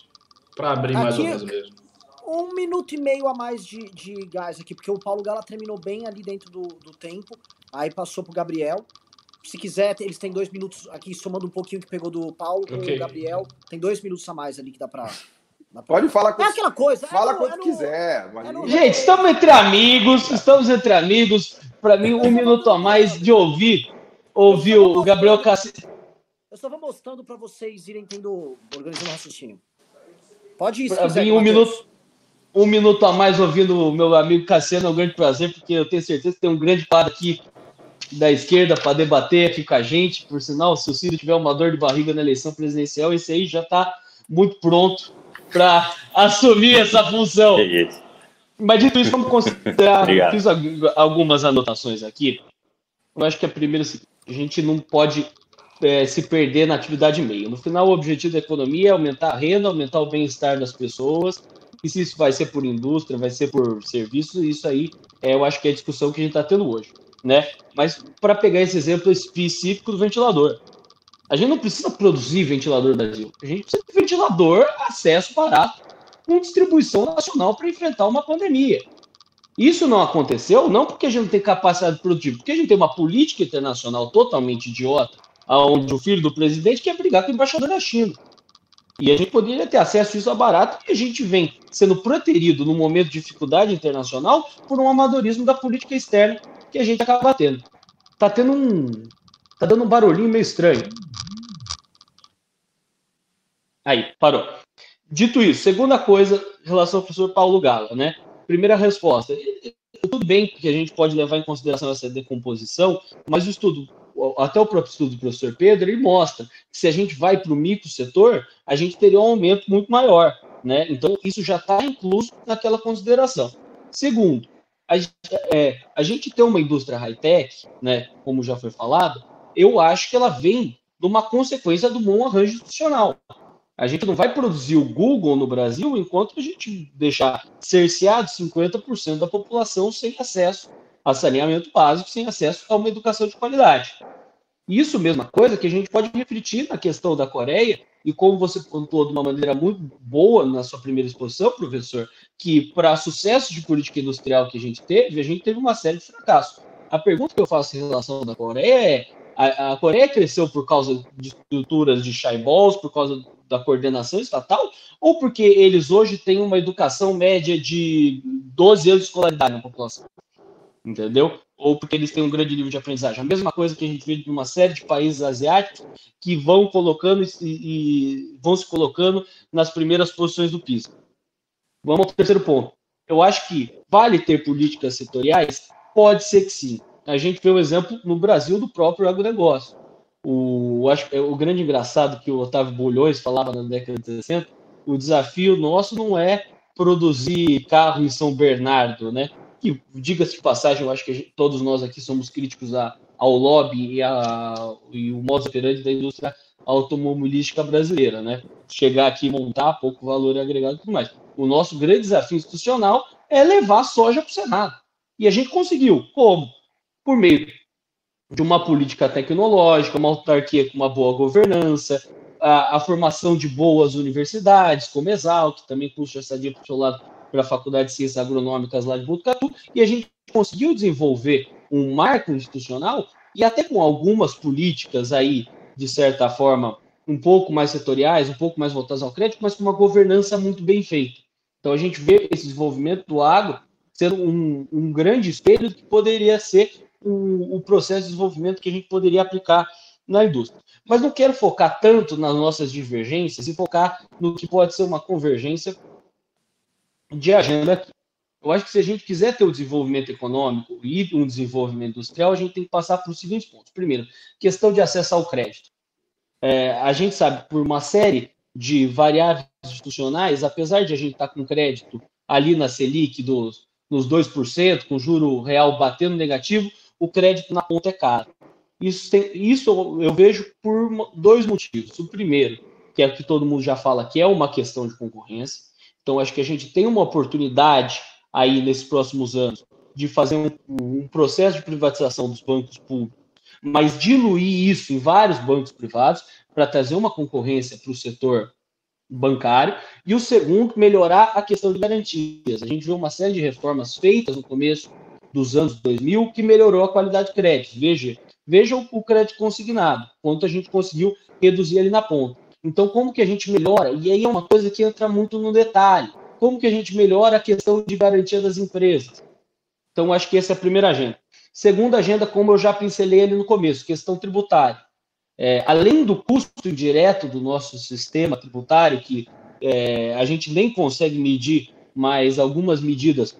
[0.56, 1.82] Para abrir mais Aqui, ou menos mesmo
[2.26, 5.78] um minuto e meio a mais de, de gás aqui, porque o Paulo Gala terminou
[5.78, 7.36] bem ali dentro do, do tempo.
[7.72, 8.84] Aí passou pro Gabriel.
[9.44, 12.76] Se quiser, eles têm dois minutos aqui, somando um pouquinho que pegou do Paulo com
[12.76, 12.96] okay.
[12.96, 13.46] o Gabriel.
[13.68, 15.10] Tem dois minutos a mais ali que dá pra.
[15.70, 15.96] Dá pra...
[15.96, 17.06] Pode falar com É aquela coisa.
[17.06, 18.30] Fala é quanto é no, quiser.
[18.32, 18.68] É no...
[18.68, 21.58] Gente, estamos entre amigos, estamos entre amigos.
[21.80, 23.92] Para mim, um minuto a mais de ouvir,
[24.32, 25.72] ouvir o Gabriel Cassi.
[26.48, 29.60] Eu só vou mostrando para vocês irem tendo, organizando o raciocínio.
[30.56, 31.86] Pode ir, se quiser, mim, um minuto,
[32.54, 35.88] um minuto a mais ouvindo o meu amigo Cassiano é um grande prazer, porque eu
[35.88, 37.40] tenho certeza que tem um grande par aqui
[38.12, 40.26] da esquerda para debater aqui com a gente.
[40.26, 43.46] Por sinal, se o Ciro tiver uma dor de barriga na eleição presidencial, esse aí
[43.46, 43.92] já está
[44.28, 45.12] muito pronto
[45.52, 47.58] para assumir essa função.
[47.58, 47.88] É
[48.58, 50.06] Mas dito isso, vamos considerar.
[50.30, 50.46] fiz
[50.96, 52.40] algumas anotações aqui.
[53.16, 53.86] Eu acho que a primeira,
[54.26, 55.26] a gente não pode
[55.82, 57.50] é, se perder na atividade meio.
[57.50, 61.42] No final, o objetivo da economia é aumentar a renda, aumentar o bem-estar das pessoas
[61.82, 64.88] e se isso vai ser por indústria, vai ser por serviços, isso aí
[65.20, 66.92] é, eu acho que é a discussão que a gente está tendo hoje.
[67.22, 67.48] Né?
[67.74, 70.60] Mas para pegar esse exemplo específico do ventilador,
[71.30, 75.82] a gente não precisa produzir ventilador Brasil, a gente precisa de ventilador acesso barato
[76.26, 78.80] com distribuição nacional para enfrentar uma pandemia.
[79.56, 82.76] Isso não aconteceu não porque a gente não tem capacidade produtiva, porque a gente tem
[82.76, 85.16] uma política internacional totalmente idiota,
[85.46, 88.14] onde o filho do presidente quer brigar com o embaixador da China.
[89.00, 91.96] E a gente poderia ter acesso a isso a barato, porque a gente vem sendo
[91.96, 96.40] preterido no momento de dificuldade internacional por um amadorismo da política externa
[96.72, 97.62] que a gente acaba tendo.
[98.18, 98.86] Tá tendo um.
[99.60, 100.82] Tá dando um barulhinho meio estranho.
[103.84, 104.48] Aí, parou.
[105.10, 108.14] Dito isso, segunda coisa, em relação ao professor Paulo Gala, né?
[108.46, 109.36] Primeira resposta.
[110.10, 113.86] Tudo bem que a gente pode levar em consideração essa decomposição, mas o estudo
[114.38, 117.52] até o próprio estudo do professor Pedro, ele mostra que se a gente vai para
[117.52, 120.34] o micro setor, a gente teria um aumento muito maior.
[120.62, 120.86] Né?
[120.90, 123.52] Então, isso já está incluso naquela consideração.
[123.90, 124.48] Segundo,
[124.92, 129.22] a, é, a gente tem uma indústria high-tech, né, como já foi falado,
[129.56, 133.16] eu acho que ela vem de uma consequência do bom arranjo institucional.
[133.76, 139.18] A gente não vai produzir o Google no Brasil enquanto a gente deixar cerceado 50%
[139.18, 140.70] da população sem acesso
[141.04, 143.92] a saneamento básico sem acesso a uma educação de qualidade.
[144.68, 148.62] Isso mesma coisa que a gente pode refletir na questão da Coreia, e como você
[148.62, 152.08] contou de uma maneira muito boa na sua primeira exposição, professor,
[152.42, 155.98] que para sucesso de política industrial que a gente teve, a gente teve uma série
[155.98, 156.60] de fracassos.
[156.90, 160.66] A pergunta que eu faço em relação da Coreia é: a, a Coreia cresceu por
[160.66, 166.40] causa de estruturas de balls, por causa da coordenação estatal, ou porque eles hoje têm
[166.40, 170.04] uma educação média de 12 anos de escolaridade na população?
[170.84, 171.38] entendeu?
[171.56, 173.20] Ou porque eles têm um grande nível de aprendizagem.
[173.20, 175.86] A mesma coisa que a gente vê em uma série de países asiáticos
[176.20, 180.90] que vão colocando e, e vão se colocando nas primeiras posições do PISA.
[181.84, 182.72] Vamos ao terceiro ponto.
[183.08, 185.68] Eu acho que vale ter políticas setoriais?
[185.94, 186.80] Pode ser que sim.
[187.06, 189.76] A gente vê o exemplo no Brasil do próprio agronegócio.
[190.24, 194.46] O, acho, o grande engraçado que o Otávio Bolhões falava na década de 60,
[194.86, 196.46] o desafio nosso não é
[196.76, 199.28] produzir carro em São Bernardo, né?
[199.60, 203.36] Que, diga-se de passagem, eu acho que gente, todos nós aqui somos críticos a, ao
[203.36, 206.34] lobby e, a, e o modo operante da indústria
[206.66, 208.42] automobilística brasileira, né?
[208.68, 211.10] Chegar aqui montar pouco valor agregado e tudo mais.
[211.36, 214.74] O nosso grande desafio institucional é levar soja para o Senado.
[215.18, 216.04] E a gente conseguiu.
[216.14, 216.48] Como?
[217.04, 217.46] Por meio
[218.30, 222.02] de uma política tecnológica, uma autarquia com uma boa governança,
[222.40, 226.76] a, a formação de boas universidades, como Exalc, também puxa essa dia para o seu
[226.76, 231.48] lado para a Faculdade de Ciências Agronômicas lá de Botucatu, e a gente conseguiu desenvolver
[231.70, 237.70] um marco institucional e até com algumas políticas aí, de certa forma, um pouco mais
[237.70, 241.20] setoriais, um pouco mais voltadas ao crédito, mas com uma governança muito bem feita.
[241.60, 243.60] Então a gente vê esse desenvolvimento do agro
[243.92, 248.72] sendo um, um grande espelho que poderia ser o, o processo de desenvolvimento que a
[248.72, 249.68] gente poderia aplicar
[250.06, 250.60] na indústria.
[250.88, 254.98] Mas não quero focar tanto nas nossas divergências e focar no que pode ser uma
[254.98, 255.76] convergência
[257.10, 257.90] de agenda aqui.
[258.42, 262.32] Eu acho que se a gente quiser ter o desenvolvimento econômico e um desenvolvimento industrial,
[262.32, 263.72] a gente tem que passar por os seguintes pontos.
[263.72, 264.06] Primeiro,
[264.40, 265.70] questão de acesso ao crédito.
[266.40, 271.28] É, a gente sabe, por uma série de variáveis institucionais, apesar de a gente estar
[271.28, 277.54] com crédito ali na Selic dos, nos 2%, com juro real batendo negativo, o crédito
[277.54, 278.34] na ponta é caro.
[278.80, 281.96] Isso, tem, isso eu vejo por dois motivos.
[282.00, 282.58] O primeiro,
[282.94, 285.62] que é o que todo mundo já fala, que é uma questão de concorrência.
[286.02, 288.00] Então, acho que a gente tem uma oportunidade
[288.32, 289.64] aí nesses próximos anos
[289.94, 293.18] de fazer um, um processo de privatização dos bancos públicos,
[293.62, 298.52] mas diluir isso em vários bancos privados para trazer uma concorrência para o setor
[299.08, 299.74] bancário.
[300.06, 302.62] E o segundo, melhorar a questão de garantias.
[302.62, 304.90] A gente viu uma série de reformas feitas no começo
[305.32, 307.78] dos anos 2000 que melhorou a qualidade de crédito.
[307.78, 312.36] Veja, veja o, crédito consignado, quanto a gente conseguiu reduzir ali na ponta.
[312.64, 313.90] Então, como que a gente melhora?
[313.90, 316.12] E aí é uma coisa que entra muito no detalhe.
[316.42, 319.22] Como que a gente melhora a questão de garantia das empresas?
[319.92, 321.16] Então, acho que essa é a primeira agenda.
[321.52, 324.82] Segunda agenda, como eu já pincelei ali no começo, questão tributária.
[325.38, 329.28] É, além do custo direto do nosso sistema tributário, que
[329.60, 333.38] é, a gente nem consegue medir, mas algumas medidas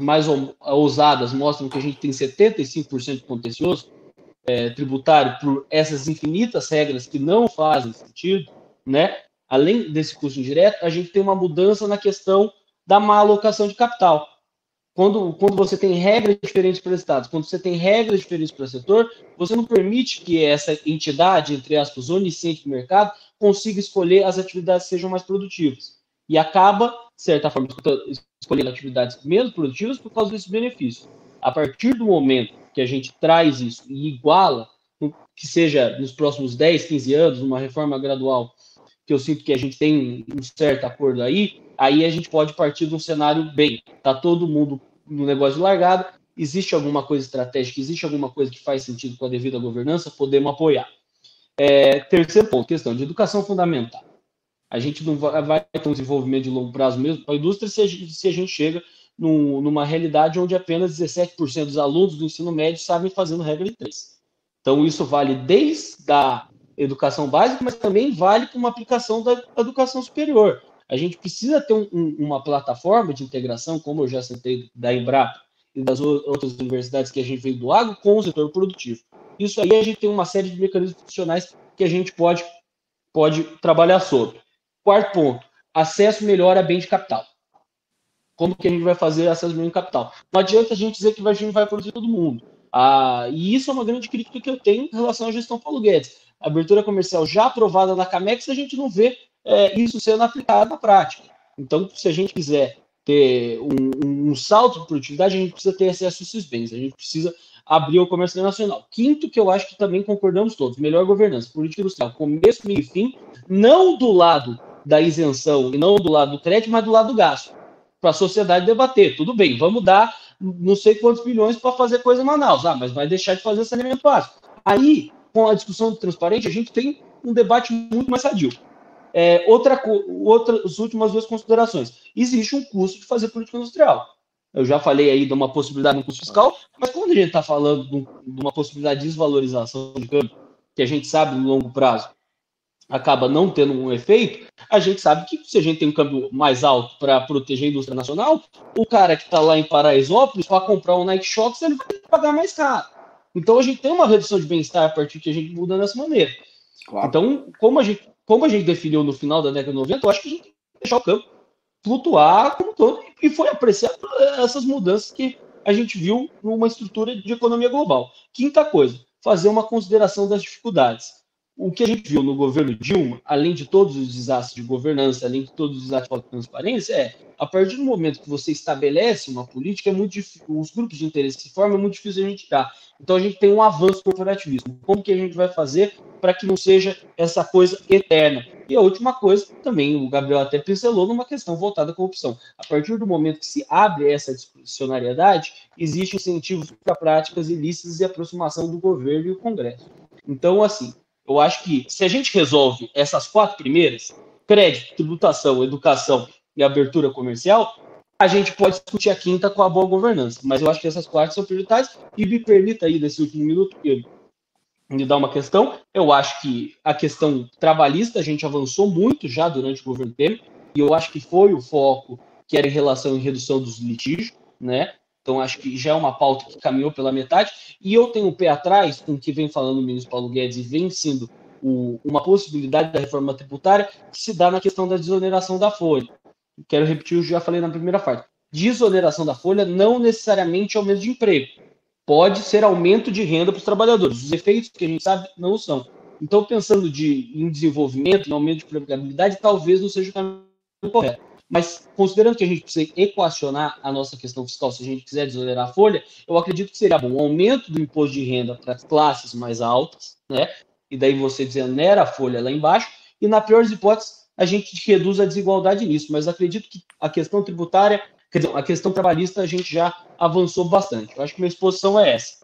[0.00, 0.24] mais
[0.60, 3.92] ousadas mostram que a gente tem 75% de contencioso
[4.46, 8.50] é, tributário por essas infinitas regras que não fazem sentido,
[8.86, 9.14] né?
[9.48, 12.52] Além desse custo indireto, a gente tem uma mudança na questão
[12.86, 14.28] da má alocação de capital.
[14.94, 18.68] Quando, quando você tem regras diferentes para estados, quando você tem regras diferentes para o
[18.68, 24.38] setor, você não permite que essa entidade, entre aspas, onisciente do mercado, consiga escolher as
[24.38, 25.98] atividades que sejam mais produtivas.
[26.28, 27.68] E acaba, de certa forma,
[28.40, 31.08] escolhendo atividades menos produtivas por causa desse benefício.
[31.42, 34.68] A partir do momento que a gente traz isso e iguala,
[35.36, 38.53] que seja nos próximos 10, 15 anos, uma reforma gradual,
[39.06, 42.54] que eu sinto que a gente tem um certo acordo aí, aí a gente pode
[42.54, 47.24] partir de um cenário bem, tá todo mundo no negócio de largada, existe alguma coisa
[47.24, 50.88] estratégica, existe alguma coisa que faz sentido com a devida governança, podemos apoiar.
[51.56, 54.02] É, terceiro ponto, questão de educação fundamental.
[54.70, 57.68] A gente não vai, vai ter um desenvolvimento de longo prazo mesmo para a indústria
[57.68, 58.82] se a gente, se a gente chega
[59.16, 63.76] num, numa realidade onde apenas 17% dos alunos do ensino médio sabem fazendo regra de
[63.76, 64.14] três.
[64.60, 70.02] Então, isso vale desde a educação básica, mas também vale para uma aplicação da educação
[70.02, 70.62] superior.
[70.88, 74.92] A gente precisa ter um, um, uma plataforma de integração, como eu já citei da
[74.92, 75.40] Embrapa
[75.74, 79.00] e das outras universidades que a gente veio do agro, com o setor produtivo.
[79.38, 82.44] Isso aí a gente tem uma série de mecanismos institucionais que a gente pode,
[83.12, 84.40] pode trabalhar sobre.
[84.84, 87.24] Quarto ponto, acesso melhor a bem de capital.
[88.36, 90.12] Como que a gente vai fazer acesso bem de capital?
[90.32, 92.44] Não adianta a gente dizer que a gente vai produzir todo mundo.
[92.72, 95.80] Ah, e isso é uma grande crítica que eu tenho em relação à gestão Paulo
[95.80, 96.23] Guedes.
[96.44, 100.76] Abertura comercial já aprovada na Camex, a gente não vê é, isso sendo aplicado na
[100.76, 101.22] prática.
[101.58, 105.88] Então, se a gente quiser ter um, um, salto de produtividade, a gente precisa ter
[105.88, 107.34] acesso a esses bens, a gente precisa
[107.66, 108.86] abrir o comércio internacional.
[108.90, 112.82] Quinto, que eu acho que também concordamos todos, melhor governança, política industrial, começo, meio e
[112.82, 113.14] fim,
[113.48, 117.14] não do lado da isenção e não do lado do crédito, mas do lado do
[117.14, 117.54] gasto,
[118.00, 119.16] para a sociedade debater.
[119.16, 122.92] Tudo bem, vamos dar não sei quantos bilhões para fazer coisa em Manaus, ah, mas
[122.92, 124.40] vai deixar de fazer saneamento básico.
[124.64, 128.50] Aí, com a discussão transparente, a gente tem um debate muito mais sadio.
[129.12, 131.92] É, outra, outra, as últimas duas considerações.
[132.14, 134.06] Existe um custo de fazer política industrial.
[134.52, 137.42] Eu já falei aí de uma possibilidade no custo fiscal, mas quando a gente está
[137.42, 137.84] falando
[138.24, 140.30] de uma possibilidade de desvalorização de câmbio,
[140.74, 142.08] que a gente sabe no longo prazo
[142.88, 146.28] acaba não tendo um efeito, a gente sabe que se a gente tem um câmbio
[146.32, 148.42] mais alto para proteger a indústria nacional,
[148.76, 152.32] o cara que está lá em Paraisópolis, para comprar um Nike Shox, ele vai pagar
[152.32, 152.86] mais caro.
[153.34, 155.98] Então a gente tem uma redução de bem-estar a partir que a gente muda dessa
[155.98, 156.30] maneira.
[156.86, 157.08] Claro.
[157.08, 160.10] Então, como a, gente, como a gente definiu no final da década de 90, eu
[160.10, 161.28] acho que a gente tem que deixar o campo.
[161.82, 163.98] flutuar como todo, e foi apreciado
[164.38, 168.10] essas mudanças que a gente viu numa estrutura de economia global.
[168.32, 171.23] Quinta coisa, fazer uma consideração das dificuldades
[171.56, 175.26] o que a gente viu no governo Dilma, além de todos os desastres de governança,
[175.26, 179.30] além de todos os desastres de transparência, é a partir do momento que você estabelece
[179.30, 182.28] uma política, é muito difícil, os grupos de interesse se formam, é muito difícil a
[182.28, 182.72] gente tirar.
[183.00, 184.78] Então a gente tem um avanço do corporativismo.
[184.82, 188.46] Como que a gente vai fazer para que não seja essa coisa eterna?
[188.68, 192.38] E a última coisa, também o Gabriel até pincelou numa questão voltada à corrupção.
[192.56, 198.04] A partir do momento que se abre essa discricionariedade, existe incentivos para práticas ilícitas e
[198.04, 199.90] aproximação do governo e o Congresso.
[200.26, 200.94] Então, assim,
[201.26, 204.14] eu acho que se a gente resolve essas quatro primeiras,
[204.46, 207.74] crédito, tributação, educação e abertura comercial,
[208.18, 210.40] a gente pode discutir a quinta com a boa governança.
[210.44, 211.98] Mas eu acho que essas quatro são prioritárias.
[212.16, 213.76] E me permita aí, nesse último minuto,
[214.88, 215.78] me dar uma questão.
[215.92, 220.40] Eu acho que a questão trabalhista a gente avançou muito já durante o governo Temer,
[220.74, 224.32] e eu acho que foi o foco que era em relação à redução dos litígios,
[224.60, 224.92] né?
[225.24, 227.50] Então, acho que já é uma pauta que caminhou pela metade.
[227.80, 230.58] E eu tenho um pé atrás com o que vem falando o ministro Paulo Guedes
[230.58, 231.30] e vem sendo
[231.62, 236.06] o, uma possibilidade da reforma tributária que se dá na questão da desoneração da folha.
[236.68, 238.28] Quero repetir o que já falei na primeira parte.
[238.52, 241.46] Desoneração da folha não necessariamente aumento de emprego.
[242.04, 244.24] Pode ser aumento de renda para os trabalhadores.
[244.24, 245.86] Os efeitos que a gente sabe não são.
[246.20, 250.44] Então, pensando de, em desenvolvimento, em aumento de empregabilidade, talvez não seja o caminho
[250.92, 251.33] correto.
[251.54, 255.24] Mas, considerando que a gente precisa equacionar a nossa questão fiscal, se a gente quiser
[255.24, 258.74] desonerar a folha, eu acredito que seria bom um aumento do imposto de renda para
[258.74, 260.52] as classes mais altas, né?
[260.90, 262.88] E daí você desonera a folha lá embaixo,
[263.22, 266.10] e na pior das hipóteses, a gente reduz a desigualdade nisso.
[266.10, 268.02] Mas acredito que a questão tributária,
[268.32, 271.16] quer dizer, a questão trabalhista, a gente já avançou bastante.
[271.16, 272.43] Eu acho que minha exposição é essa.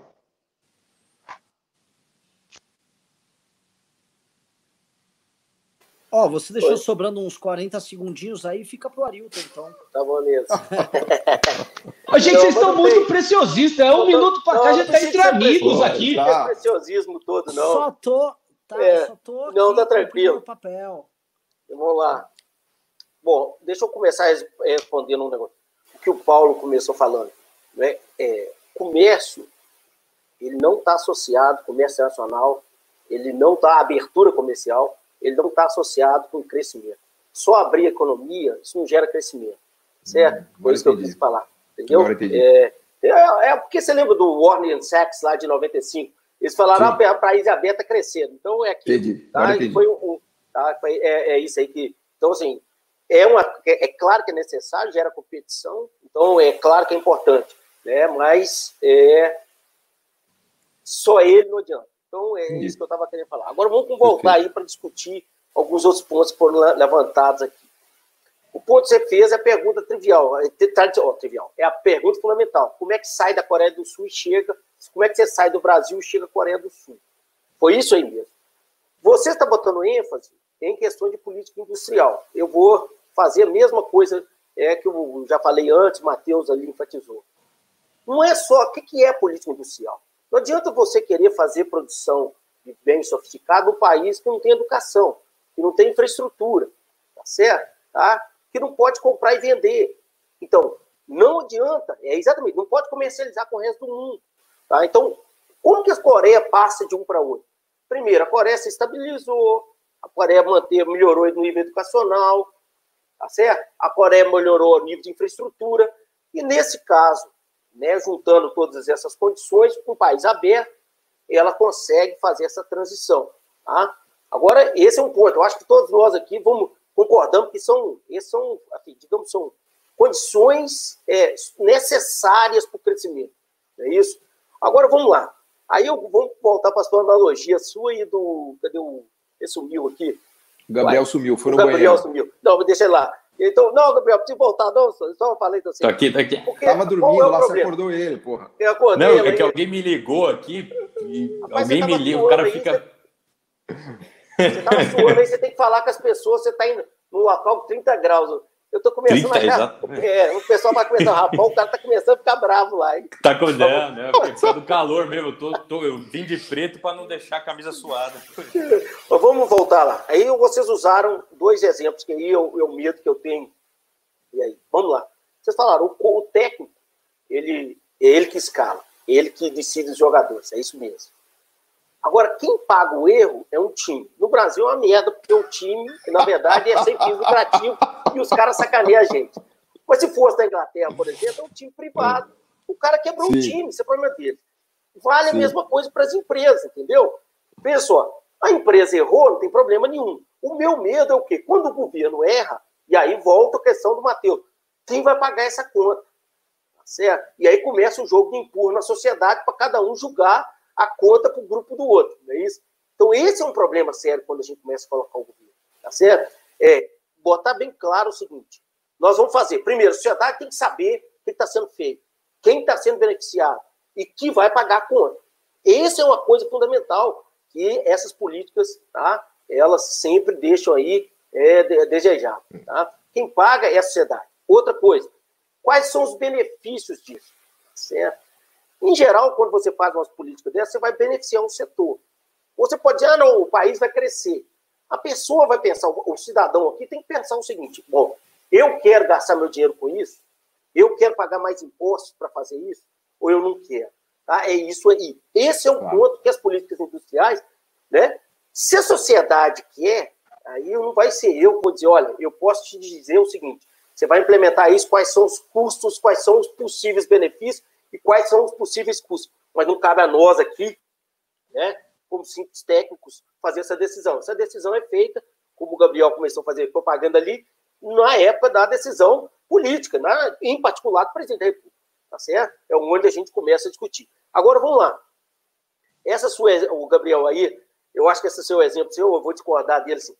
[6.13, 6.77] Ó, oh, você deixou Oi?
[6.77, 9.75] sobrando uns 40 segundinhos aí, fica pro Arilton, então.
[9.93, 10.49] Tá bom mesmo.
[12.13, 13.87] Ô, gente, vocês estão muito preciosistas.
[13.87, 16.17] É um não, minuto pra cá, a gente tá entre amigos aqui.
[16.17, 17.73] Não é preciosismo todo, não.
[17.73, 18.35] Só tô.
[18.67, 19.53] Tá, é, só tô.
[19.53, 20.41] Não, tá tranquilo.
[20.41, 21.09] Papel.
[21.69, 22.29] Vamos lá.
[23.23, 24.27] Bom, deixa eu começar
[24.65, 25.55] respondendo um negócio.
[25.95, 27.31] O que o Paulo começou falando.
[27.73, 27.99] Né?
[28.19, 29.47] É, comércio,
[30.41, 32.65] ele não está associado, comércio nacional,
[33.09, 36.99] ele não está abertura comercial ele não está associado com crescimento.
[37.33, 39.59] Só abrir economia, isso não gera crescimento.
[40.03, 40.43] Certo?
[40.43, 41.47] Hum, Por isso que eu quis falar.
[41.79, 42.07] Entendeu?
[42.07, 42.73] É,
[43.03, 46.13] é, é, porque você lembra do Warner Sachs lá de 95?
[46.41, 48.33] Eles falaram, ah, a país aberto crescendo.
[48.33, 48.93] Então é aqui.
[48.93, 49.15] Entendi.
[49.33, 49.49] Tá?
[49.73, 50.21] Foi um, um
[50.53, 50.77] tá?
[50.81, 51.95] Foi, é, é, isso aí que.
[52.17, 52.61] Então, assim,
[53.09, 56.97] é, uma, é, é, claro que é necessário, gera competição, então é claro que é
[56.97, 58.07] importante, né?
[58.07, 59.41] mas é,
[60.85, 61.90] só ele não adianta.
[62.11, 63.49] Então, é isso que eu estava querendo falar.
[63.49, 65.25] Agora, vamos voltar aí para discutir
[65.55, 67.71] alguns outros pontos que foram levantados aqui.
[68.53, 70.51] O ponto que você fez é a pergunta trivial, é,
[71.05, 72.75] oh, trivial, é a pergunta fundamental.
[72.81, 74.57] Como é que sai da Coreia do Sul e chega?
[74.93, 76.99] Como é que você sai do Brasil e chega à Coreia do Sul?
[77.61, 78.27] Foi isso aí mesmo.
[79.03, 82.27] Você está botando ênfase em questão de política industrial.
[82.35, 84.27] Eu vou fazer a mesma coisa
[84.57, 87.25] é, que eu já falei antes, Matheus ali enfatizou.
[88.05, 90.03] Não é só o que é política industrial.
[90.31, 92.35] Não adianta você querer fazer produção
[92.65, 95.19] de bem sofisticado num país que não tem educação,
[95.55, 96.71] que não tem infraestrutura,
[97.15, 97.71] tá certo?
[97.93, 98.25] Tá?
[98.53, 99.99] Que não pode comprar e vender.
[100.41, 100.77] Então,
[101.09, 104.23] não adianta, é exatamente, não pode comercializar com o resto do mundo.
[104.69, 104.85] Tá?
[104.85, 105.19] Então,
[105.61, 107.47] como que a Coreia passa de um para outro?
[107.89, 109.65] Primeiro, a Coreia se estabilizou,
[110.01, 112.49] a Coreia manteve, melhorou no nível educacional,
[113.19, 113.69] tá certo?
[113.79, 115.93] A Coreia melhorou o nível de infraestrutura,
[116.33, 117.29] e nesse caso,
[117.81, 120.71] né, juntando todas essas condições, com um país aberto,
[121.29, 123.31] ela consegue fazer essa transição.
[123.65, 123.97] Tá?
[124.31, 125.37] Agora, esse é um ponto.
[125.37, 129.51] Eu acho que todos nós aqui vamos concordamos que são, esses são, assim, digamos, são
[129.97, 133.33] condições é, necessárias para o crescimento.
[133.79, 134.21] Não é isso?
[134.61, 135.35] Agora, vamos lá.
[135.67, 138.57] Aí eu vou voltar para a sua analogia sua e do.
[138.61, 139.05] Cadê o.
[139.41, 140.21] Ele sumiu aqui.
[140.69, 142.03] O Gabriel Ué, sumiu, foi no Gabriel banheiro.
[142.03, 142.33] sumiu.
[142.43, 143.13] Não, deixa ele lá.
[143.41, 145.83] Então, não, Gabriel, preciso voltar, não, só falei assim.
[145.83, 146.37] Tô aqui, tô aqui.
[146.43, 148.51] Porque, Tava dormindo é lá, você acordou ele, porra.
[148.59, 150.71] Eu acordei, não, é que alguém me ligou aqui,
[151.43, 152.85] Rapaz, alguém me ligou, o cara aí, fica...
[153.71, 156.85] Você, você tava suando aí, você tem que falar com as pessoas, você tá indo
[157.11, 158.43] num local 30 graus.
[158.73, 159.79] Eu tô começando 30, a.
[160.01, 162.99] É, o pessoal vai começar a rapar, o cara tá começando a ficar bravo lá,
[162.99, 163.09] hein?
[163.21, 164.13] Tá com é, né?
[164.13, 165.31] Por do calor mesmo.
[165.31, 168.15] Eu, tô, tô, eu vim de preto para não deixar a camisa suada.
[168.55, 170.05] Mas vamos voltar lá.
[170.09, 173.53] Aí vocês usaram dois exemplos, que aí é é o medo que eu tenho.
[174.33, 175.07] E aí, vamos lá.
[175.43, 176.73] Vocês falaram, o, o técnico,
[177.29, 181.11] ele, é ele que escala, ele que decide os jogadores, é isso mesmo.
[182.03, 184.11] Agora, quem paga o erro é um time.
[184.19, 187.77] No Brasil é uma merda, porque o time, na verdade, é sem fins lucrativo,
[188.15, 189.39] e os caras sacaneiam a gente.
[189.87, 192.33] Mas se fosse na Inglaterra, por exemplo, é um time privado.
[192.67, 194.39] O cara quebrou o time, isso é problema dele.
[195.03, 195.37] Vale Sim.
[195.37, 197.13] a mesma coisa para as empresas, entendeu?
[197.81, 200.23] Só, a empresa errou, não tem problema nenhum.
[200.41, 201.39] O meu medo é o quê?
[201.41, 204.41] Quando o governo erra, e aí volta a questão do Matheus,
[204.87, 206.01] quem vai pagar essa conta?
[206.75, 207.29] Tá certo?
[207.39, 210.49] E aí começa o jogo de empurro na sociedade para cada um julgar
[210.81, 212.63] a conta para o grupo do outro, não é isso?
[212.95, 215.53] Então esse é um problema sério quando a gente começa a colocar o governo,
[215.83, 216.35] tá certo?
[216.59, 218.63] É botar bem claro o seguinte,
[218.99, 222.03] nós vamos fazer, primeiro, a sociedade tem que saber o que está sendo feito,
[222.43, 223.61] quem está sendo beneficiado
[223.95, 225.21] e que vai pagar a conta.
[225.67, 229.27] Essa é uma coisa fundamental que essas políticas, tá?
[229.51, 232.91] Elas sempre deixam aí é, de, desejar, tá?
[233.13, 234.27] Quem paga é a sociedade.
[234.49, 235.11] Outra coisa,
[235.63, 237.35] quais são os benefícios disso?
[237.75, 238.30] Certo?
[238.83, 241.99] Em geral, quando você faz uma política dessa, você vai beneficiar um setor.
[242.57, 244.47] Você pode dizer, ah, não, o país vai crescer.
[244.89, 248.17] A pessoa vai pensar, o cidadão aqui tem que pensar o seguinte: bom,
[248.51, 250.21] eu quero gastar meu dinheiro com isso,
[250.75, 252.83] eu quero pagar mais impostos para fazer isso,
[253.21, 253.91] ou eu não quero.
[254.27, 254.47] Tá?
[254.47, 255.17] É isso aí.
[255.35, 255.97] Esse é o claro.
[255.97, 257.43] ponto que as políticas industriais,
[257.91, 258.19] né?
[258.53, 260.13] Se a sociedade quer,
[260.45, 263.67] aí não vai ser eu que vou dizer, olha, eu posso te dizer o seguinte:
[263.95, 268.29] você vai implementar isso, quais são os custos, quais são os possíveis benefícios e quais
[268.29, 269.33] são os possíveis custos.
[269.55, 270.79] Mas não cabe a nós aqui,
[271.53, 271.77] né,
[272.09, 274.19] como simples técnicos, fazer essa decisão.
[274.19, 275.23] Essa decisão é feita,
[275.57, 277.47] como o Gabriel começou a fazer propaganda ali,
[277.81, 281.77] na época da decisão política, na, em particular do presidente da República.
[282.11, 282.59] Tá certo?
[282.69, 284.09] É onde a gente começa a discutir.
[284.33, 285.01] Agora vamos lá.
[286.05, 287.61] Essa sua, o Gabriel aí,
[287.95, 290.17] eu acho que esse seu exemplo, seu, eu vou discordar dele assim.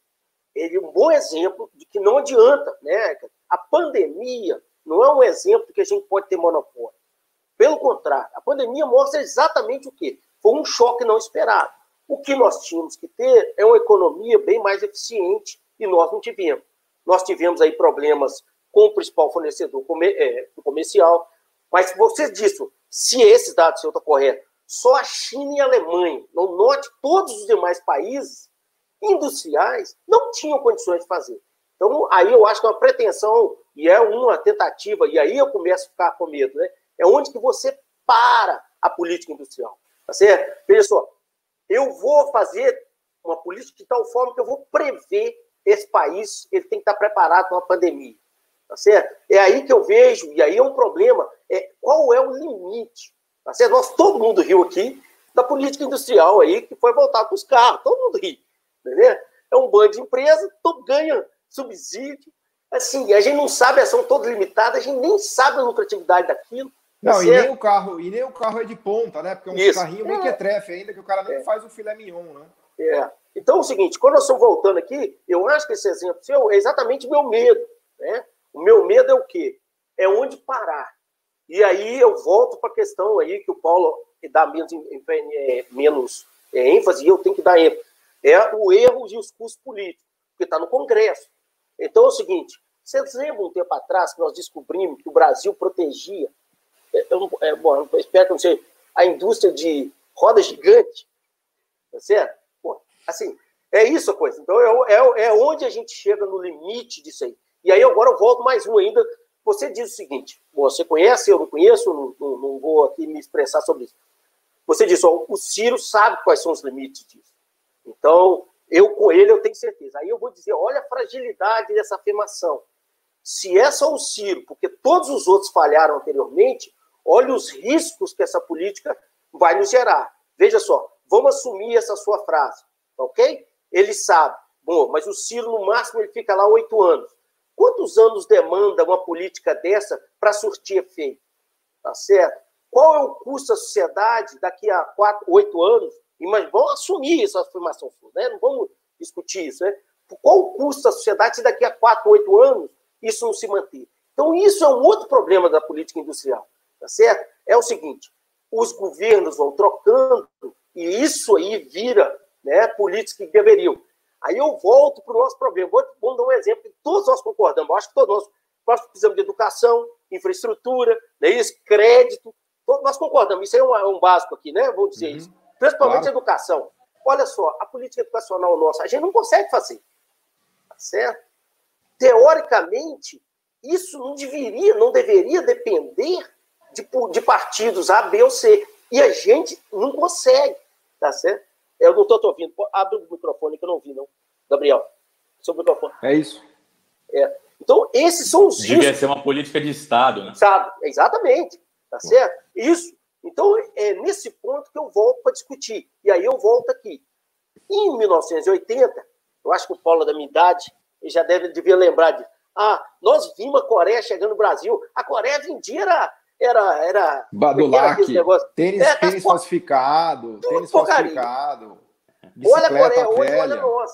[0.55, 3.19] Ele é um bom exemplo de que não adianta, né?
[3.49, 7.00] A pandemia não é um exemplo que a gente pode ter monopólio.
[7.61, 10.19] Pelo contrário, a pandemia mostra exatamente o quê?
[10.41, 11.71] Foi um choque não esperado.
[12.09, 16.23] O que nós tínhamos que ter é uma economia bem mais eficiente e nós não
[16.23, 16.65] tivemos.
[17.05, 18.43] Nós tivemos aí problemas
[18.73, 21.31] com o principal fornecedor é, comercial,
[21.71, 26.57] mas você disse, se esses dados estão corretos, só a China e a Alemanha, não
[26.57, 28.49] note todos os demais países
[29.03, 31.39] industriais não tinham condições de fazer.
[31.77, 35.51] Então, aí eu acho que é uma pretensão e é uma tentativa, e aí eu
[35.51, 36.67] começo a ficar com medo, né?
[37.01, 39.79] É onde que você para a política industrial.
[40.07, 40.65] Tá certo?
[40.69, 41.09] Veja só,
[41.69, 42.77] eu vou fazer
[43.25, 46.95] uma política de tal forma que eu vou prever esse país, ele tem que estar
[46.95, 48.17] preparado para uma pandemia.
[48.69, 49.15] Tá certo?
[49.29, 53.13] É aí que eu vejo, e aí é um problema, é qual é o limite.
[53.45, 53.73] Tá certo?
[53.73, 55.03] Nós, todo mundo riu aqui
[55.35, 58.43] da política industrial aí, que foi voltar com os carros, todo mundo ri.
[58.85, 59.17] Entendeu?
[59.53, 62.33] É um bando de empresa, todo ganha subsídio.
[62.71, 66.73] Assim, a gente não sabe, são todas limitadas, a gente nem sabe a lucratividade daquilo.
[67.03, 69.35] Não, tá e nem o carro, e nem o carro é de ponta, né?
[69.35, 69.79] Porque é um Isso.
[69.79, 70.23] carrinho meio é.
[70.23, 71.43] que é trefe ainda, que o cara nem é.
[71.43, 72.47] faz o filé mignon, né?
[72.79, 73.11] É.
[73.35, 76.51] Então é o seguinte, quando nós estamos voltando aqui, eu acho que esse exemplo seu
[76.51, 77.61] é exatamente o meu medo,
[77.99, 78.25] né?
[78.53, 79.59] O meu medo é o quê?
[79.97, 80.93] É onde parar.
[81.49, 83.95] E aí eu volto para a questão aí que o Paulo
[84.31, 87.83] dá menos, é, menos é, ênfase e eu tenho que dar ênfase.
[88.23, 90.05] É o erro e os custos políticos,
[90.37, 91.29] que está no Congresso.
[91.79, 92.55] Então é o seguinte,
[92.85, 96.31] vocês lembram um tempo atrás que nós descobrimos que o Brasil protegia
[96.93, 98.61] eu, é, bom, eu espero que não seja
[98.95, 101.07] a indústria de roda gigante,
[101.93, 102.39] tá certo?
[102.63, 103.39] Bom, assim,
[103.73, 104.41] é isso a coisa.
[104.41, 107.37] Então, é, é, é onde a gente chega no limite disso aí.
[107.63, 109.05] E aí, agora eu volto mais um ainda.
[109.45, 113.19] Você diz o seguinte: você conhece, eu não conheço, não, não, não vou aqui me
[113.19, 113.95] expressar sobre isso.
[114.67, 117.33] Você disse: ó, o Ciro sabe quais são os limites disso.
[117.87, 119.99] Então, eu com ele eu tenho certeza.
[119.99, 122.63] Aí eu vou dizer: olha a fragilidade dessa afirmação.
[123.23, 126.75] Se é só o Ciro, porque todos os outros falharam anteriormente,
[127.05, 128.97] Olha os riscos que essa política
[129.33, 130.13] vai nos gerar.
[130.37, 132.65] Veja só, vamos assumir essa sua frase,
[132.97, 133.47] ok?
[133.71, 134.37] Ele sabe.
[134.63, 137.11] Bom, mas o Ciro, no máximo, ele fica lá oito anos.
[137.57, 141.21] Quantos anos demanda uma política dessa para surtir efeito?
[141.83, 142.41] Tá certo?
[142.71, 145.95] Qual é o custo da sociedade daqui a quatro, oito anos?
[146.21, 148.29] Mas vamos assumir essa afirmação né?
[148.29, 149.75] Não vamos discutir isso, né?
[150.23, 152.71] Qual o custo da sociedade se daqui a quatro, oito anos
[153.03, 153.89] isso não se manter?
[154.13, 156.50] Então, isso é um outro problema da política industrial
[156.81, 157.29] tá certo?
[157.47, 158.11] É o seguinte,
[158.51, 160.29] os governos vão trocando
[160.75, 163.81] e isso aí vira né, políticos que deveriam.
[164.23, 165.71] Aí eu volto para o nosso problema.
[165.71, 167.69] Vou, vou dar um exemplo que todos nós concordamos.
[167.69, 168.31] Eu acho que todos nós,
[168.67, 172.35] nós precisamos de educação, infraestrutura, né, isso, crédito.
[172.67, 173.49] Todos nós concordamos.
[173.49, 174.71] Isso aí é um, é um básico aqui, né?
[174.73, 175.17] Vou dizer uhum.
[175.17, 175.33] isso.
[175.59, 176.19] Principalmente claro.
[176.19, 176.71] educação.
[177.05, 179.83] Olha só, a política educacional nossa, a gente não consegue fazer.
[180.69, 181.25] Tá certo?
[181.99, 183.23] Teoricamente,
[183.63, 186.31] isso não deveria, não deveria depender
[186.73, 188.67] de, de partidos A, B ou C.
[188.91, 190.57] E a gente não consegue,
[190.99, 191.45] tá certo?
[191.79, 192.53] Eu não estou ouvindo.
[192.73, 194.07] Abre o microfone que eu não ouvi, não.
[194.51, 194.85] Gabriel,
[195.41, 195.95] seu microfone.
[196.03, 196.43] É isso.
[197.13, 197.37] É.
[197.61, 198.99] Então, esses são os Devia riscos.
[198.99, 200.33] ser uma política de Estado, né?
[200.33, 201.61] Estado, exatamente.
[201.91, 202.43] Tá certo?
[202.55, 202.95] Isso.
[203.23, 205.89] Então, é nesse ponto que eu volto para discutir.
[206.03, 207.03] E aí eu volto aqui.
[207.71, 209.07] Em 1980,
[209.45, 210.73] eu acho que o Paulo da minha idade
[211.05, 212.25] já deve devia lembrar de.
[212.57, 214.81] Ah, nós vimos a Coreia chegando no Brasil.
[214.95, 216.13] A Coreia vendia era.
[216.41, 216.85] Era.
[216.87, 218.03] era Badulac,
[218.55, 221.79] tênis, é, tênis falsificado, tênis falsificado.
[222.47, 223.91] Olha a Coreia, hoje olha nós.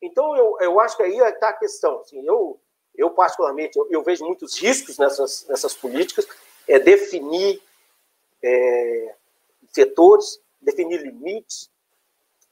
[0.00, 2.00] Então, eu, eu acho que aí está a questão.
[2.00, 2.58] Assim, eu,
[2.94, 6.26] eu, particularmente, eu, eu, vejo muitos riscos nessas, nessas políticas.
[6.66, 7.62] É definir
[8.42, 9.14] é,
[9.72, 11.70] setores, definir limites,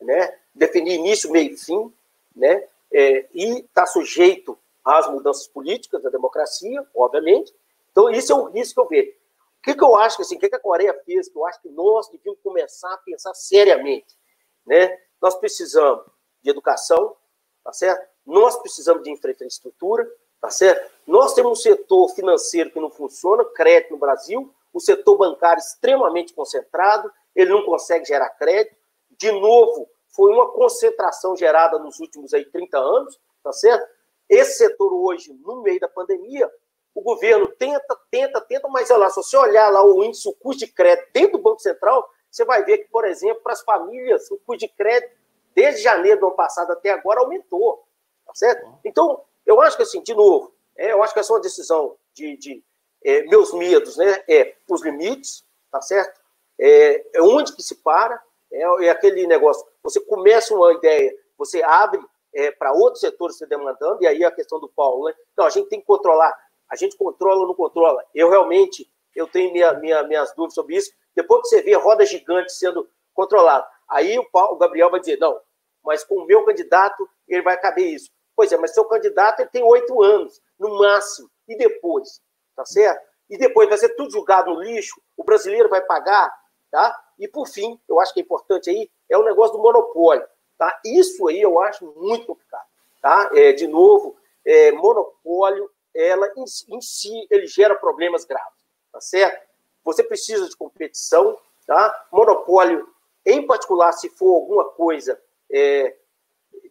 [0.01, 0.35] né?
[0.55, 1.93] definir início, meio e fim,
[2.35, 2.65] né?
[2.93, 7.55] É, e está sujeito às mudanças políticas da democracia, obviamente.
[7.91, 9.22] Então, isso é o risco que eu vejo.
[9.63, 11.69] O que, que eu acho que assim, que a Coreia fez, que eu acho que
[11.69, 14.19] nós devíamos começar a pensar seriamente,
[14.67, 14.99] né?
[15.21, 16.05] Nós precisamos
[16.43, 17.17] de educação,
[17.63, 18.05] tá certo?
[18.27, 20.05] Nós precisamos de infraestrutura,
[20.41, 20.91] tá certo?
[21.07, 26.35] Nós temos um setor financeiro que não funciona, crédito no Brasil, o setor bancário extremamente
[26.35, 28.77] concentrado, ele não consegue gerar crédito.
[29.11, 33.89] De novo, foi uma concentração gerada nos últimos aí 30 anos, tá certo?
[34.29, 36.51] Esse setor hoje, no meio da pandemia,
[36.95, 40.35] o governo tenta, tenta, tenta, mas olha lá, se você olhar lá o índice, o
[40.35, 43.63] custo de crédito dentro do Banco Central, você vai ver que, por exemplo, para as
[43.63, 45.15] famílias, o custo de crédito,
[45.55, 47.85] desde janeiro do ano passado até agora, aumentou.
[48.27, 48.67] Tá certo?
[48.85, 51.97] Então, eu acho que, assim, de novo, é, eu acho que essa é uma decisão
[52.15, 52.65] de, de
[53.05, 54.25] é, meus medos, né?
[54.29, 56.21] É os limites, tá certo?
[56.59, 59.67] É, é onde que se para, é, é, aquele negócio.
[59.83, 62.01] Você começa uma ideia, você abre
[62.35, 65.15] é, para outros setores se demandando, e aí a questão do Paulo, né?
[65.33, 66.33] Então, a gente tem que controlar.
[66.73, 68.03] A gente controla ou não controla?
[68.15, 70.91] Eu realmente, eu tenho minha, minha, minhas dúvidas sobre isso.
[71.15, 75.19] Depois que você vê roda gigante sendo controlada, aí o, Paulo, o Gabriel vai dizer,
[75.19, 75.39] não,
[75.85, 78.11] mas com o meu candidato, ele vai caber isso.
[78.35, 81.31] Pois é, mas seu candidato ele tem oito anos, no máximo.
[81.47, 82.23] E depois?
[82.57, 83.07] Tá certo?
[83.29, 86.35] E depois vai ser tudo julgado no lixo, o brasileiro vai pagar,
[86.71, 86.99] tá?
[87.19, 90.27] E por fim, eu acho que é importante aí, é o negócio do monopólio,
[90.57, 90.81] tá?
[90.87, 92.67] Isso aí eu acho muito complicado,
[93.03, 93.31] tá?
[93.35, 96.45] É, de novo, é, monopólio, ela em,
[96.77, 99.47] em si, ele gera problemas graves, tá certo?
[99.85, 102.07] Você precisa de competição, tá?
[102.11, 102.89] Monopólio,
[103.25, 105.21] em particular, se for alguma coisa,
[105.51, 105.97] é,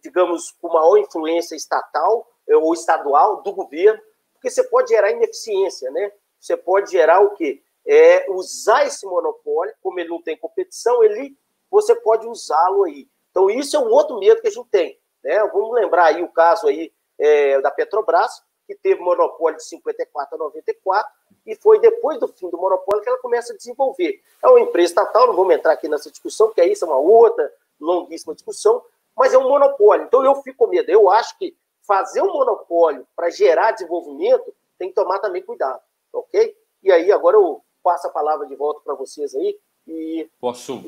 [0.02, 4.02] digamos, com maior influência estatal é, ou estadual do governo,
[4.34, 6.12] porque você pode gerar ineficiência, né?
[6.40, 7.62] Você pode gerar o quê?
[7.86, 11.38] É usar esse monopólio, como ele não tem competição, ele
[11.70, 13.08] você pode usá-lo aí.
[13.32, 15.00] Então, isso é um outro medo que a gente tem.
[15.24, 15.40] Né?
[15.54, 20.38] Vamos lembrar aí o caso aí é, da Petrobras, que teve monopólio de 54 a
[20.38, 21.12] 94,
[21.46, 24.22] e foi depois do fim do monopólio que ela começa a desenvolver.
[24.42, 26.98] É uma empresa estatal, não vamos entrar aqui nessa discussão, porque aí isso é uma
[26.98, 28.82] outra longuíssima discussão,
[29.16, 30.06] mas é um monopólio.
[30.06, 30.90] Então eu fico com medo.
[30.90, 35.82] Eu acho que fazer um monopólio para gerar desenvolvimento tem que tomar também cuidado,
[36.14, 36.56] ok?
[36.82, 39.58] E aí agora eu passo a palavra de volta para vocês aí
[39.88, 40.82] e posso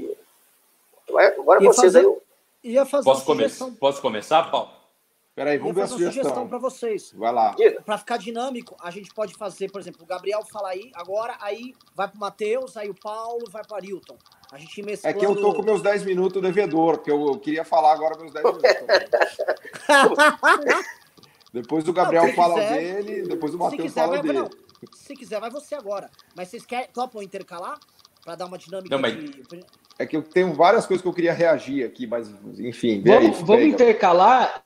[1.37, 2.07] agora ia vocês fazer,
[2.63, 3.49] aí ia fazer posso, come
[3.79, 4.82] posso começar, Paulo?
[5.35, 6.23] Peraí, vamos ver a sugestão.
[6.23, 7.11] sugestão para vocês.
[7.15, 7.55] Vai lá.
[7.83, 11.73] Para ficar dinâmico, a gente pode fazer, por exemplo, o Gabriel fala aí, agora aí
[11.95, 14.15] vai para o Matheus, aí o Paulo, vai para o Arilton.
[14.51, 15.17] A gente mesclando...
[15.17, 18.31] É que eu tô com meus 10 minutos devedor, porque eu queria falar agora meus
[18.31, 18.69] 10 minutos.
[21.51, 24.37] depois o Gabriel não, fala quiser, dele, depois o Matheus fala vai, dele.
[24.37, 24.49] Não,
[24.93, 26.11] se quiser, vai você agora.
[26.35, 27.79] Mas vocês querem, topam intercalar?
[28.23, 29.15] Para dar uma dinâmica não, mas...
[29.15, 29.65] de...
[29.97, 33.03] É que eu tenho várias coisas que eu queria reagir aqui, mas enfim.
[33.05, 34.63] Vamos, aí, vamos intercalar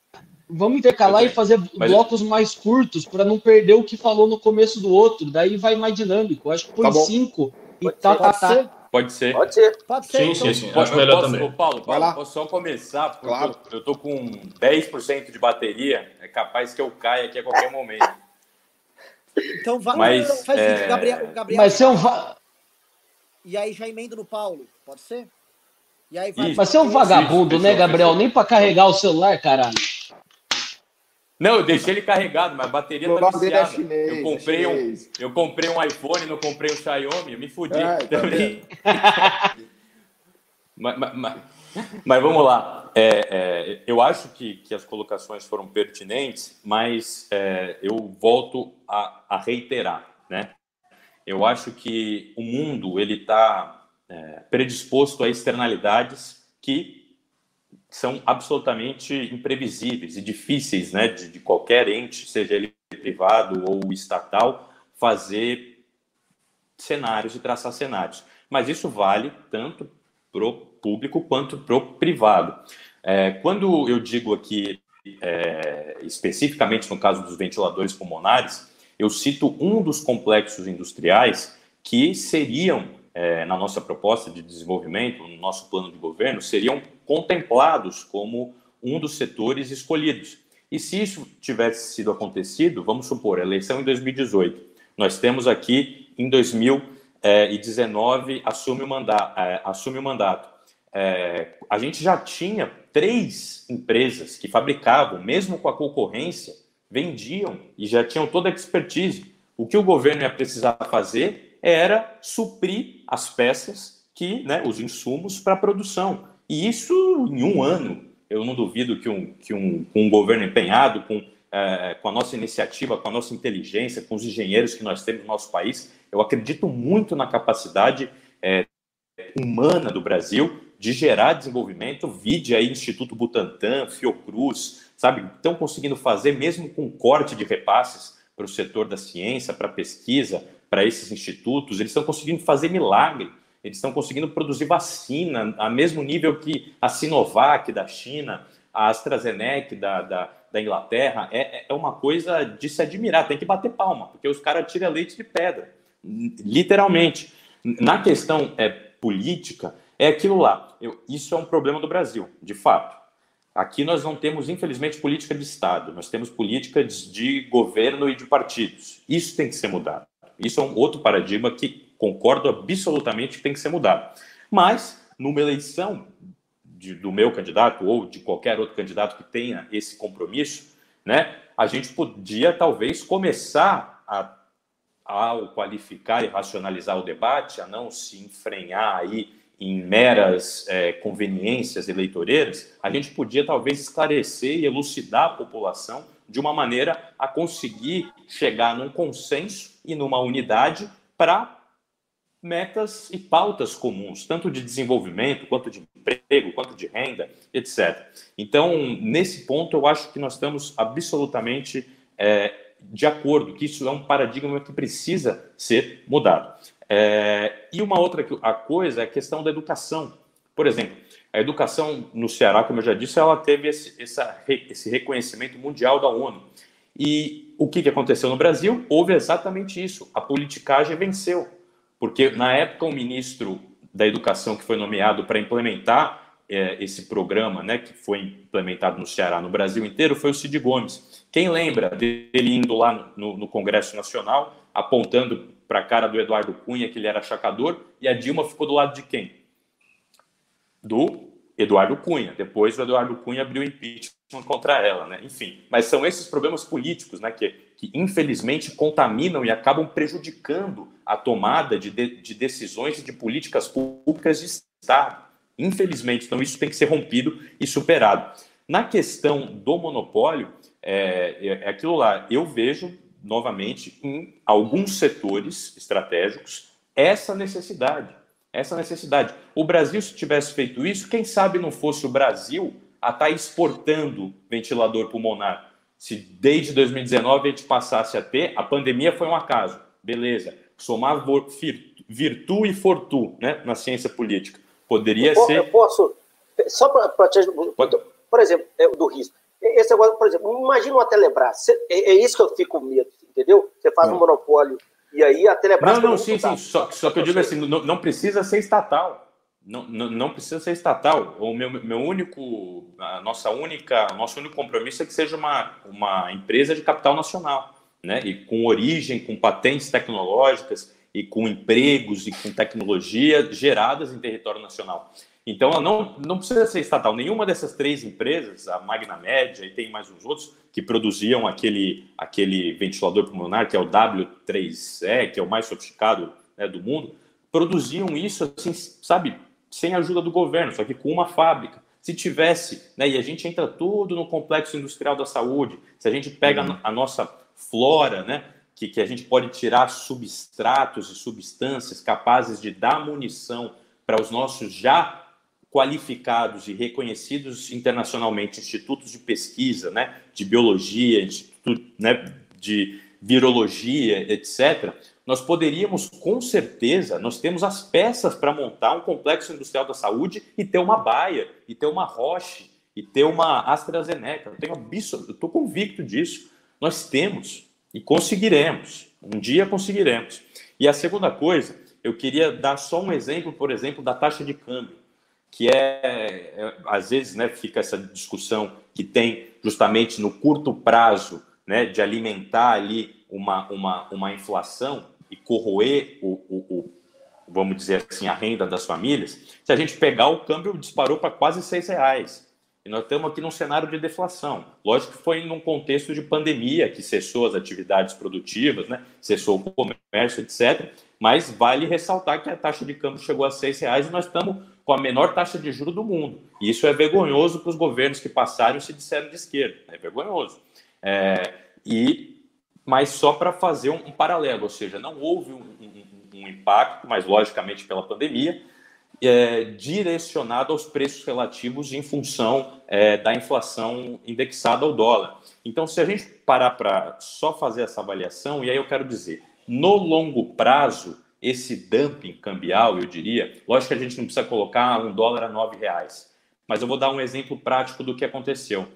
[0.50, 1.92] Vamos intercalar e fazer Mas...
[1.92, 5.30] blocos mais curtos para não perder o que falou no começo do outro.
[5.30, 6.50] Daí vai mais dinâmico.
[6.50, 8.78] Acho que põe tá cinco e tá, tá, tá.
[8.90, 9.34] Pode ser.
[9.34, 9.78] Pode ser.
[9.86, 10.18] Pode ser.
[10.18, 10.36] Sim, então.
[10.36, 10.72] sim, sim.
[10.74, 11.42] Acho melhor também.
[11.42, 12.14] Ô, Paulo, Paulo lá.
[12.14, 13.10] posso só começar?
[13.10, 13.52] Porque claro.
[13.52, 16.12] eu, tô, eu tô com 10% de bateria.
[16.22, 18.08] É capaz que eu caia aqui a qualquer momento.
[19.60, 20.76] Então vai, Mas, faz é...
[20.76, 21.62] isso, Gabriel, Gabriel.
[21.62, 21.96] Mas você é um.
[21.96, 22.36] Va...
[23.46, 25.28] E aí já emendo no Paulo, pode ser?
[26.10, 26.48] E aí vai...
[26.48, 28.16] Isso, Mas você é um vagabundo, isso, né, Gabriel?
[28.16, 29.76] Nem para carregar o celular, caralho.
[31.40, 33.58] Não, eu deixei ele carregado, mas a bateria tá viciada.
[33.58, 37.40] É chinês, eu, comprei é um, eu comprei um iPhone, não comprei um Xiaomi, eu
[37.40, 37.78] me fudi.
[37.78, 38.62] É, também.
[38.82, 39.56] Tá
[40.76, 41.42] mas, mas, mas,
[42.04, 42.92] mas, vamos lá.
[42.96, 49.24] É, é, eu acho que, que as colocações foram pertinentes, mas é, eu volto a,
[49.30, 50.10] a, reiterar.
[50.28, 50.50] Né?
[51.24, 56.97] Eu acho que o mundo ele está é, predisposto a externalidades que
[57.90, 64.74] são absolutamente imprevisíveis e difíceis né, de, de qualquer ente, seja ele privado ou estatal,
[64.96, 65.84] fazer
[66.78, 68.24] cenários e traçar cenários.
[68.50, 69.90] Mas isso vale tanto
[70.32, 72.56] para o público quanto para o privado.
[73.04, 74.82] É, quando eu digo aqui
[75.22, 82.90] é, especificamente no caso dos ventiladores pulmonares, eu cito um dos complexos industriais que seriam,
[83.14, 88.54] é, na nossa proposta de desenvolvimento, no nosso plano de governo, seriam contemplados como
[88.84, 90.38] um dos setores escolhidos.
[90.70, 94.62] E se isso tivesse sido acontecido, vamos supor, eleição em 2018,
[94.98, 100.50] nós temos aqui em 2019 assume o mandato, assume o mandato.
[101.70, 106.54] A gente já tinha três empresas que fabricavam, mesmo com a concorrência,
[106.90, 109.34] vendiam e já tinham toda a expertise.
[109.56, 115.40] O que o governo ia precisar fazer era suprir as peças que, né, os insumos
[115.40, 116.28] para a produção.
[116.50, 116.94] E isso
[117.30, 118.06] em um ano.
[118.30, 122.36] Eu não duvido que um, que um, um governo empenhado, com, é, com a nossa
[122.36, 126.20] iniciativa, com a nossa inteligência, com os engenheiros que nós temos no nosso país, eu
[126.20, 128.10] acredito muito na capacidade
[128.42, 128.66] é,
[129.40, 132.08] humana do Brasil de gerar desenvolvimento.
[132.08, 135.26] Vide aí Instituto Butantan, Fiocruz, sabe?
[135.36, 139.72] Estão conseguindo fazer, mesmo com corte de repasses para o setor da ciência, para a
[139.72, 143.32] pesquisa, para esses institutos, eles estão conseguindo fazer milagre.
[143.64, 149.76] Eles estão conseguindo produzir vacina a mesmo nível que a Sinovac da China, a AstraZeneca
[149.76, 151.28] da, da, da Inglaterra.
[151.32, 154.92] É, é uma coisa de se admirar, tem que bater palma, porque os caras tiram
[154.92, 155.74] leite de pedra,
[156.04, 157.34] literalmente.
[157.64, 160.76] Na questão é, política, é aquilo lá.
[160.80, 162.96] Eu, isso é um problema do Brasil, de fato.
[163.54, 168.26] Aqui nós não temos, infelizmente, política de Estado, nós temos políticas de governo e de
[168.26, 169.02] partidos.
[169.10, 170.06] Isso tem que ser mudado.
[170.38, 174.20] Isso é um outro paradigma que concordo absolutamente que tem que ser mudado.
[174.50, 176.08] Mas, numa eleição
[176.64, 181.66] de, do meu candidato ou de qualquer outro candidato que tenha esse compromisso, né, a
[181.66, 184.36] gente podia talvez começar a,
[185.04, 191.90] ao qualificar e racionalizar o debate, a não se enfrenhar aí em meras é, conveniências
[191.90, 198.12] eleitoreiras, a gente podia talvez esclarecer e elucidar a população de uma maneira a conseguir
[198.28, 200.88] chegar num consenso e numa unidade
[201.18, 201.57] para
[202.48, 208.08] metas e pautas comuns, tanto de desenvolvimento, quanto de emprego, quanto de renda, etc.
[208.38, 211.88] Então, nesse ponto, eu acho que nós estamos absolutamente
[212.18, 216.54] é, de acordo que isso é um paradigma que precisa ser mudado.
[216.90, 220.14] É, e uma outra a coisa é a questão da educação.
[220.56, 220.96] Por exemplo,
[221.32, 226.00] a educação no Ceará, como eu já disse, ela teve esse, essa, esse reconhecimento mundial
[226.00, 226.42] da ONU.
[226.98, 228.86] E o que, que aconteceu no Brasil?
[228.90, 230.10] Houve exatamente isso.
[230.14, 231.48] A politicagem venceu.
[232.00, 233.60] Porque, na época, o ministro
[233.94, 239.06] da Educação que foi nomeado para implementar é, esse programa, né, que foi implementado no
[239.06, 241.26] Ceará, no Brasil inteiro, foi o Cid Gomes.
[241.32, 246.54] Quem lembra dele indo lá no, no Congresso Nacional, apontando para a cara do Eduardo
[246.54, 249.32] Cunha que ele era chacador, e a Dilma ficou do lado de quem?
[250.82, 252.34] Do Eduardo Cunha.
[252.38, 255.20] Depois o Eduardo Cunha abriu impeachment contra ela, né?
[255.24, 261.16] Enfim, mas são esses problemas políticos, né, que, que infelizmente contaminam e acabam prejudicando a
[261.16, 264.46] tomada de, de, de decisões e de políticas públicas de
[264.84, 265.24] Estado.
[265.58, 268.38] Infelizmente, então isso tem que ser rompido e superado.
[268.68, 270.52] Na questão do monopólio,
[270.82, 272.28] é, é, é aquilo lá.
[272.30, 278.14] Eu vejo novamente em alguns setores estratégicos essa necessidade.
[278.52, 279.34] Essa necessidade.
[279.56, 283.30] O Brasil, se tivesse feito isso, quem sabe não fosse o Brasil a estar tá
[283.30, 285.72] exportando ventilador pulmonar.
[285.98, 290.56] Se desde 2019 a gente passasse a ter, a pandemia foi um acaso, beleza.
[290.78, 291.26] Somar
[292.08, 294.60] virtu e fortu né, na ciência política.
[294.88, 295.58] Poderia eu ser.
[295.58, 296.16] Eu posso,
[296.68, 297.40] só para te
[298.30, 299.36] por exemplo, é, do risco.
[299.62, 301.68] Esse agora, por exemplo, imagina uma Telebrás.
[301.90, 303.72] É, é isso que eu fico com medo, entendeu?
[303.80, 304.78] Você faz um monopólio
[305.14, 305.98] e aí a Telebrás.
[305.98, 306.58] Não, não, sim, sim.
[306.58, 309.27] Só, só que eu digo assim, não, não precisa ser estatal.
[309.68, 311.36] Não, não, precisa ser estatal.
[311.40, 316.32] O meu, meu único, a nossa única, nosso único compromisso é que seja uma, uma
[316.32, 318.22] empresa de capital nacional, né?
[318.24, 324.62] E com origem, com patentes tecnológicas e com empregos e com tecnologia geradas em território
[324.62, 325.14] nacional.
[325.46, 327.14] Então, não, não precisa ser estatal.
[327.14, 332.06] Nenhuma dessas três empresas, a Magna Média e tem mais uns outros, que produziam aquele,
[332.18, 337.16] aquele ventilador pulmonar, que é o W3E, que é o mais sofisticado né, do mundo,
[337.52, 339.36] produziam isso, assim, sabe,
[339.70, 341.84] sem a ajuda do governo, só que com uma fábrica.
[342.02, 346.12] Se tivesse, né, e a gente entra tudo no complexo industrial da saúde, se a
[346.12, 346.78] gente pega uhum.
[346.84, 352.72] a nossa flora, né, que, que a gente pode tirar substratos e substâncias capazes de
[352.72, 353.74] dar munição
[354.06, 355.28] para os nossos já
[355.70, 364.94] qualificados e reconhecidos internacionalmente institutos de pesquisa, né, de biologia, instituto, né, de virologia, etc.
[365.28, 370.42] Nós poderíamos, com certeza, nós temos as peças para montar um complexo industrial da saúde
[370.58, 374.54] e ter uma baia, e ter uma roche, e ter uma AstraZeneca.
[374.62, 374.90] Eu
[375.30, 376.50] estou convicto disso.
[376.80, 379.08] Nós temos e conseguiremos.
[379.22, 380.42] Um dia conseguiremos.
[380.80, 384.54] E a segunda coisa, eu queria dar só um exemplo, por exemplo, da taxa de
[384.54, 384.96] câmbio,
[385.52, 391.44] que é, é às vezes, né, fica essa discussão que tem justamente no curto prazo,
[391.66, 396.94] né, de alimentar ali uma, uma, uma inflação e corroer o, o, o,
[397.48, 399.40] vamos dizer assim, a renda das famílias.
[399.64, 402.48] Se a gente pegar o câmbio disparou para quase seis reais.
[402.86, 404.64] E nós estamos aqui num cenário de deflação.
[404.84, 409.04] Lógico que foi num contexto de pandemia que cessou as atividades produtivas, né?
[409.20, 410.94] cessou o comércio, etc.
[411.20, 414.56] Mas vale ressaltar que a taxa de câmbio chegou a seis reais e nós estamos
[414.86, 416.40] com a menor taxa de juros do mundo.
[416.62, 419.76] E isso é vergonhoso para os governos que passaram se disseram de esquerda.
[419.90, 420.62] É vergonhoso.
[421.04, 421.56] É,
[421.86, 422.37] e,
[422.88, 426.04] mas só para fazer um, um, paralelo, ou seja, não houve um, um,
[426.34, 428.64] um impacto, mas logicamente pela pandemia,
[429.22, 435.38] é, direcionado aos preços relativos em função é, da inflação indexada ao dólar.
[435.66, 439.44] Então, se a gente parar para só fazer essa avaliação, e aí eu quero dizer,
[439.68, 445.04] no longo prazo, esse dumping cambial, eu diria, lógico que a gente não precisa colocar
[445.04, 446.34] um dólar a nove reais,
[446.66, 448.88] mas eu vou dar um exemplo prático do que aconteceu.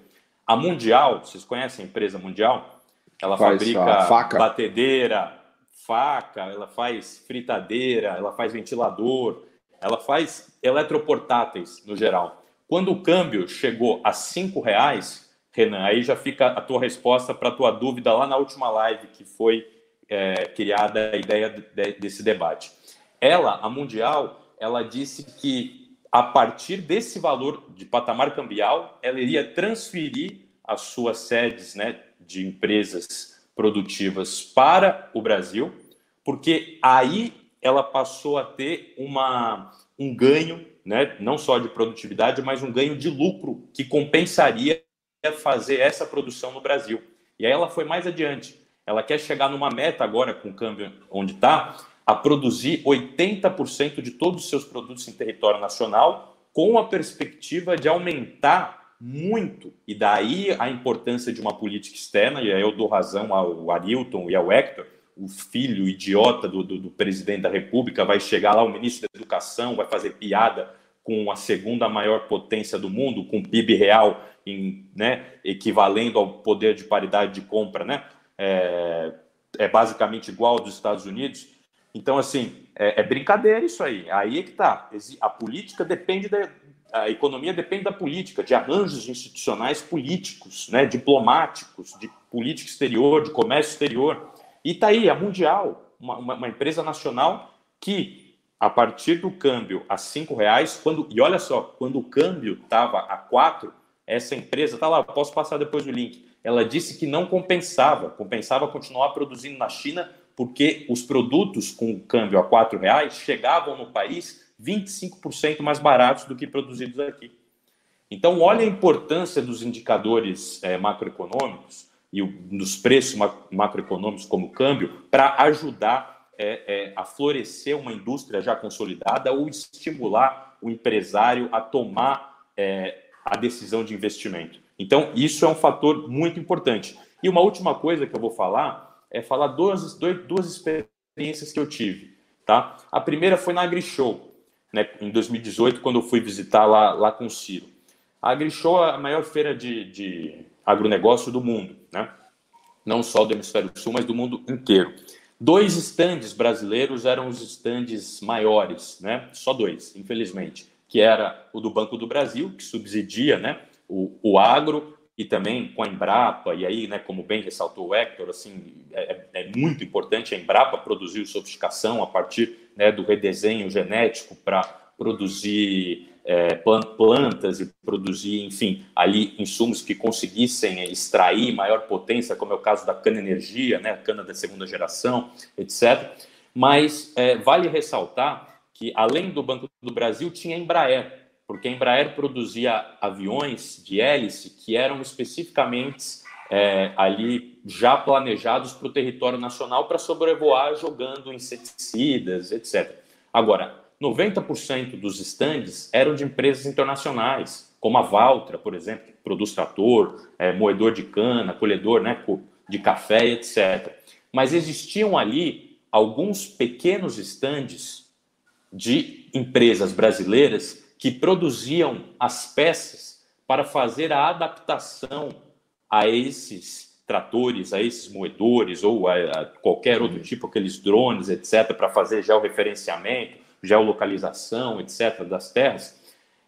[0.46, 2.81] A Mundial, vocês conhecem a empresa Mundial?
[3.22, 5.40] Ela faz fabrica batedeira,
[5.86, 9.44] faca, ela faz fritadeira, ela faz ventilador,
[9.80, 12.42] ela faz eletroportáteis no geral.
[12.66, 17.50] Quando o câmbio chegou a cinco reais, Renan, aí já fica a tua resposta para
[17.50, 19.66] a tua dúvida lá na última live que foi
[20.08, 22.72] é, criada a ideia de, desse debate.
[23.20, 29.52] Ela, a Mundial, ela disse que a partir desse valor de patamar cambial, ela iria
[29.52, 35.72] transferir as suas sedes né, de empresas produtivas para o Brasil,
[36.24, 42.62] porque aí ela passou a ter uma, um ganho, né, não só de produtividade, mas
[42.62, 44.82] um ganho de lucro que compensaria
[45.38, 47.00] fazer essa produção no Brasil.
[47.38, 48.58] E aí ela foi mais adiante.
[48.84, 54.10] Ela quer chegar numa meta agora, com o câmbio onde está, a produzir 80% de
[54.12, 59.74] todos os seus produtos em território nacional, com a perspectiva de aumentar muito.
[59.84, 64.30] E daí a importância de uma política externa, e aí eu dou razão ao Arilton
[64.30, 68.62] e ao Hector, o filho idiota do, do, do, presidente da República vai chegar lá,
[68.62, 70.72] o ministro da Educação vai fazer piada
[71.02, 76.76] com a segunda maior potência do mundo, com PIB real em, né, equivalendo ao poder
[76.76, 78.04] de paridade de compra, né?
[78.38, 79.12] É,
[79.58, 81.48] é basicamente igual ao dos Estados Unidos.
[81.92, 84.08] Então, assim, é, é brincadeira isso aí.
[84.10, 84.88] Aí é que tá.
[85.20, 86.48] A política depende da,
[86.92, 93.30] a economia depende da política, de arranjos institucionais políticos, né, diplomáticos, de política exterior, de
[93.30, 94.30] comércio exterior.
[94.64, 99.96] E está aí, a Mundial, uma, uma, empresa nacional que, a partir do câmbio a
[99.96, 103.72] cinco reais, quando, e olha só, quando o câmbio estava a quatro,
[104.06, 108.68] essa empresa, tá lá, posso passar depois o link, ela disse que não compensava, compensava
[108.68, 113.92] continuar produzindo na China, porque os produtos com o câmbio a quatro reais chegavam no
[113.92, 117.32] país 25% mais baratos do que produzidos aqui.
[118.10, 123.18] Então, olha a importância dos indicadores é, macroeconômicos e dos preços
[123.50, 129.48] macroeconômicos como o câmbio para ajudar é, é, a florescer uma indústria já consolidada ou
[129.48, 134.60] estimular o empresário a tomar é, a decisão de investimento.
[134.78, 136.98] Então, isso é um fator muito importante.
[137.22, 141.68] E uma última coisa que eu vou falar é falar duas, duas experiências que eu
[141.68, 142.16] tive.
[142.44, 142.76] Tá?
[142.90, 144.31] A primeira foi na AgriShow,
[144.72, 147.66] né, em 2018, quando eu fui visitar lá, lá com o Ciro.
[148.20, 152.08] A AgriShow é a maior feira de, de agronegócio do mundo, né?
[152.84, 154.94] não só do hemisfério sul, mas do mundo inteiro.
[155.40, 159.28] Dois estandes brasileiros eram os estandes maiores, né?
[159.32, 164.38] só dois, infelizmente, que era o do Banco do Brasil, que subsidia né, o, o
[164.38, 168.74] agro, e também com a Embrapa, e aí, né, como bem ressaltou o Hector, assim,
[168.92, 174.62] é, é muito importante a Embrapa produzir sofisticação a partir né, do redesenho genético para
[174.96, 182.54] produzir é, plantas e produzir, enfim, ali insumos que conseguissem extrair maior potência, como é
[182.54, 186.10] o caso da cana-energia, né, cana da segunda geração, etc.
[186.54, 191.70] Mas é, vale ressaltar que, além do Banco do Brasil, tinha a Embraer, porque a
[191.70, 199.38] Embraer produzia aviões de hélice que eram especificamente é, ali já planejados para o território
[199.38, 202.98] nacional para sobrevoar jogando inseticidas, etc.
[203.32, 209.54] Agora, 90% dos estandes eram de empresas internacionais, como a Valtra, por exemplo, que produz
[209.54, 212.22] trator, é, moedor de cana, colhedor né,
[212.68, 213.92] de café, etc.
[214.32, 218.10] Mas existiam ali alguns pequenos estandes
[218.72, 225.30] de empresas brasileiras que produziam as peças para fazer a adaptação
[225.90, 231.76] a esses tratores, a esses moedores ou a, a qualquer outro tipo, aqueles drones, etc.,
[231.76, 236.00] para fazer georreferenciamento, geolocalização, etc., das terras.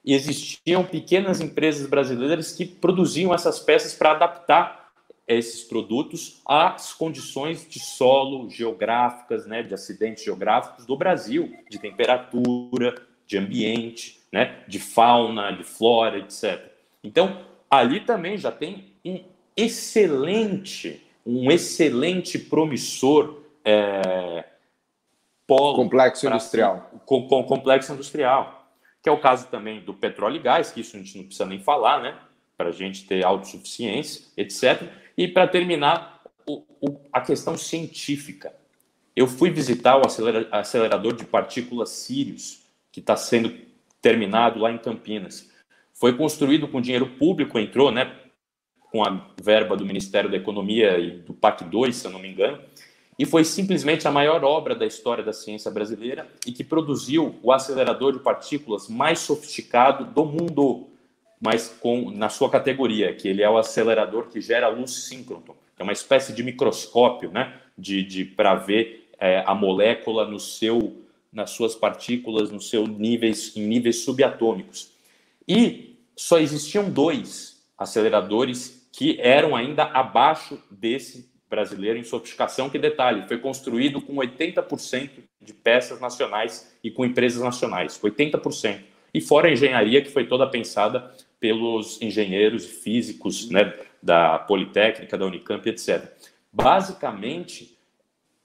[0.04, 4.92] E existiam pequenas empresas brasileiras que produziam essas peças para adaptar
[5.26, 12.94] esses produtos às condições de solo geográficas, né, de acidentes geográficos do Brasil, de temperatura,
[13.26, 16.60] de ambiente, né, de fauna, de flora, etc.
[17.04, 19.22] Então, ali também já tem um
[19.56, 24.44] excelente, um excelente promissor é,
[25.46, 28.68] polo complexo industrial, com, com complexo industrial,
[29.00, 31.46] que é o caso também do petróleo e gás, que isso a gente não precisa
[31.46, 32.18] nem falar, né,
[32.56, 34.82] para a gente ter autossuficiência, etc.
[35.16, 38.52] E para terminar, o, o, a questão científica.
[39.14, 40.02] Eu fui visitar o
[40.50, 43.63] acelerador de partículas Sirius, que está sendo
[44.04, 45.50] terminado lá em Campinas.
[45.94, 48.12] Foi construído com dinheiro público, entrou, né,
[48.90, 52.28] com a verba do Ministério da Economia e do PAC 2, se eu não me
[52.28, 52.60] engano,
[53.18, 57.50] e foi simplesmente a maior obra da história da ciência brasileira e que produziu o
[57.50, 60.90] acelerador de partículas mais sofisticado do mundo
[61.40, 65.82] mas com na sua categoria, que ele é o acelerador que gera luz síncroton, que
[65.82, 71.03] é uma espécie de microscópio, né, de, de para ver é, a molécula no seu,
[71.34, 74.92] nas suas partículas, nos seus níveis, em níveis subatômicos.
[75.46, 83.26] E só existiam dois aceleradores que eram ainda abaixo desse brasileiro em sofisticação, que detalhe,
[83.28, 88.80] foi construído com 80% de peças nacionais e com empresas nacionais, 80%.
[89.12, 95.26] E fora a engenharia, que foi toda pensada pelos engenheiros físicos né, da Politécnica, da
[95.26, 96.12] Unicamp, etc.
[96.52, 97.73] Basicamente,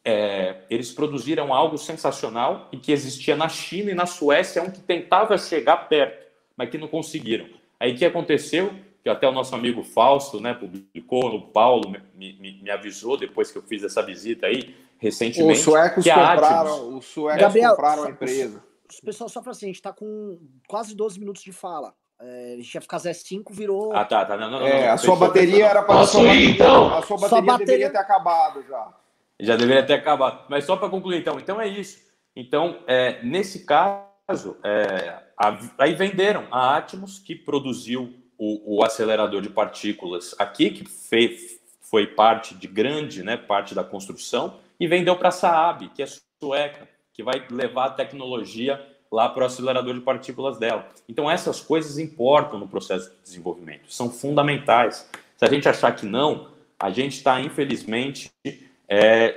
[0.10, 4.82] é, eles produziram algo sensacional e que existia na China e na Suécia, um que
[4.82, 6.26] tentava chegar perto,
[6.58, 7.46] mas que não conseguiram.
[7.80, 8.74] Aí o que aconteceu?
[9.04, 13.52] Que até o nosso amigo Fausto né, publicou, o Paulo me, me, me avisou depois
[13.52, 15.60] que eu fiz essa visita aí, recentemente.
[15.60, 18.64] Os suecos compraram, os suecos Gabriel, compraram a empresa.
[19.06, 21.94] Pessoal, só para assim, a gente está com quase 12 minutos de fala.
[22.20, 23.96] É, a gente ia ficar Z5, virou.
[23.96, 24.36] Ah, tá, tá.
[24.36, 26.00] Não, não, não, é, a sua bateria era para.
[26.00, 26.94] Posso ir, então?
[26.94, 28.92] A sua bateria, bateria deveria ter acabado já.
[29.40, 30.46] Já deveria ter acabado.
[30.50, 31.40] Mas só para concluir, então.
[31.40, 32.00] Então é isso.
[32.36, 39.42] Então, é, nesse caso, é, a, aí venderam a Atmos, que produziu o, o acelerador
[39.42, 45.16] de partículas aqui, que fez, foi parte de grande, né, parte da construção, e vendeu
[45.16, 46.08] para a Saab, que é
[46.42, 50.88] sueca, que vai levar a tecnologia lá para o acelerador de partículas dela.
[51.08, 55.10] Então, essas coisas importam no processo de desenvolvimento, são fundamentais.
[55.36, 56.50] Se a gente achar que não,
[56.80, 58.30] a gente está, infelizmente,
[58.90, 59.36] é,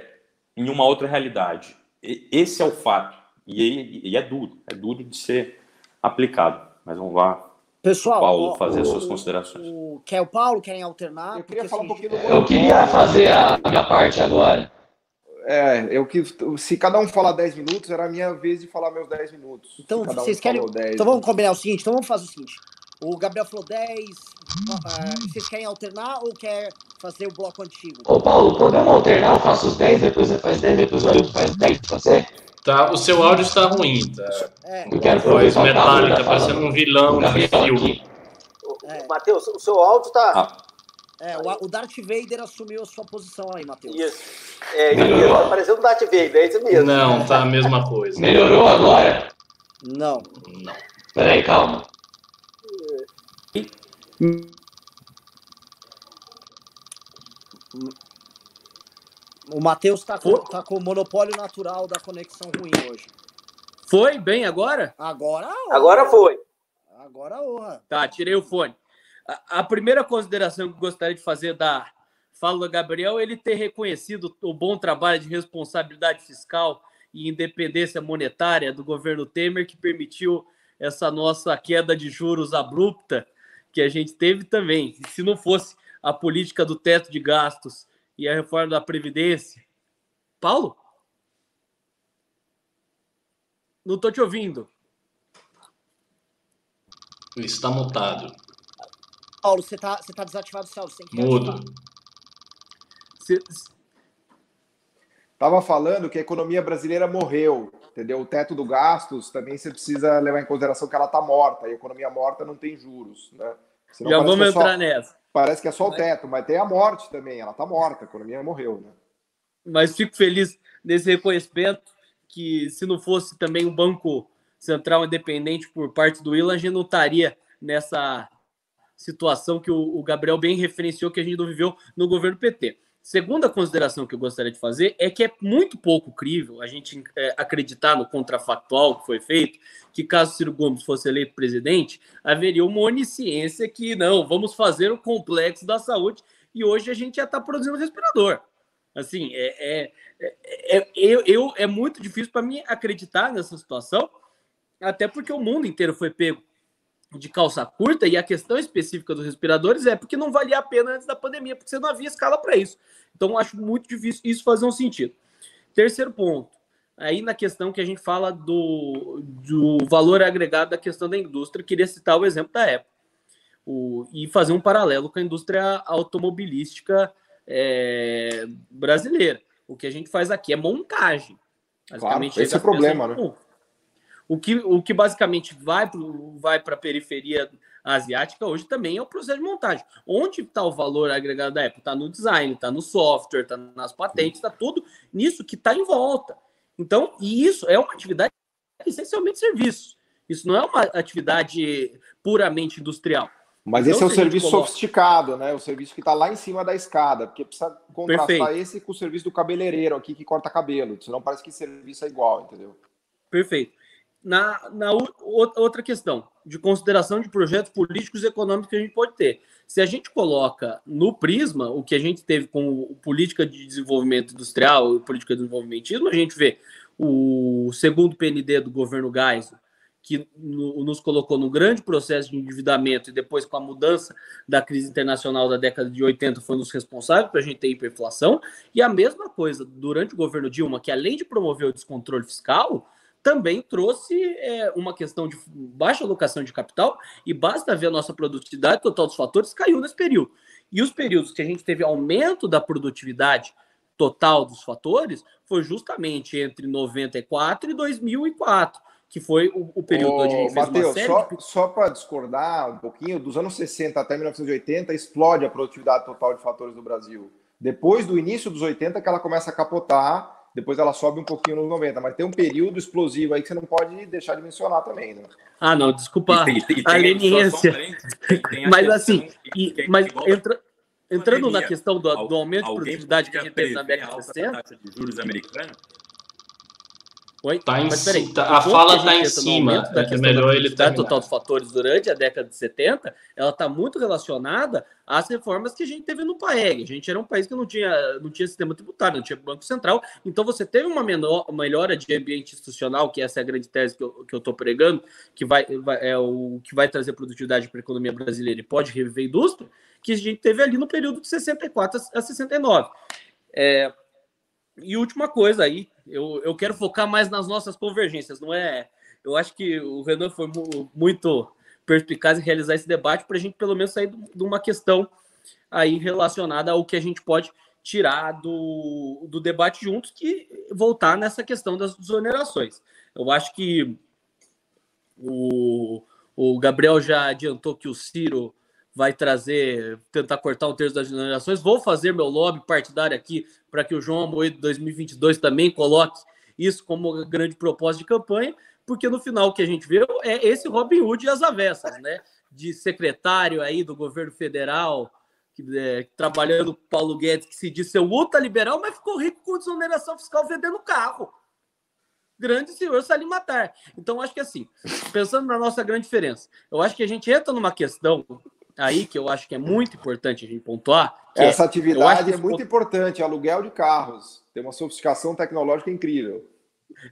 [0.57, 1.77] em uma outra realidade.
[2.03, 3.17] E, esse é o fato.
[3.47, 5.61] E, e, é duro, é duro de ser
[6.03, 6.67] aplicado.
[6.85, 7.51] Mas vamos lá.
[7.83, 9.67] Pessoal, o Paulo fazer as suas considerações.
[9.69, 10.61] O, quer o Paulo?
[10.61, 11.39] Querem alternar?
[11.39, 14.71] Eu queria falar assim, um pouquinho do Eu queria fazer a minha parte agora.
[15.45, 16.23] É, eu que
[16.57, 19.75] se cada um falar 10 minutos, era a minha vez de falar meus 10 minutos.
[19.81, 20.65] Então, vocês um querem.
[20.65, 22.55] 10, então vamos combinar o seguinte, então vamos fazer o seguinte.
[23.03, 23.99] O Gabriel falou 10.
[24.53, 26.69] Uh, vocês querem alternar ou quer
[26.99, 28.01] fazer o bloco antigo?
[28.07, 29.35] Ô Paulo, podemos alternar?
[29.35, 32.27] Eu faço os 10, depois você faz 10, depois o Ailton faz 10 pra você?
[32.65, 34.49] Tá, o seu áudio está ruim, tá?
[34.65, 34.95] É.
[34.95, 38.03] Eu quero Voz metálica, parecendo um vilão de filme.
[38.85, 39.07] É.
[39.09, 40.33] Matheus, o seu áudio tá.
[40.35, 40.57] Ah.
[41.21, 43.95] É, o, Darth Vader assumiu a sua posição aí, Matheus.
[43.95, 44.23] Isso.
[44.75, 46.85] É, isso tá parecendo o Darth Vader, é isso mesmo.
[46.85, 48.21] Não, tá a mesma coisa.
[48.21, 49.29] Melhorou agora?
[49.83, 50.23] Não.
[50.49, 50.75] Não.
[51.15, 51.85] Peraí, calma.
[59.53, 63.07] O Matheus tá com, tá com o monopólio natural da conexão ruim hoje.
[63.89, 64.19] Foi?
[64.19, 64.95] Bem agora?
[64.97, 65.53] Agora.
[65.71, 66.39] Agora foi.
[66.99, 67.83] Agora honra.
[67.89, 68.75] Tá, tirei o fone.
[69.27, 71.91] A, primeira consideração que eu gostaria de fazer da
[72.33, 76.83] fala do Gabriel é ele ter reconhecido o bom trabalho de responsabilidade fiscal
[77.13, 80.45] e independência monetária do governo Temer, que permitiu
[80.79, 83.27] essa nossa queda de juros abrupta
[83.73, 84.97] que a gente teve também.
[85.09, 87.87] Se não fosse a política do teto de gastos
[88.19, 89.65] e a reforma da Previdência.
[90.41, 90.77] Paulo?
[93.85, 94.69] Não estou te ouvindo.
[97.37, 98.35] Está mutado.
[99.41, 101.59] Paulo, você tá, você tá desativado o céu, você tem que Mudo.
[105.39, 108.21] Tava falando que a economia brasileira morreu, entendeu?
[108.21, 111.73] O teto do gastos também você precisa levar em consideração que ela tá morta, e
[111.73, 113.55] a economia morta não tem juros, né?
[113.93, 115.17] Senão Já vamos é entrar só, nessa.
[115.33, 118.09] Parece que é só o teto, mas tem a morte também, ela tá morta, a
[118.09, 118.91] economia morreu, né?
[119.65, 121.93] Mas fico feliz nesse reconhecimento
[122.27, 124.29] que se não fosse também um banco
[124.59, 128.29] central independente por parte do Ilan, a gente não estaria nessa
[128.97, 132.79] situação que o, o Gabriel bem referenciou que a gente não viveu no governo PT.
[133.03, 137.03] Segunda consideração que eu gostaria de fazer é que é muito pouco crível a gente
[137.17, 139.59] é, acreditar no contrafactual que foi feito,
[139.93, 144.99] que caso Ciro Gomes fosse eleito presidente, haveria uma onisciência que não, vamos fazer o
[144.99, 146.23] complexo da saúde
[146.55, 148.41] e hoje a gente já está produzindo respirador.
[148.95, 154.09] Assim, é, é, é, é eu, eu, é muito difícil para mim acreditar nessa situação,
[154.81, 156.41] até porque o mundo inteiro foi pego
[157.19, 160.93] de calça curta, e a questão específica dos respiradores é porque não valia a pena
[160.93, 162.79] antes da pandemia, porque você não havia escala para isso.
[163.15, 165.15] Então, acho muito difícil isso fazer um sentido.
[165.75, 166.51] Terceiro ponto,
[166.97, 171.65] aí na questão que a gente fala do, do valor agregado da questão da indústria,
[171.65, 172.93] queria citar o exemplo da Apple
[173.65, 177.13] o, e fazer um paralelo com a indústria automobilística
[177.47, 179.41] é, brasileira.
[179.67, 181.39] O que a gente faz aqui é montagem.
[181.99, 183.17] Claro, esse é o problema, né?
[184.29, 186.01] O que, o que basicamente vai para
[186.37, 187.51] vai a periferia
[187.85, 189.85] asiática hoje também é o processo de montagem.
[190.07, 191.79] Onde está o valor agregado da Apple?
[191.79, 195.85] Está no design, está no software, está nas patentes, está tudo nisso que está em
[195.85, 196.37] volta.
[196.79, 198.33] Então, e isso é uma atividade
[198.87, 199.97] essencialmente serviço.
[200.29, 203.29] Isso não é uma atividade puramente industrial.
[203.65, 204.67] Mas então, esse é o serviço coloca...
[204.67, 205.53] sofisticado, né?
[205.53, 208.59] O serviço que está lá em cima da escada, porque precisa contrastar Perfeito.
[208.59, 212.09] esse com o serviço do cabeleireiro aqui que corta cabelo, senão parece que serviço é
[212.09, 212.77] igual, entendeu?
[213.31, 213.82] Perfeito
[214.23, 219.17] na, na outra questão de consideração de projetos políticos e econômicos que a gente pode
[219.17, 219.41] ter.
[219.67, 224.35] Se a gente coloca no prisma o que a gente teve com política de desenvolvimento
[224.35, 226.59] industrial e política de desenvolvimentismo, a gente vê
[226.99, 229.59] o segundo PND do governo Geisel,
[230.03, 234.15] que nos colocou num grande processo de endividamento e depois com a mudança
[234.49, 238.41] da crise internacional da década de 80 foi dos responsáveis para a gente ter hiperinflação.
[238.75, 242.91] E a mesma coisa durante o governo Dilma, que além de promover o descontrole fiscal,
[243.23, 248.13] também trouxe é, uma questão de baixa alocação de capital e basta ver a nossa
[248.13, 250.33] produtividade total dos fatores caiu nesse período.
[250.71, 253.55] E os períodos que a gente teve aumento da produtividade
[253.97, 260.35] total dos fatores foi justamente entre 94 e 2004, que foi o, o período onde
[260.35, 261.45] a gente fez Mateus, só, de...
[261.45, 266.43] só para discordar um pouquinho, dos anos 60 até 1980 explode a produtividade total de
[266.43, 267.31] fatores do Brasil.
[267.61, 271.57] Depois do início dos 80 que ela começa a capotar depois ela sobe um pouquinho
[271.57, 274.83] nos 90, mas tem um período explosivo aí que você não pode deixar de mencionar
[274.85, 275.23] também, né?
[275.59, 277.75] Ah, não, desculpa e e tem a leniência.
[278.71, 280.61] Mas assim, e, mas entra,
[281.11, 284.25] entrando na questão do, do aumento de produtividade que a gente teve na década de
[284.25, 284.79] 60.
[284.83, 285.77] de juros americanos,
[287.45, 287.59] Oi?
[287.59, 289.81] Tá em, Mas peraí, tá, a fala está em cima.
[289.81, 290.95] Da é melhor ele terminar.
[290.95, 295.83] total dos fatores durante a década de 70, ela está muito relacionada às reformas que
[295.83, 296.85] a gente teve no PAEG.
[296.85, 299.65] A gente era um país que não tinha, não tinha sistema tributário, não tinha Banco
[299.65, 300.01] Central.
[300.25, 303.69] Então você teve uma, menor, uma melhora de ambiente institucional, que essa é a grande
[303.69, 305.03] tese que eu estou pregando,
[305.35, 308.93] que vai, vai, é o que vai trazer produtividade para a economia brasileira e pode
[308.93, 309.69] reviver a indústria,
[310.01, 312.89] que a gente teve ali no período de 64 a 69.
[313.53, 313.93] É,
[314.77, 318.89] e última coisa aí, eu, eu quero focar mais nas nossas convergências, não é?
[319.25, 320.51] Eu acho que o Renan foi
[320.95, 321.51] muito
[321.85, 325.09] perspicaz em realizar esse debate para a gente pelo menos sair de uma questão
[325.71, 331.43] aí relacionada ao que a gente pode tirar do, do debate juntos, que voltar nessa
[331.43, 332.81] questão das desonerações.
[333.15, 333.97] Eu acho que
[335.19, 336.03] o,
[336.37, 338.55] o Gabriel já adiantou que o Ciro
[338.95, 341.63] vai trazer, tentar cortar um terço das gerações.
[341.63, 346.21] Vou fazer meu lobby partidário aqui para que o João Amoedo 2022 também coloque
[346.59, 348.55] isso como grande propósito de campanha,
[348.85, 352.01] porque no final o que a gente vê é esse Robin Hood e as avessas,
[352.03, 352.21] né?
[352.51, 355.11] De secretário aí do governo federal,
[355.55, 359.59] que, é, trabalhando com Paulo Guedes, que se diz ser ultraliberal, mas ficou rico com
[359.59, 361.33] desoneração fiscal vendendo carro.
[362.39, 363.73] Grande senhor Salim Matar.
[363.97, 364.69] Então, acho que assim,
[365.13, 368.27] pensando na nossa grande diferença, eu acho que a gente entra numa questão
[368.77, 371.15] aí que eu acho que é muito importante a gente pontuar.
[371.37, 372.63] Essa é, atividade é muito ponto...
[372.63, 374.43] importante, aluguel de carros.
[374.53, 376.49] Tem uma sofisticação tecnológica incrível.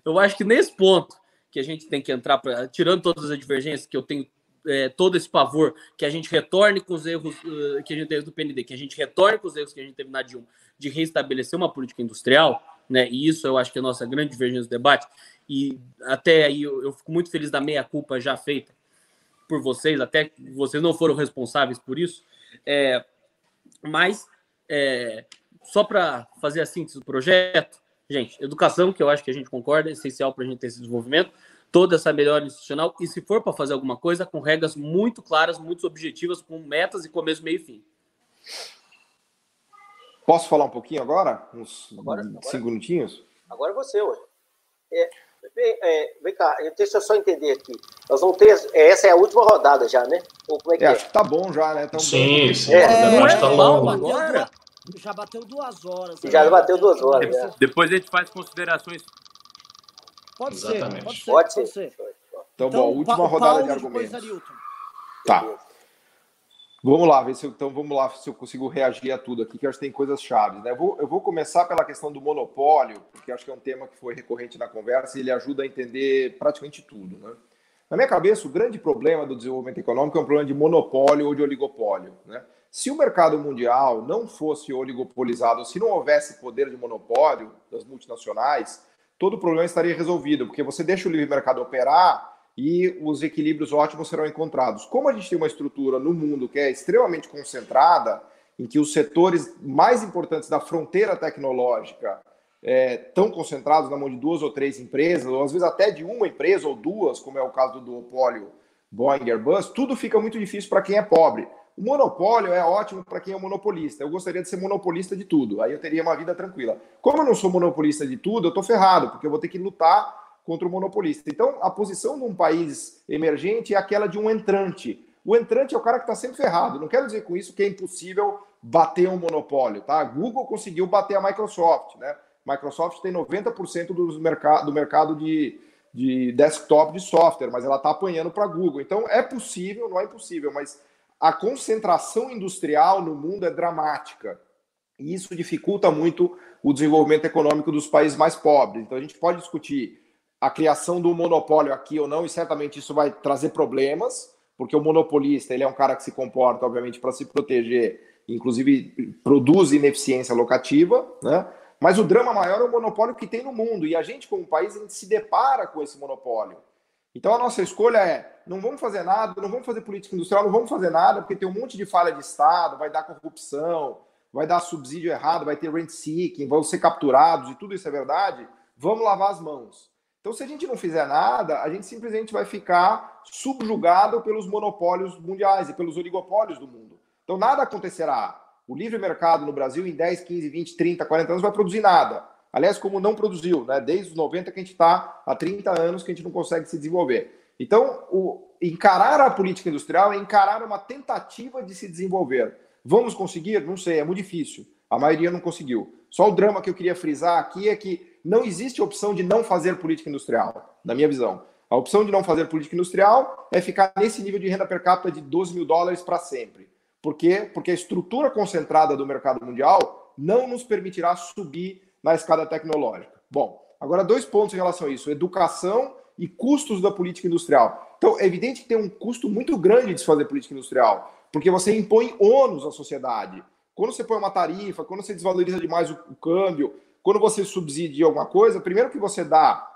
[0.05, 1.16] Eu acho que nesse ponto
[1.51, 4.27] que a gente tem que entrar, pra, tirando todas as divergências, que eu tenho
[4.66, 8.09] é, todo esse pavor, que a gente retorne com os erros uh, que a gente
[8.09, 10.23] teve do PND, que a gente retorne com os erros que a gente teve na
[10.23, 10.47] Dilma,
[10.78, 13.09] de reestabelecer uma política industrial, né?
[13.11, 15.07] E isso eu acho que é a nossa grande divergência do debate.
[15.49, 18.73] E até aí eu, eu fico muito feliz da meia-culpa já feita
[19.51, 22.22] por vocês, até vocês não foram responsáveis por isso.
[22.64, 23.05] É,
[23.82, 24.24] mas,
[24.68, 25.27] é,
[25.64, 29.51] só para fazer a síntese do projeto, gente, educação, que eu acho que a gente
[29.51, 31.32] concorda, é essencial para a gente ter esse desenvolvimento,
[31.72, 35.59] toda essa melhora institucional, e se for para fazer alguma coisa, com regras muito claras,
[35.59, 37.85] muito objetivas, com metas e começo, meio e fim.
[40.24, 41.48] Posso falar um pouquinho agora?
[41.52, 43.24] Uns agora, cinco agora, minutinhos?
[43.48, 44.20] Agora você, hoje.
[44.93, 45.10] É,
[45.56, 47.72] vem, é, vem cá, deixa eu só entender aqui.
[48.11, 48.49] Nós vamos ter.
[48.74, 50.20] Essa é a última rodada já, né?
[50.49, 50.91] Ou como é que é, é?
[50.91, 51.87] Acho que tá bom já, né?
[51.87, 52.55] Tão sim, bem.
[52.55, 52.74] sim.
[52.74, 53.89] É, é, tá longo.
[53.89, 54.51] Agora.
[54.97, 56.19] Já bateu duas horas.
[56.24, 56.51] Já né?
[56.51, 57.37] bateu duas horas.
[57.37, 57.51] É.
[57.61, 59.05] Depois a gente faz considerações.
[60.37, 61.05] Pode ser, pode ser.
[61.05, 61.31] Pode ser.
[61.31, 61.95] Pode ser.
[62.55, 64.43] Então, então, bom, última rodada de argumentos.
[65.24, 65.45] Tá.
[66.82, 69.59] Vamos lá, ver se eu, então vamos lá se eu consigo reagir a tudo aqui,
[69.59, 70.62] que eu acho que tem coisas chaves.
[70.65, 70.70] Né?
[70.70, 73.87] Eu, vou, eu vou começar pela questão do monopólio, porque acho que é um tema
[73.87, 77.19] que foi recorrente na conversa e ele ajuda a entender praticamente tudo.
[77.19, 77.37] Né?
[77.90, 81.34] Na minha cabeça, o grande problema do desenvolvimento econômico é um problema de monopólio ou
[81.34, 82.12] de oligopólio.
[82.24, 82.40] Né?
[82.70, 88.86] Se o mercado mundial não fosse oligopolizado, se não houvesse poder de monopólio das multinacionais,
[89.18, 93.72] todo o problema estaria resolvido, porque você deixa o livre mercado operar e os equilíbrios
[93.72, 94.84] ótimos serão encontrados.
[94.84, 98.22] Como a gente tem uma estrutura no mundo que é extremamente concentrada,
[98.56, 102.20] em que os setores mais importantes da fronteira tecnológica
[102.62, 102.97] é,
[103.32, 106.69] concentrados na mão de duas ou três empresas, ou às vezes até de uma empresa
[106.69, 108.49] ou duas, como é o caso do duopólio
[108.91, 111.49] Boeing Airbus, tudo fica muito difícil para quem é pobre.
[111.77, 114.03] O monopólio é ótimo para quem é monopolista.
[114.03, 116.77] Eu gostaria de ser monopolista de tudo, aí eu teria uma vida tranquila.
[117.01, 119.57] Como eu não sou monopolista de tudo, eu estou ferrado, porque eu vou ter que
[119.57, 121.31] lutar contra o monopolista.
[121.31, 125.07] Então, a posição de um país emergente é aquela de um entrante.
[125.24, 126.81] O entrante é o cara que está sempre ferrado.
[126.81, 130.03] Não quero dizer com isso que é impossível bater um monopólio, tá?
[130.03, 132.16] Google conseguiu bater a Microsoft, né?
[132.51, 135.60] Microsoft tem 90% do, mercado, do mercado de,
[135.94, 138.81] de desktop de software, mas ela está apanhando para Google.
[138.81, 140.82] Então, é possível, não é impossível, mas
[141.20, 144.40] a concentração industrial no mundo é dramática.
[144.98, 148.82] E isso dificulta muito o desenvolvimento econômico dos países mais pobres.
[148.82, 150.01] Então, a gente pode discutir
[150.40, 154.81] a criação do monopólio aqui ou não, e certamente isso vai trazer problemas, porque o
[154.81, 160.35] monopolista ele é um cara que se comporta, obviamente, para se proteger, inclusive produz ineficiência
[160.35, 161.47] locativa, né?
[161.81, 164.47] Mas o drama maior é o monopólio que tem no mundo, e a gente, como
[164.47, 166.59] país, a gente se depara com esse monopólio.
[167.15, 170.52] Então a nossa escolha é: não vamos fazer nada, não vamos fazer política industrial, não
[170.52, 173.98] vamos fazer nada, porque tem um monte de falha de Estado, vai dar corrupção,
[174.32, 177.90] vai dar subsídio errado, vai ter rent seeking, vão ser capturados, e tudo isso é
[177.90, 178.47] verdade.
[178.77, 179.90] Vamos lavar as mãos.
[180.20, 185.19] Então, se a gente não fizer nada, a gente simplesmente vai ficar subjugado pelos monopólios
[185.19, 187.01] mundiais e pelos oligopólios do mundo.
[187.24, 188.39] Então, nada acontecerá.
[188.70, 192.24] O livre mercado no Brasil, em 10, 15, 20, 30, 40 anos, vai produzir nada.
[192.52, 193.80] Aliás, como não produziu, né?
[193.80, 196.66] desde os 90 que a gente está há 30 anos que a gente não consegue
[196.66, 197.52] se desenvolver.
[197.59, 202.56] Então, o, encarar a política industrial é encarar uma tentativa de se desenvolver.
[202.84, 203.60] Vamos conseguir?
[203.66, 204.64] Não sei, é muito difícil.
[204.88, 205.92] A maioria não conseguiu.
[206.09, 209.42] Só o drama que eu queria frisar aqui é que não existe opção de não
[209.42, 211.42] fazer política industrial, na minha visão.
[211.68, 215.10] A opção de não fazer política industrial é ficar nesse nível de renda per capita
[215.10, 216.69] de 12 mil dólares para sempre.
[217.02, 217.51] Por quê?
[217.52, 223.12] Porque a estrutura concentrada do mercado mundial não nos permitirá subir na escada tecnológica.
[223.31, 227.97] Bom, agora dois pontos em relação a isso: educação e custos da política industrial.
[227.97, 231.51] Então, é evidente que tem um custo muito grande de se fazer política industrial, porque
[231.51, 233.43] você impõe ônus à sociedade.
[233.74, 238.05] Quando você põe uma tarifa, quando você desvaloriza demais o, o câmbio, quando você subsidia
[238.05, 239.66] alguma coisa, primeiro que você dá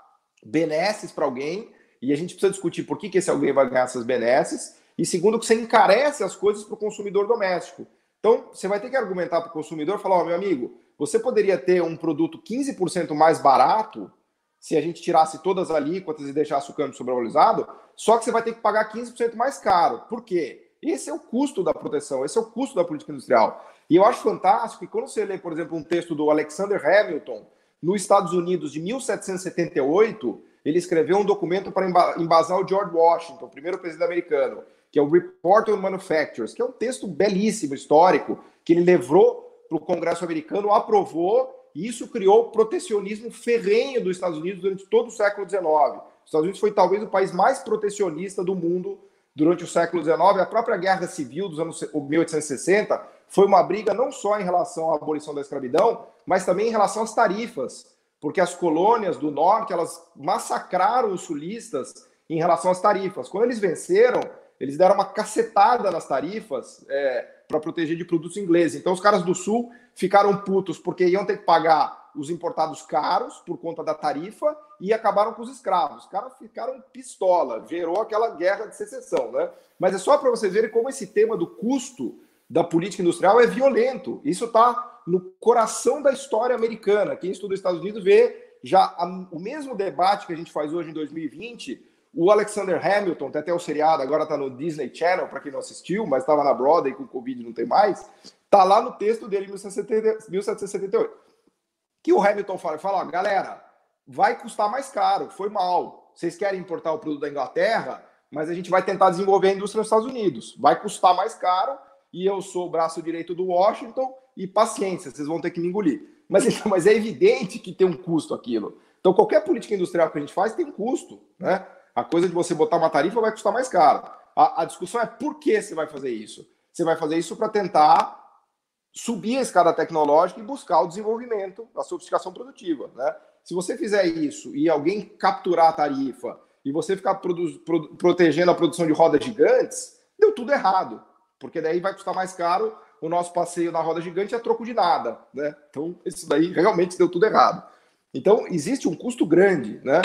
[0.45, 1.71] benesses para alguém,
[2.01, 5.05] e a gente precisa discutir por que, que esse alguém vai ganhar essas benesses, e
[5.05, 7.87] segundo que você encarece as coisas para o consumidor doméstico.
[8.19, 11.19] Então, você vai ter que argumentar para o consumidor, falar, ó, oh, meu amigo, você
[11.19, 14.11] poderia ter um produto 15% mais barato
[14.59, 18.31] se a gente tirasse todas as alíquotas e deixasse o câmbio sobrevalorizado, só que você
[18.31, 19.99] vai ter que pagar 15% mais caro.
[20.09, 20.71] Por quê?
[20.81, 23.63] Esse é o custo da proteção, esse é o custo da política industrial.
[23.87, 27.45] E eu acho fantástico que quando você lê, por exemplo, um texto do Alexander Hamilton,
[27.81, 31.85] nos Estados Unidos, de 1778, ele escreveu um documento para
[32.19, 34.63] embasar o George Washington, o primeiro presidente americano,
[34.95, 39.65] que é o Report on Manufactures, que é um texto belíssimo, histórico, que ele levou
[39.67, 45.09] para o Congresso americano, aprovou, e isso criou protecionismo ferrenho dos Estados Unidos durante todo
[45.09, 45.65] o século XIX.
[45.65, 48.97] Os Estados Unidos foi talvez o país mais protecionista do mundo
[49.35, 50.17] durante o século XIX.
[50.17, 54.95] A própria Guerra Civil dos anos 1860 foi uma briga não só em relação à
[54.95, 57.85] abolição da escravidão, mas também em relação às tarifas,
[58.21, 63.27] porque as colônias do norte elas massacraram os sulistas em relação às tarifas.
[63.27, 64.21] Quando eles venceram,
[64.59, 68.79] eles deram uma cacetada nas tarifas é, para proteger de produtos ingleses.
[68.79, 73.37] Então os caras do sul ficaram putos porque iam ter que pagar os importados caros
[73.45, 76.03] por conta da tarifa e acabaram com os escravos.
[76.05, 79.49] Os caras ficaram pistola, gerou aquela guerra de secessão, né?
[79.77, 82.17] Mas é só para vocês verem como esse tema do custo
[82.49, 84.21] da política industrial é violento.
[84.23, 87.15] Isso está no coração da história americana.
[87.15, 88.95] Quem estuda os Estados Unidos vê já
[89.31, 91.83] o mesmo debate que a gente faz hoje em 2020.
[92.15, 96.07] O Alexander Hamilton, até o seriado, agora está no Disney Channel, para quem não assistiu,
[96.07, 98.09] mas estava na Broadway com o Covid não tem mais.
[98.45, 101.13] Está lá no texto dele, 1778.
[102.01, 103.61] Que o Hamilton fala, fala, ó, galera,
[104.07, 106.11] vai custar mais caro, foi mal.
[106.15, 108.01] Vocês querem importar o produto da Inglaterra?
[108.35, 110.55] mas a gente vai tentar desenvolver a indústria nos Estados Unidos.
[110.59, 111.77] Vai custar mais caro
[112.11, 115.69] e eu sou o braço direito do Washington e paciência, vocês vão ter que me
[115.69, 116.01] engolir.
[116.27, 118.77] Mas, então, mas é evidente que tem um custo aquilo.
[118.99, 121.21] Então, qualquer política industrial que a gente faz tem um custo.
[121.39, 121.65] Né?
[121.95, 124.05] A coisa de você botar uma tarifa vai custar mais caro.
[124.35, 126.45] A, a discussão é por que você vai fazer isso.
[126.71, 128.21] Você vai fazer isso para tentar
[128.91, 132.91] subir a escada tecnológica e buscar o desenvolvimento, a sofisticação produtiva.
[132.93, 133.15] Né?
[133.43, 137.35] Se você fizer isso e alguém capturar a tarifa e você ficar pro
[137.97, 141.01] protegendo a produção de rodas gigantes, deu tudo errado.
[141.39, 144.73] Porque daí vai custar mais caro o nosso passeio na roda gigante a troco de
[144.73, 145.19] nada.
[145.33, 145.55] Né?
[145.69, 147.63] Então, isso daí realmente deu tudo errado.
[148.13, 149.79] Então, existe um custo grande.
[149.83, 150.01] Né?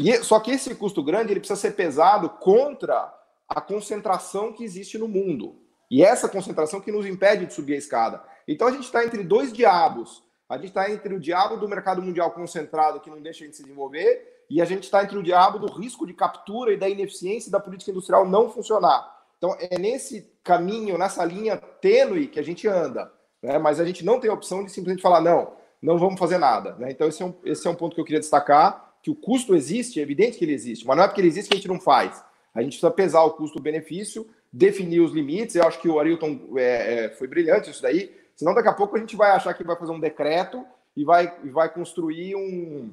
[0.00, 3.12] E, só que esse custo grande ele precisa ser pesado contra
[3.48, 5.56] a concentração que existe no mundo.
[5.90, 8.22] E essa concentração que nos impede de subir a escada.
[8.48, 10.22] Então a gente está entre dois diabos.
[10.48, 13.62] A gente está entre o diabo do mercado mundial concentrado, que não deixa de se
[13.62, 17.50] desenvolver, e a gente está entre o diabo do risco de captura e da ineficiência
[17.50, 19.22] da política industrial não funcionar.
[19.38, 23.12] Então é nesse caminho, nessa linha tênue que a gente anda.
[23.42, 23.58] Né?
[23.58, 26.74] Mas a gente não tem a opção de simplesmente falar, não, não vamos fazer nada.
[26.76, 26.90] Né?
[26.90, 29.54] Então esse é, um, esse é um ponto que eu queria destacar, que o custo
[29.54, 31.68] existe, é evidente que ele existe, mas não é porque ele existe que a gente
[31.68, 32.24] não faz.
[32.54, 35.56] A gente precisa pesar o custo-benefício, definir os limites.
[35.56, 38.96] Eu acho que o Arilton é, é, foi brilhante isso daí Senão, daqui a pouco
[38.96, 40.64] a gente vai achar que vai fazer um decreto
[40.96, 42.90] e vai, vai construir um,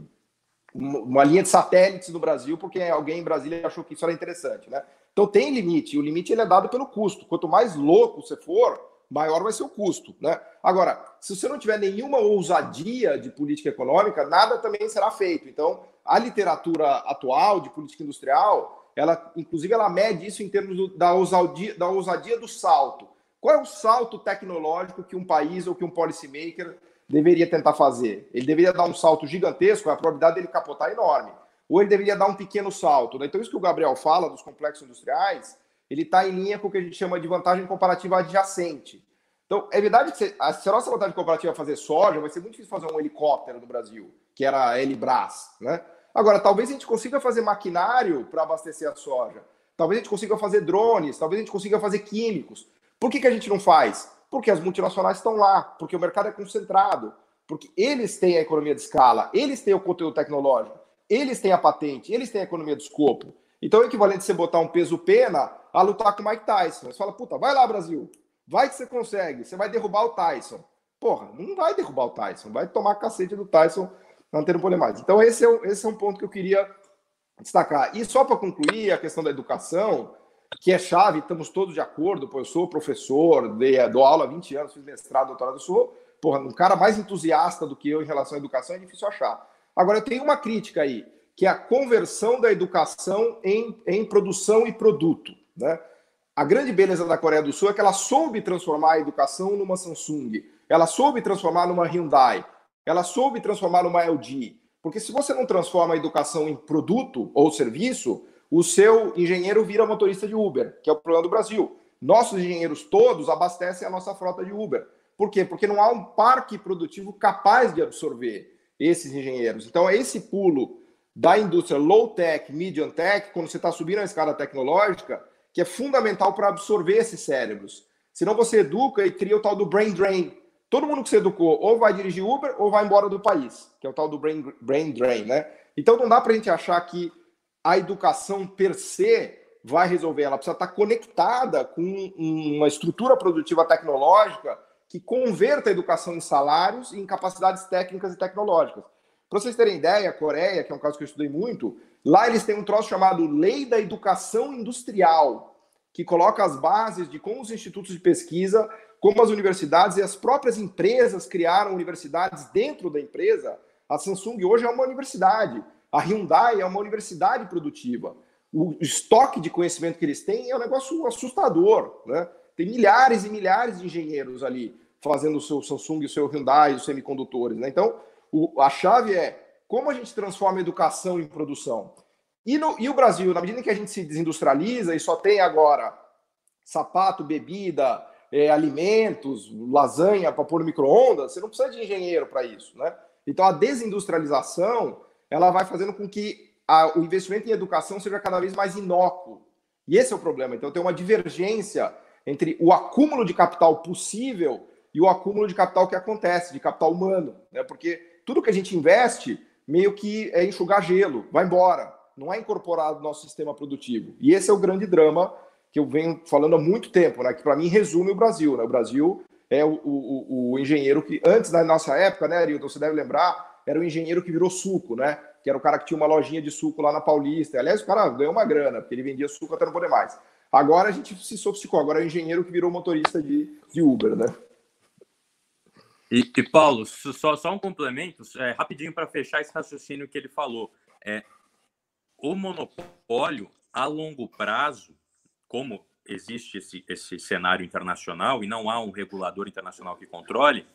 [0.73, 4.69] uma linha de satélites no Brasil, porque alguém em Brasília achou que isso era interessante,
[4.69, 4.83] né?
[5.11, 7.25] Então tem limite, e o limite ele é dado pelo custo.
[7.25, 8.79] Quanto mais louco você for,
[9.09, 10.39] maior vai ser o custo, né?
[10.61, 15.49] Agora, se você não tiver nenhuma ousadia de política econômica, nada também será feito.
[15.49, 20.87] Então, a literatura atual de política industrial, ela, inclusive, ela mede isso em termos do,
[20.89, 23.07] da, ousadia, da ousadia do salto.
[23.41, 26.77] Qual é o salto tecnológico que um país ou que um policymaker
[27.07, 28.29] deveria tentar fazer?
[28.33, 31.31] Ele deveria dar um salto gigantesco, a probabilidade dele capotar é enorme.
[31.67, 33.17] Ou ele deveria dar um pequeno salto.
[33.17, 33.27] Né?
[33.27, 35.57] Então, isso que o Gabriel fala dos complexos industriais,
[35.89, 39.03] ele está em linha com o que a gente chama de vantagem comparativa adjacente.
[39.45, 42.51] Então, é verdade que se a, nossa vantagem comparativa é fazer soja, vai ser muito
[42.51, 45.83] difícil fazer um helicóptero no Brasil, que era a Elibras, né?
[46.13, 49.43] Agora, talvez a gente consiga fazer maquinário para abastecer a soja.
[49.75, 52.67] Talvez a gente consiga fazer drones, talvez a gente consiga fazer químicos.
[52.99, 54.11] Por que, que a gente não faz?
[54.29, 57.13] Porque as multinacionais estão lá, porque o mercado é concentrado,
[57.47, 60.77] porque eles têm a economia de escala, eles têm o conteúdo tecnológico,
[61.09, 63.33] eles têm a patente, eles têm a economia do escopo.
[63.61, 66.87] Então é equivalente você botar um peso pena a lutar com o Mike Tyson.
[66.87, 68.09] Você fala, puta, vai lá, Brasil,
[68.47, 70.63] vai que você consegue, você vai derrubar o Tyson.
[70.99, 73.89] Porra, não vai derrubar o Tyson, vai tomar cacete do Tyson,
[74.31, 74.99] não um poder mais.
[74.99, 76.69] Então esse é, esse é um ponto que eu queria
[77.39, 77.95] destacar.
[77.95, 80.13] E só para concluir a questão da educação,
[80.59, 84.27] que é chave, estamos todos de acordo, pô, eu sou professor, dei, dou aula há
[84.27, 88.05] 20 anos, fiz mestrado, doutorado, sou, porra, um cara mais entusiasta do que eu em
[88.05, 89.47] relação à educação é difícil achar.
[89.75, 91.05] Agora, eu tenho uma crítica aí,
[91.39, 95.79] que é a conversão da educação em, em produção e produto, né?
[96.35, 99.77] A grande beleza da Coreia do Sul é que ela soube transformar a educação numa
[99.77, 102.45] Samsung, ela soube transformar numa Hyundai,
[102.85, 104.57] ela soube transformar numa LG.
[104.81, 109.85] Porque se você não transforma a educação em produto ou serviço, o seu engenheiro vira
[109.85, 111.79] motorista de Uber, que é o problema do Brasil.
[112.01, 114.85] Nossos engenheiros todos abastecem a nossa frota de Uber.
[115.17, 115.45] Por quê?
[115.45, 119.65] Porque não há um parque produtivo capaz de absorver esses engenheiros.
[119.65, 120.79] Então, é esse pulo
[121.15, 125.23] da indústria low-tech, medium-tech, quando você está subindo a escada tecnológica,
[125.53, 127.85] que é fundamental para absorver esses cérebros.
[128.13, 130.37] Senão você educa e cria o tal do brain drain.
[130.69, 133.87] Todo mundo que você educou ou vai dirigir Uber ou vai embora do país, que
[133.87, 135.49] é o tal do brain, brain drain, né?
[135.75, 137.11] Então não dá para a gente achar que
[137.63, 140.23] a educação per se vai resolver.
[140.23, 146.91] Ela precisa estar conectada com uma estrutura produtiva tecnológica que converta a educação em salários
[146.91, 148.83] e em capacidades técnicas e tecnológicas.
[149.29, 152.27] Para vocês terem ideia, a Coreia, que é um caso que eu estudei muito, lá
[152.27, 155.55] eles têm um troço chamado Lei da Educação Industrial,
[155.93, 158.67] que coloca as bases de como os institutos de pesquisa,
[158.99, 163.59] como as universidades e as próprias empresas criaram universidades dentro da empresa.
[163.87, 165.63] A Samsung hoje é uma universidade.
[165.91, 168.15] A Hyundai é uma universidade produtiva.
[168.51, 172.01] O estoque de conhecimento que eles têm é um negócio assustador.
[172.05, 172.27] Né?
[172.55, 176.83] Tem milhares e milhares de engenheiros ali fazendo o seu Samsung, o seu Hyundai, os
[176.83, 177.57] semicondutores.
[177.57, 177.69] Né?
[177.69, 177.95] Então,
[178.31, 181.93] o, a chave é como a gente transforma a educação em produção.
[182.45, 185.15] E, no, e o Brasil, na medida em que a gente se desindustrializa e só
[185.15, 185.95] tem agora
[186.65, 192.43] sapato, bebida, é, alimentos, lasanha para pôr no micro-ondas, você não precisa de engenheiro para
[192.43, 192.77] isso.
[192.77, 192.95] Né?
[193.25, 198.39] Então, a desindustrialização ela vai fazendo com que a, o investimento em educação seja cada
[198.39, 199.45] vez mais inócuo.
[199.87, 200.55] E esse é o problema.
[200.55, 201.93] Então, tem uma divergência
[202.25, 206.91] entre o acúmulo de capital possível e o acúmulo de capital que acontece, de capital
[206.91, 207.35] humano.
[207.51, 207.63] Né?
[207.63, 211.93] Porque tudo que a gente investe meio que é enxugar gelo, vai embora.
[212.17, 214.13] não é incorporado no nosso sistema produtivo.
[214.19, 215.33] E esse é o grande drama
[215.71, 217.33] que eu venho falando há muito tempo, né?
[217.33, 218.63] Que para mim resume o Brasil, né?
[218.63, 222.79] O Brasil é o, o, o engenheiro que, antes da nossa época, né, Arilton, você
[222.79, 225.17] deve lembrar, era o engenheiro que virou suco, né?
[225.43, 227.59] Que era o cara que tinha uma lojinha de suco lá na Paulista.
[227.59, 230.19] Aliás, o cara ganhou uma grana, porque ele vendia suco até não poder mais.
[230.51, 234.15] Agora a gente se sofisticou, agora é o engenheiro que virou motorista de, de Uber,
[234.15, 234.25] né?
[236.11, 240.27] E, e Paulo, só, só um complemento, é, rapidinho para fechar esse raciocínio que ele
[240.27, 240.71] falou.
[241.05, 241.23] É,
[242.17, 244.97] o monopólio, a longo prazo,
[245.47, 250.65] como existe esse, esse cenário internacional e não há um regulador internacional que controle,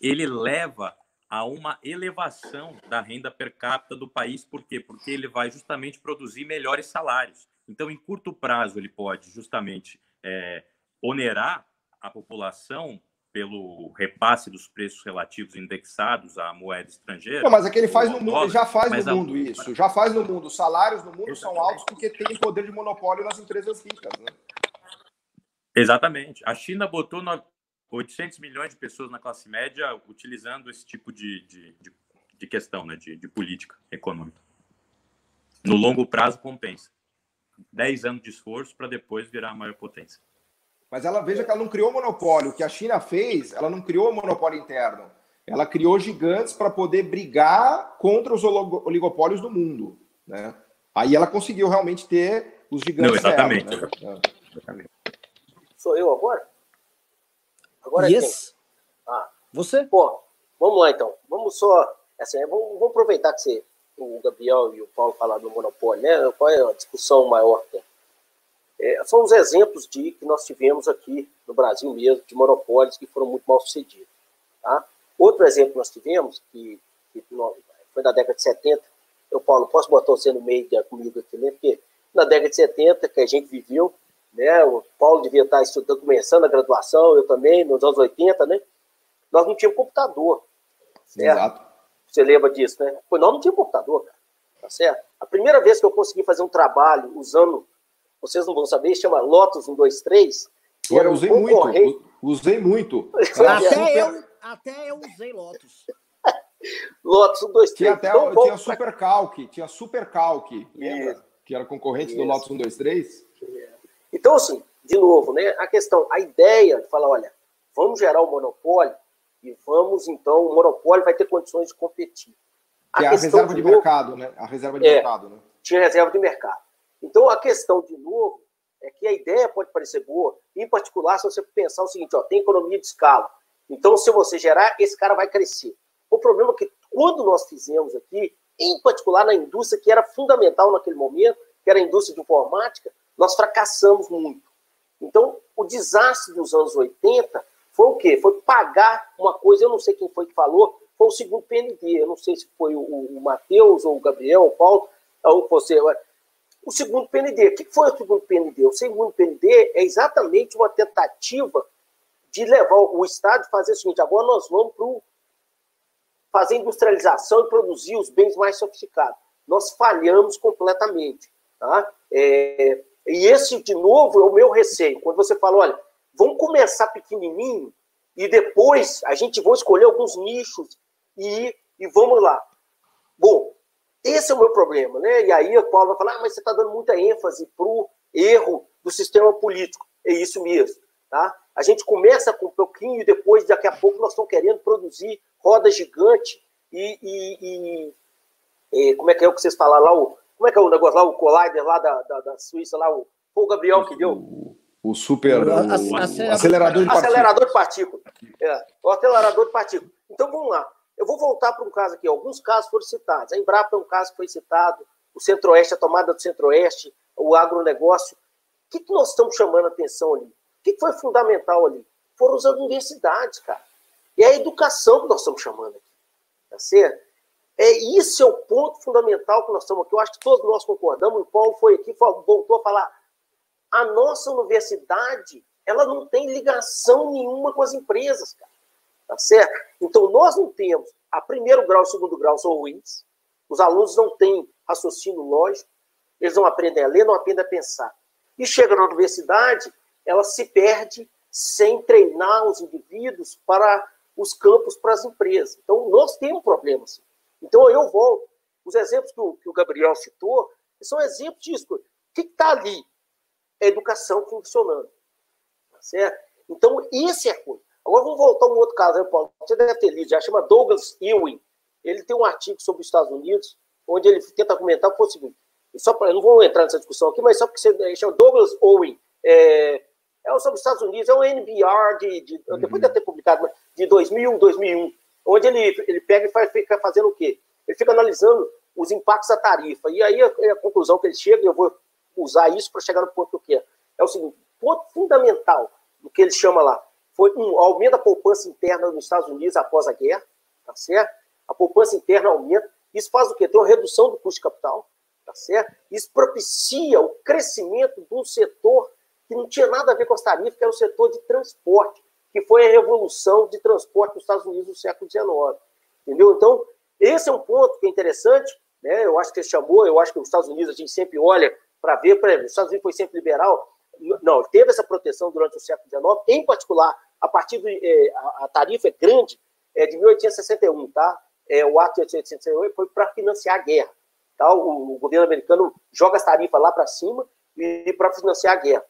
[0.00, 0.96] ele leva
[1.28, 4.44] a uma elevação da renda per capita do país.
[4.44, 4.78] Por quê?
[4.78, 7.48] Porque ele vai justamente produzir melhores salários.
[7.66, 10.64] Então, em curto prazo, ele pode justamente é,
[11.02, 11.66] onerar
[12.00, 13.00] a população
[13.34, 17.42] pelo repasse dos preços relativos indexados à moeda estrangeira.
[17.42, 19.38] Não, mas é que ele faz no mundo, dólar, já faz no mundo a...
[19.38, 20.46] isso, já faz no mundo.
[20.46, 21.40] Os salários no mundo Exatamente.
[21.40, 24.26] são altos porque tem poder de monopólio nas empresas ricas, né?
[25.74, 26.44] Exatamente.
[26.46, 27.20] A China botou
[27.90, 31.92] 800 milhões de pessoas na classe média utilizando esse tipo de, de, de,
[32.38, 32.94] de questão, né?
[32.94, 34.40] de, de política econômica.
[35.64, 36.88] No longo prazo, compensa.
[37.72, 40.20] 10 anos de esforço para depois virar a maior potência.
[40.94, 42.50] Mas ela veja que ela não criou monopólio.
[42.50, 45.10] O que a China fez, ela não criou monopólio interno.
[45.44, 49.98] Ela criou gigantes para poder brigar contra os oligopólios do mundo.
[50.24, 50.54] Né?
[50.94, 53.10] Aí ela conseguiu realmente ter os gigantes.
[53.10, 53.76] Não, exatamente.
[53.76, 54.20] Dela,
[54.68, 54.84] né?
[55.76, 56.46] Sou eu agora?
[57.84, 58.54] Agora yes.
[59.04, 59.30] Ah.
[59.52, 59.82] Você?
[59.86, 60.22] Pô,
[60.60, 61.12] vamos lá então.
[61.28, 61.92] Vamos só.
[62.20, 63.64] Assim, vamos, vamos aproveitar que você,
[63.98, 66.32] o Gabriel e o Paulo falaram do monopólio, né?
[66.38, 67.82] Qual é a discussão maior que tem?
[68.84, 73.06] É, são os exemplos de que nós tivemos aqui no Brasil mesmo, de monopólios que
[73.06, 74.06] foram muito mal sucedidos.
[74.62, 74.84] Tá?
[75.18, 76.78] Outro exemplo que nós tivemos, que,
[77.10, 77.24] que
[77.94, 78.82] foi na década de 70,
[79.30, 81.50] eu, Paulo, posso botar você no meio comigo aqui, né?
[81.50, 81.80] Porque
[82.12, 83.94] na década de 70, que a gente viveu,
[84.34, 84.62] né?
[84.64, 88.60] O Paulo devia estar estudando, começando a graduação, eu também, nos anos 80, né?
[89.32, 90.44] Nós não tínhamos computador.
[91.06, 91.38] Certo?
[91.38, 91.60] Exato.
[92.06, 92.98] Você lembra disso, né?
[93.08, 94.18] Pois nós não tínhamos computador, cara.
[94.60, 95.02] Tá certo?
[95.18, 97.66] A primeira vez que eu consegui fazer um trabalho usando
[98.24, 100.48] vocês não vão saber, chama Lotus 123.
[100.82, 103.10] Que era usei muito, usei muito.
[103.46, 105.86] Até, eu, até eu usei Lotus.
[107.04, 107.74] Lotus 123.
[107.74, 110.10] Tinha até então, tinha Super Calc, tinha Super
[110.74, 111.24] lembra?
[111.44, 112.16] Que era concorrente Isso.
[112.16, 113.26] do Lotus 123.
[114.10, 115.48] Então, assim, de novo, né?
[115.58, 117.30] A questão, a ideia de falar, olha,
[117.76, 118.94] vamos gerar um monopólio
[119.42, 122.34] e vamos, então, o monopólio vai ter condições de competir.
[122.90, 124.32] A que é a reserva de, de novo, mercado, né?
[124.38, 125.38] A reserva de é, mercado, né?
[125.62, 126.63] Tinha reserva de mercado.
[127.04, 128.40] Então, a questão, de novo,
[128.82, 132.22] é que a ideia pode parecer boa, em particular, se você pensar o seguinte, ó,
[132.22, 133.30] tem economia de escala.
[133.68, 135.76] Então, se você gerar, esse cara vai crescer.
[136.10, 140.72] O problema é que quando nós fizemos aqui, em particular na indústria que era fundamental
[140.72, 144.48] naquele momento, que era a indústria de informática, nós fracassamos muito.
[145.00, 148.16] Então, o desastre dos anos 80 foi o quê?
[148.16, 152.00] Foi pagar uma coisa, eu não sei quem foi que falou, foi o segundo PND,
[152.00, 154.88] eu não sei se foi o, o Matheus ou o Gabriel ou o Paulo,
[155.24, 155.78] ou você,
[156.66, 157.48] o segundo PND.
[157.48, 158.66] O que foi o segundo PND?
[158.66, 161.64] O segundo PND é exatamente uma tentativa
[162.30, 167.48] de levar o Estado a fazer o seguinte: agora nós vamos para fazer industrialização e
[167.48, 169.16] produzir os bens mais sofisticados.
[169.46, 171.30] Nós falhamos completamente.
[171.58, 171.92] Tá?
[172.12, 175.00] É, e esse, de novo, é o meu receio.
[175.00, 175.80] Quando você fala, olha,
[176.14, 177.72] vamos começar pequenininho
[178.16, 180.78] e depois a gente vai escolher alguns nichos
[181.16, 182.42] e, e vamos lá.
[183.18, 183.43] Bom,
[184.04, 185.26] esse é o meu problema, né?
[185.26, 187.88] E aí o Paulo vai falar, ah, mas você está dando muita ênfase para o
[188.12, 189.86] erro do sistema político.
[190.06, 190.76] É isso mesmo,
[191.08, 191.34] tá?
[191.56, 195.20] A gente começa com um pouquinho e depois, daqui a pouco, nós estamos querendo produzir
[195.38, 199.94] roda gigante e, e, e, e como é que é o que vocês falaram lá?
[199.94, 202.76] O, como é que é o negócio lá, o Collider lá da, da, da Suíça,
[202.76, 204.56] lá, o, o Gabriel que deu.
[204.82, 205.46] O, super.
[205.46, 207.04] O, o, acelerador, de partículas.
[207.04, 208.02] Acelerador de partículas.
[208.42, 209.94] É, o acelerador de partículas.
[210.10, 210.68] Então vamos lá.
[210.96, 212.06] Eu vou voltar para um caso aqui.
[212.06, 213.32] Alguns casos foram citados.
[213.32, 217.34] A Embrapa é um caso que foi citado, o Centro-Oeste, a tomada do Centro-Oeste, o
[217.34, 218.16] agronegócio.
[218.16, 220.24] O que, que nós estamos chamando a atenção ali?
[220.24, 220.32] O
[220.62, 221.86] que, que foi fundamental ali?
[222.16, 223.62] Foram as universidades, cara.
[224.16, 225.94] E a educação que nós estamos chamando aqui.
[226.50, 227.04] Tá certo?
[227.56, 229.94] É, isso é o ponto fundamental que nós estamos aqui.
[229.94, 231.22] Eu acho que todos nós concordamos.
[231.22, 233.04] O Paulo foi aqui, voltou a falar.
[233.70, 238.50] A nossa universidade, ela não tem ligação nenhuma com as empresas, cara.
[239.06, 239.52] Tá certo?
[239.80, 240.90] Então, nós não temos.
[241.10, 243.04] A primeiro grau e segundo grau são ruins.
[243.48, 245.68] Os alunos não têm raciocínio lógico.
[246.20, 247.94] Eles não aprendem a ler, não aprendem a pensar.
[248.38, 249.72] E chega na universidade,
[250.04, 255.58] ela se perde sem treinar os indivíduos para os campos, para as empresas.
[255.62, 257.02] Então, nós temos problemas.
[257.42, 258.28] Então, eu volto.
[258.64, 260.50] Os exemplos que o, que o Gabriel citou
[260.80, 261.66] são exemplos disso.
[261.74, 261.80] O
[262.14, 262.84] que está ali?
[263.60, 264.88] É educação funcionando.
[265.70, 266.24] Tá certo?
[266.48, 267.63] Então, esse é coisa.
[267.86, 269.30] Agora vamos voltar a um outro caso, né, Paulo?
[269.40, 271.40] Você deve ter lido, já chama Douglas Ewing.
[271.84, 275.36] Ele tem um artigo sobre os Estados Unidos, onde ele tenta comentar o seguinte.
[275.76, 278.98] Só para, não vou entrar nessa discussão aqui, mas só porque você chama Douglas Ewing.
[279.24, 279.82] É,
[280.26, 282.58] é sobre os Estados Unidos, é um NBR de, de uhum.
[282.58, 284.92] depois de ter publicado, de 2000, 2001,
[285.26, 287.38] onde ele, ele pega e faz, fica fazendo o quê?
[287.68, 289.90] Ele fica analisando os impactos da tarifa.
[289.90, 291.74] E aí a, a conclusão que ele chega, e eu vou
[292.16, 293.64] usar isso para chegar no ponto que eu quero,
[293.98, 296.82] é o seguinte, ponto fundamental do que ele chama lá,
[297.14, 300.22] foi um aumento da poupança interna nos Estados Unidos após a guerra,
[300.64, 301.10] tá certo?
[301.48, 303.48] A poupança interna aumenta, isso faz o quê?
[303.48, 304.88] Tem uma redução do custo de capital,
[305.24, 305.74] tá certo?
[305.90, 308.90] Isso propicia o crescimento um setor
[309.28, 312.02] que não tinha nada a ver com as tarifas, que era o setor de transporte,
[312.32, 315.62] que foi a revolução de transporte nos Estados Unidos no século XIX.
[316.06, 316.32] Entendeu?
[316.32, 316.64] Então,
[317.00, 318.52] esse é um ponto que é interessante,
[318.82, 319.04] né?
[319.04, 321.56] Eu acho que você chamou, eu acho que os Estados Unidos a gente sempre olha
[321.80, 323.68] para ver, exemplo, os Estados Unidos foi sempre liberal,
[324.22, 328.44] não, teve essa proteção durante o século XIX, em particular, a partir do, é, a,
[328.44, 329.38] a, tarifa é grande,
[329.74, 331.20] é de 1861, tá?
[331.48, 333.90] É, o ato de 1861 foi para financiar a guerra,
[334.36, 334.52] tá?
[334.54, 338.60] O, o, governo americano joga as tarifas lá para cima e, e para financiar a
[338.60, 338.84] guerra.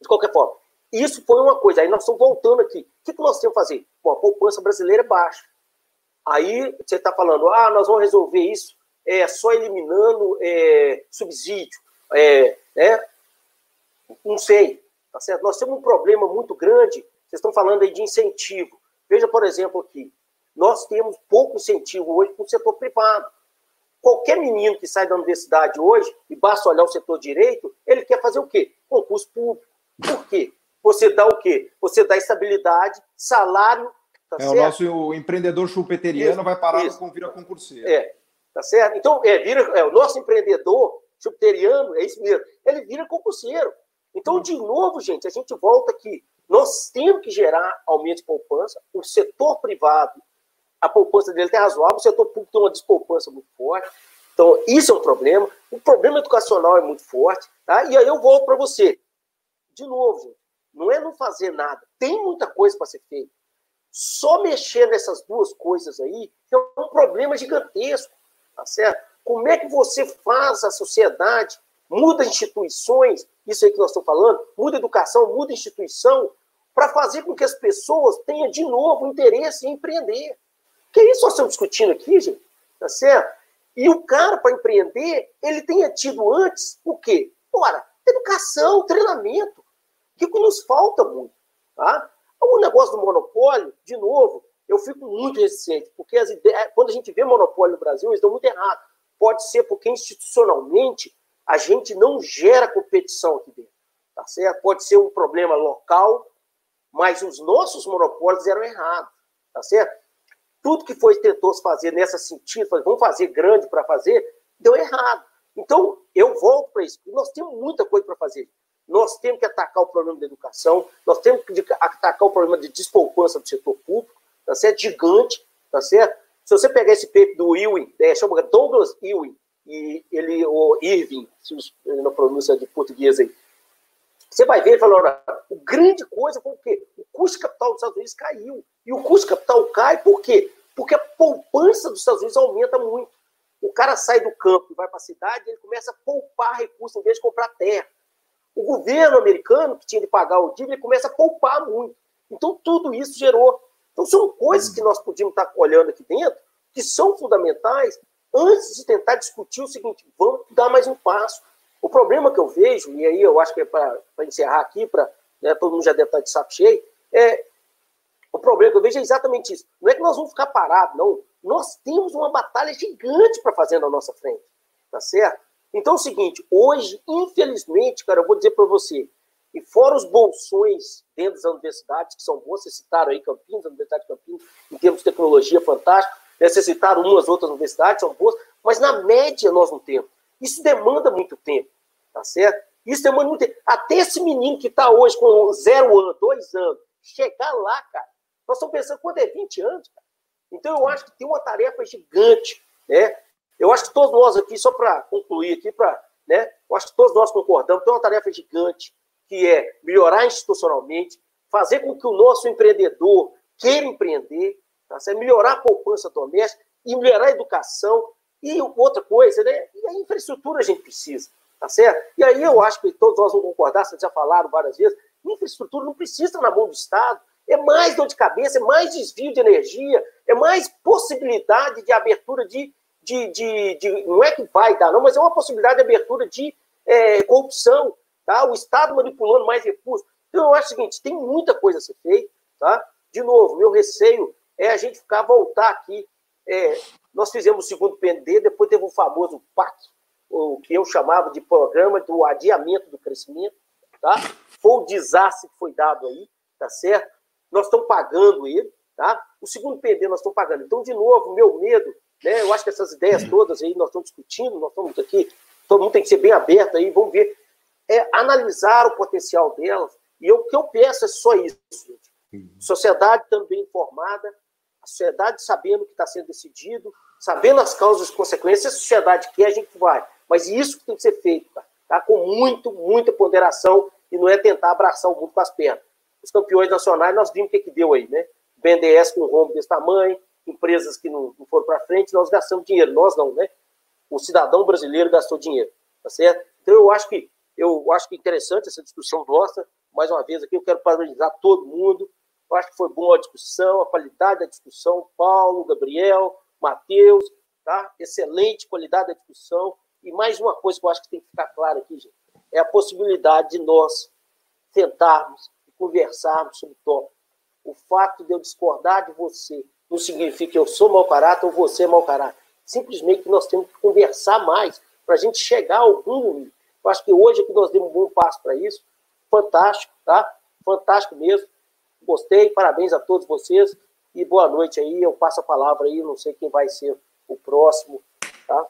[0.00, 0.54] De qualquer forma,
[0.92, 1.80] isso foi uma coisa.
[1.80, 2.80] Aí nós estamos voltando aqui.
[2.80, 3.86] O que, que nós temos que fazer?
[4.02, 5.44] Bom, a poupança brasileira é baixa.
[6.26, 11.78] Aí você está falando, ah, nós vamos resolver isso é, só eliminando é, subsídio.
[12.12, 12.98] É, né?
[14.24, 14.84] Não sei.
[15.12, 15.42] Tá certo?
[15.42, 17.00] Nós temos um problema muito grande.
[17.26, 18.80] Vocês estão falando aí de incentivo.
[19.08, 20.12] Veja, por exemplo, aqui.
[20.54, 23.26] Nós temos pouco incentivo hoje para o setor privado.
[24.00, 28.20] Qualquer menino que sai da universidade hoje, e basta olhar o setor direito, ele quer
[28.20, 28.74] fazer o quê?
[28.88, 29.66] Concurso público.
[30.00, 30.52] Por quê?
[30.82, 31.72] Você dá o quê?
[31.80, 33.90] Você dá estabilidade, salário.
[34.28, 34.52] Tá é, certo?
[34.52, 36.98] o nosso o empreendedor chupeteriano isso, vai parar isso.
[36.98, 37.88] com vira concurseiro.
[37.88, 38.14] É,
[38.52, 38.96] tá certo?
[38.98, 43.72] Então, é, vira, é, o nosso empreendedor chupeteriano, é isso mesmo, ele vira concurseiro.
[44.14, 46.24] Então, de novo, gente, a gente volta aqui.
[46.48, 48.80] Nós temos que gerar aumento de poupança.
[48.92, 50.22] O setor privado,
[50.80, 53.88] a poupança dele tem razoável, o setor público tem uma despoupança muito forte.
[54.34, 55.48] Então, isso é um problema.
[55.70, 57.48] O problema educacional é muito forte.
[57.66, 57.84] Tá?
[57.84, 58.98] E aí eu volto para você
[59.74, 60.34] de novo,
[60.72, 61.82] não é não fazer nada.
[61.98, 63.30] Tem muita coisa para ser feita.
[63.90, 68.12] Só mexer nessas duas coisas aí é um problema gigantesco,
[68.56, 69.04] tá certo?
[69.24, 74.40] Como é que você faz a sociedade, muda instituições, isso aí que nós estamos falando,
[74.56, 76.30] muda educação, muda instituição,
[76.74, 80.36] para fazer com que as pessoas tenham de novo interesse em empreender.
[80.92, 82.42] Que é isso que nós estamos discutindo aqui, gente,
[82.78, 83.32] tá certo?
[83.76, 87.32] E o cara, para empreender, ele tenha tido antes o quê?
[87.52, 89.64] Ora, educação, treinamento
[90.16, 91.34] que nos falta muito.
[91.74, 92.10] Tá?
[92.40, 96.92] O negócio do monopólio, de novo, eu fico muito resistente, porque as ideias, quando a
[96.92, 98.80] gente vê monopólio no Brasil, eles estão muito errado.
[99.18, 101.14] Pode ser porque institucionalmente
[101.46, 103.72] a gente não gera competição aqui dentro.
[104.14, 104.62] Tá certo?
[104.62, 106.30] Pode ser um problema local,
[106.92, 109.12] mas os nossos monopólios eram errados.
[109.52, 110.04] Tá certo?
[110.62, 114.24] Tudo que foi tentou se fazer nessa sentido, vamos fazer grande para fazer,
[114.58, 115.24] deu errado.
[115.56, 116.98] Então, eu volto para isso.
[117.06, 118.48] Nós temos muita coisa para fazer.
[118.88, 122.68] Nós temos que atacar o problema da educação, nós temos que atacar o problema de
[122.68, 124.14] despoupança do setor público,
[124.44, 124.80] tá certo?
[124.80, 126.18] Gigante, tá certo?
[126.44, 129.34] Se você pegar esse paper do Ewing, é, chama Douglas Ewing,
[129.66, 133.34] e ele, o Irving, se não pronúncia de português aí,
[134.30, 136.86] você vai ver e falar, o grande coisa foi o quê?
[136.98, 138.64] O custo capital dos Estados Unidos caiu.
[138.84, 140.52] E o custo capital cai por quê?
[140.74, 143.10] Porque a poupança dos Estados Unidos aumenta muito.
[143.62, 146.96] O cara sai do campo e vai para a cidade, ele começa a poupar recursos
[146.96, 147.86] em vez de comprar terra.
[148.54, 151.96] O governo americano, que tinha de pagar o dívida, começa a poupar muito.
[152.30, 153.60] Então, tudo isso gerou.
[153.92, 156.38] Então, são coisas que nós podíamos estar olhando aqui dentro,
[156.72, 157.98] que são fundamentais,
[158.34, 161.42] antes de tentar discutir o seguinte: vamos dar mais um passo.
[161.80, 165.10] O problema que eu vejo, e aí eu acho que é para encerrar aqui, para
[165.40, 166.82] né, todo mundo já deve estar de saco cheio,
[167.12, 167.44] é
[168.32, 169.66] o problema que eu vejo é exatamente isso.
[169.80, 171.20] Não é que nós vamos ficar parados, não.
[171.42, 174.42] Nós temos uma batalha gigante para fazer na nossa frente.
[174.90, 175.40] Tá certo?
[175.74, 179.08] Então é o seguinte, hoje, infelizmente, cara, eu vou dizer para você,
[179.52, 183.68] e fora os bolsões dentro das universidades, que são boas, vocês citaram aí Campinas, a
[183.68, 188.34] Universidade de Campinas, em termos de tecnologia, fantástico, vocês citaram umas outras universidades, são boas,
[188.62, 190.08] mas na média nós não temos.
[190.40, 191.68] Isso demanda muito tempo,
[192.12, 192.64] tá certo?
[192.84, 193.54] Isso demanda muito tempo.
[193.64, 198.06] Até esse menino que está hoje com zero ano, dois anos, chegar lá, cara,
[198.46, 200.04] nós estamos pensando quando é 20 anos, cara.
[200.52, 203.16] Então eu acho que tem uma tarefa gigante, né?
[203.58, 206.96] Eu acho que todos nós aqui, só para concluir aqui, para, né, eu acho que
[206.96, 208.92] todos nós concordamos, tem uma tarefa gigante,
[209.28, 214.58] que é melhorar institucionalmente, fazer com que o nosso empreendedor queira empreender,
[214.98, 218.10] tá melhorar a poupança doméstica e melhorar a educação
[218.42, 219.68] E outra coisa, né?
[219.74, 222.12] E a infraestrutura a gente precisa, tá certo?
[222.18, 225.84] E aí eu acho que todos nós vamos concordar, vocês já falaram várias vezes, infraestrutura
[225.84, 227.20] não precisa na mão do Estado.
[227.46, 232.46] É mais dor de cabeça, é mais desvio de energia, é mais possibilidade de abertura
[232.46, 235.82] de, de, de, de não é que vai dar, não, mas é uma possibilidade de
[235.82, 236.54] abertura de
[236.86, 238.48] é, corrupção, tá?
[238.48, 240.06] O Estado manipulando mais recursos.
[240.30, 242.82] Então eu acho o seguinte, tem muita coisa a ser feita, tá?
[243.12, 246.06] De novo, meu receio é a gente ficar voltar aqui.
[246.46, 246.78] É,
[247.12, 249.74] nós fizemos o segundo PND, depois teve o famoso PAC,
[250.28, 253.54] o que eu chamava de programa do adiamento do crescimento,
[254.00, 254.16] tá?
[254.60, 257.10] Foi um desastre que foi dado aí, tá certo?
[257.50, 259.24] Nós estamos pagando ele, tá?
[259.40, 260.64] O segundo PND nós estamos pagando.
[260.64, 262.42] Então, de novo, meu medo, né?
[262.42, 265.30] Eu acho que essas ideias todas aí nós estamos discutindo, nós estamos aqui,
[265.68, 267.36] todo mundo tem que ser bem aberto aí, vamos ver,
[267.88, 269.96] é analisar o potencial delas.
[270.20, 272.04] E o que eu peço é só isso, gente.
[272.58, 274.34] Sociedade também informada,
[274.84, 279.30] a sociedade sabendo o que está sendo decidido, sabendo as causas e consequências, a sociedade
[279.34, 280.06] quer, a gente vai.
[280.28, 281.64] Mas isso que tem que ser feito, tá?
[281.88, 282.00] tá?
[282.00, 285.82] com muito, muita ponderação, e não é tentar abraçar o mundo com as pernas.
[286.22, 288.26] Os campeões nacionais, nós vimos o que, que deu aí, né?
[288.58, 292.64] BNDES com um rombo desse tamanho, empresas que não, não foram para frente, nós gastamos
[292.64, 292.92] dinheiro.
[292.92, 293.48] Nós não, né?
[294.08, 295.70] O cidadão brasileiro gastou dinheiro,
[296.02, 296.46] tá certo?
[296.62, 299.66] Então eu acho que eu acho que é interessante essa discussão nossa.
[299.92, 302.08] Mais uma vez aqui, eu quero parabenizar todo mundo.
[302.50, 305.08] Eu acho que foi boa a discussão, a qualidade da discussão.
[305.16, 307.24] Paulo, Gabriel, Matheus,
[307.64, 307.92] tá?
[307.98, 309.76] Excelente qualidade da discussão.
[310.02, 312.14] E mais uma coisa que eu acho que tem que ficar claro aqui, gente,
[312.52, 314.10] é a possibilidade de nós
[314.72, 317.14] tentarmos e conversarmos sobre o tópico.
[317.64, 321.52] O fato de eu discordar de você não significa que eu sou mau caráter ou
[321.52, 322.38] você é mau caráter.
[322.64, 326.46] Simplesmente nós temos que conversar mais para a gente chegar a algum
[326.84, 328.82] Eu acho que hoje aqui nós demos um bom passo para isso.
[329.30, 330.38] Fantástico, tá?
[330.64, 331.48] Fantástico mesmo.
[332.06, 333.76] Gostei, parabéns a todos vocês
[334.14, 335.02] e boa noite aí.
[335.02, 338.02] Eu passo a palavra aí, não sei quem vai ser o próximo,
[338.46, 338.66] tá?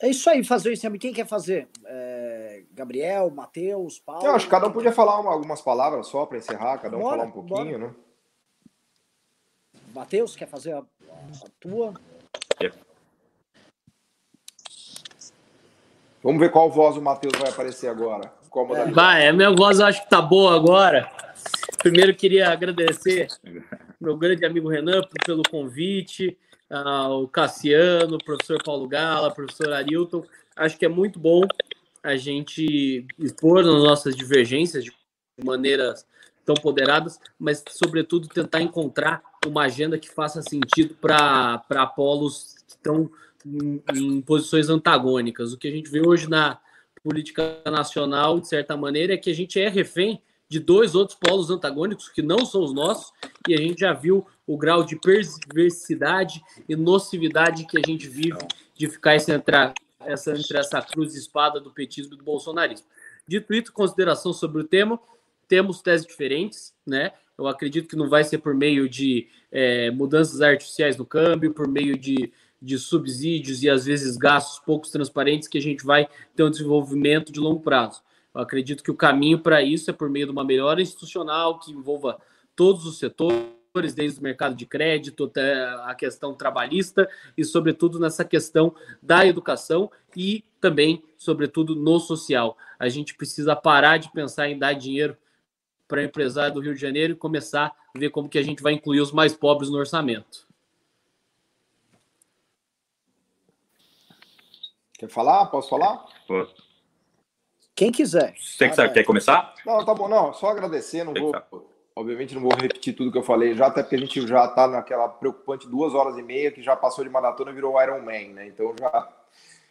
[0.00, 0.90] É isso aí, fazer isso.
[0.98, 1.68] Quem quer fazer?
[1.86, 4.26] É, Gabriel, Matheus, Paulo?
[4.26, 7.00] Eu acho que cada um podia falar uma, algumas palavras só para encerrar, cada um
[7.00, 7.88] bora, falar um pouquinho, bora.
[7.88, 7.94] né?
[9.94, 11.94] Matheus, quer fazer a, a tua?
[12.60, 12.70] É.
[16.22, 18.32] Vamos ver qual voz o Matheus vai aparecer agora.
[18.50, 21.10] Qual Vai, a minha voz eu acho que tá boa agora.
[21.84, 23.28] Primeiro queria agradecer
[24.00, 26.34] meu grande amigo Renan pelo convite,
[26.70, 30.24] ao Cassiano, professor Paulo Gala, professor Arilton.
[30.56, 31.42] Acho que é muito bom
[32.02, 34.92] a gente expor as nossas divergências de
[35.44, 36.06] maneiras
[36.42, 43.10] tão poderadas, mas, sobretudo, tentar encontrar uma agenda que faça sentido para polos que estão
[43.44, 45.52] em, em posições antagônicas.
[45.52, 46.58] O que a gente vê hoje na
[47.02, 51.50] política nacional, de certa maneira, é que a gente é refém de dois outros polos
[51.50, 53.12] antagônicos que não são os nossos,
[53.48, 58.38] e a gente já viu o grau de perversidade e nocividade que a gente vive
[58.76, 59.42] de ficar essa,
[60.00, 62.86] essa, entre essa cruz de espada do petismo e do bolsonarismo.
[63.26, 65.00] Dito isso, consideração sobre o tema,
[65.48, 67.12] temos teses diferentes, né?
[67.36, 71.66] Eu acredito que não vai ser por meio de é, mudanças artificiais no câmbio, por
[71.66, 72.32] meio de,
[72.62, 77.32] de subsídios e às vezes gastos poucos transparentes que a gente vai ter um desenvolvimento
[77.32, 78.02] de longo prazo.
[78.34, 81.70] Eu acredito que o caminho para isso é por meio de uma melhora institucional que
[81.70, 82.20] envolva
[82.56, 88.24] todos os setores, desde o mercado de crédito até a questão trabalhista e, sobretudo, nessa
[88.24, 92.56] questão da educação e também, sobretudo, no social.
[92.78, 95.16] A gente precisa parar de pensar em dar dinheiro
[95.86, 98.72] para empresário do Rio de Janeiro e começar a ver como que a gente vai
[98.72, 100.46] incluir os mais pobres no orçamento.
[104.98, 105.46] Quer falar?
[105.46, 106.06] Posso falar?
[106.26, 106.63] Posso.
[107.74, 108.34] Quem quiser.
[108.38, 109.54] Você que sabe, quer começar?
[109.66, 110.32] Não, tá bom, não.
[110.32, 111.34] Só agradecer, não vou.
[111.96, 114.66] Obviamente não vou repetir tudo que eu falei já, até porque a gente já tá
[114.66, 118.34] naquela preocupante duas horas e meia que já passou de maratona e virou Iron Man,
[118.34, 118.48] né?
[118.48, 119.08] Então já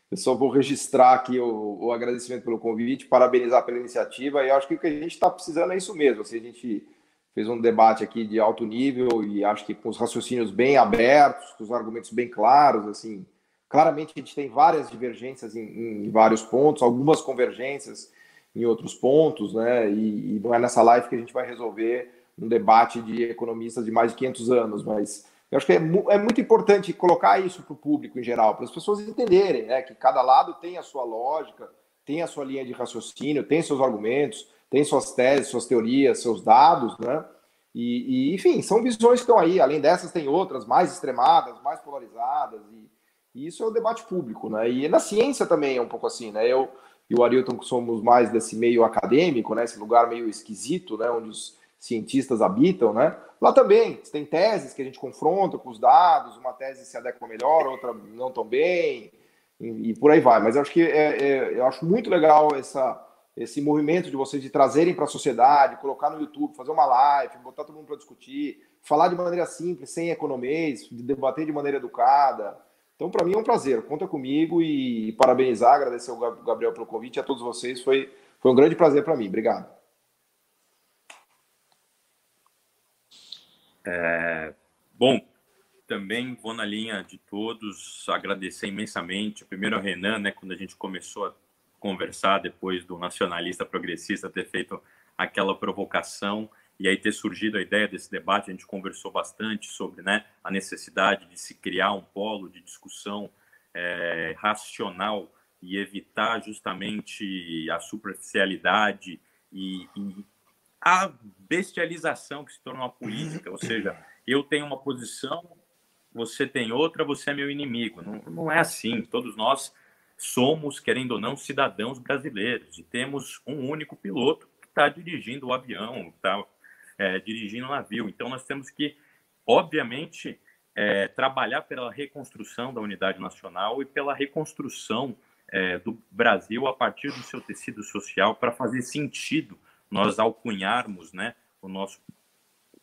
[0.10, 4.68] eu só vou registrar aqui o, o agradecimento pelo convite, parabenizar pela iniciativa e acho
[4.68, 6.22] que o que a gente está precisando é isso mesmo.
[6.22, 6.88] Assim, a gente
[7.34, 11.52] fez um debate aqui de alto nível e acho que com os raciocínios bem abertos,
[11.54, 13.26] com os argumentos bem claros, assim,
[13.74, 18.14] Claramente a gente tem várias divergências em, em vários pontos, algumas convergências
[18.56, 19.90] em outros pontos, né?
[19.90, 23.84] E, e, não é nessa live que a gente vai resolver um debate de economistas
[23.84, 27.64] de mais de 500 anos, mas eu acho que é, é muito importante colocar isso
[27.64, 29.82] para o público em geral, para as pessoas entenderem, né?
[29.82, 31.68] Que cada lado tem a sua lógica,
[32.06, 36.44] tem a sua linha de raciocínio, tem seus argumentos, tem suas teses, suas teorias, seus
[36.44, 37.26] dados, né?
[37.74, 39.60] E, e enfim, são visões que estão aí.
[39.60, 42.93] Além dessas, tem outras mais extremadas, mais polarizadas e
[43.34, 44.70] e isso é o debate público, né?
[44.70, 46.48] E na ciência também é um pouco assim, né?
[46.48, 46.70] Eu
[47.10, 49.64] e o Arilton somos mais desse meio acadêmico, né?
[49.64, 51.10] Esse lugar meio esquisito, né?
[51.10, 53.16] Onde os cientistas habitam, né?
[53.42, 57.28] Lá também tem teses que a gente confronta com os dados, uma tese se adequa
[57.28, 59.12] melhor, outra não tão bem,
[59.60, 60.42] e, e por aí vai.
[60.42, 63.06] Mas eu acho que é, é, eu acho muito legal essa,
[63.36, 67.38] esse movimento de vocês de trazerem para a sociedade, colocar no YouTube, fazer uma live,
[67.40, 72.58] botar todo mundo para discutir, falar de maneira simples, sem economês, debater de maneira educada.
[72.96, 73.82] Então, para mim é um prazer.
[73.84, 77.82] Conta comigo e parabenizar, agradecer ao Gabriel pelo convite e a todos vocês.
[77.82, 79.28] Foi, foi um grande prazer para mim.
[79.28, 79.72] Obrigado.
[83.86, 84.54] É,
[84.94, 85.20] bom,
[85.86, 90.76] também vou na linha de todos, agradecer imensamente, primeiro ao Renan, né, quando a gente
[90.76, 91.34] começou a
[91.80, 94.82] conversar depois do nacionalista progressista ter feito
[95.18, 96.50] aquela provocação
[96.84, 100.52] e aí ter surgido a ideia desse debate, a gente conversou bastante sobre né, a
[100.52, 103.30] necessidade de se criar um polo de discussão
[103.74, 109.18] é, racional e evitar justamente a superficialidade
[109.50, 110.26] e, e
[110.82, 113.98] a bestialização que se torna uma política, ou seja,
[114.28, 115.56] eu tenho uma posição,
[116.14, 118.02] você tem outra, você é meu inimigo.
[118.02, 119.04] Não, não é assim.
[119.04, 119.74] Todos nós
[120.18, 125.54] somos, querendo ou não, cidadãos brasileiros e temos um único piloto que está dirigindo o
[125.54, 126.44] avião, está
[126.98, 128.10] é, dirigindo navio.
[128.10, 128.96] Então, nós temos que,
[129.46, 130.40] obviamente,
[130.76, 135.16] é, trabalhar pela reconstrução da unidade nacional e pela reconstrução
[135.50, 141.36] é, do Brasil a partir do seu tecido social para fazer sentido nós alcunharmos né,
[141.62, 142.02] o nosso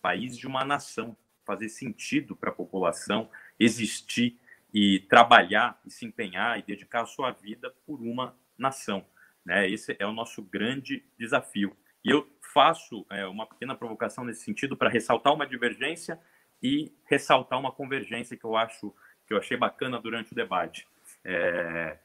[0.01, 4.39] país de uma nação, fazer sentido para a população existir
[4.73, 9.05] e trabalhar e se empenhar e dedicar a sua vida por uma nação.
[9.45, 9.69] Né?
[9.69, 11.77] Esse é o nosso grande desafio.
[12.05, 12.23] E eu
[12.53, 16.19] faço é, uma pequena provocação nesse sentido para ressaltar uma divergência
[16.62, 18.95] e ressaltar uma convergência que eu acho
[19.27, 20.87] que eu achei bacana durante o debate.
[21.25, 21.97] É,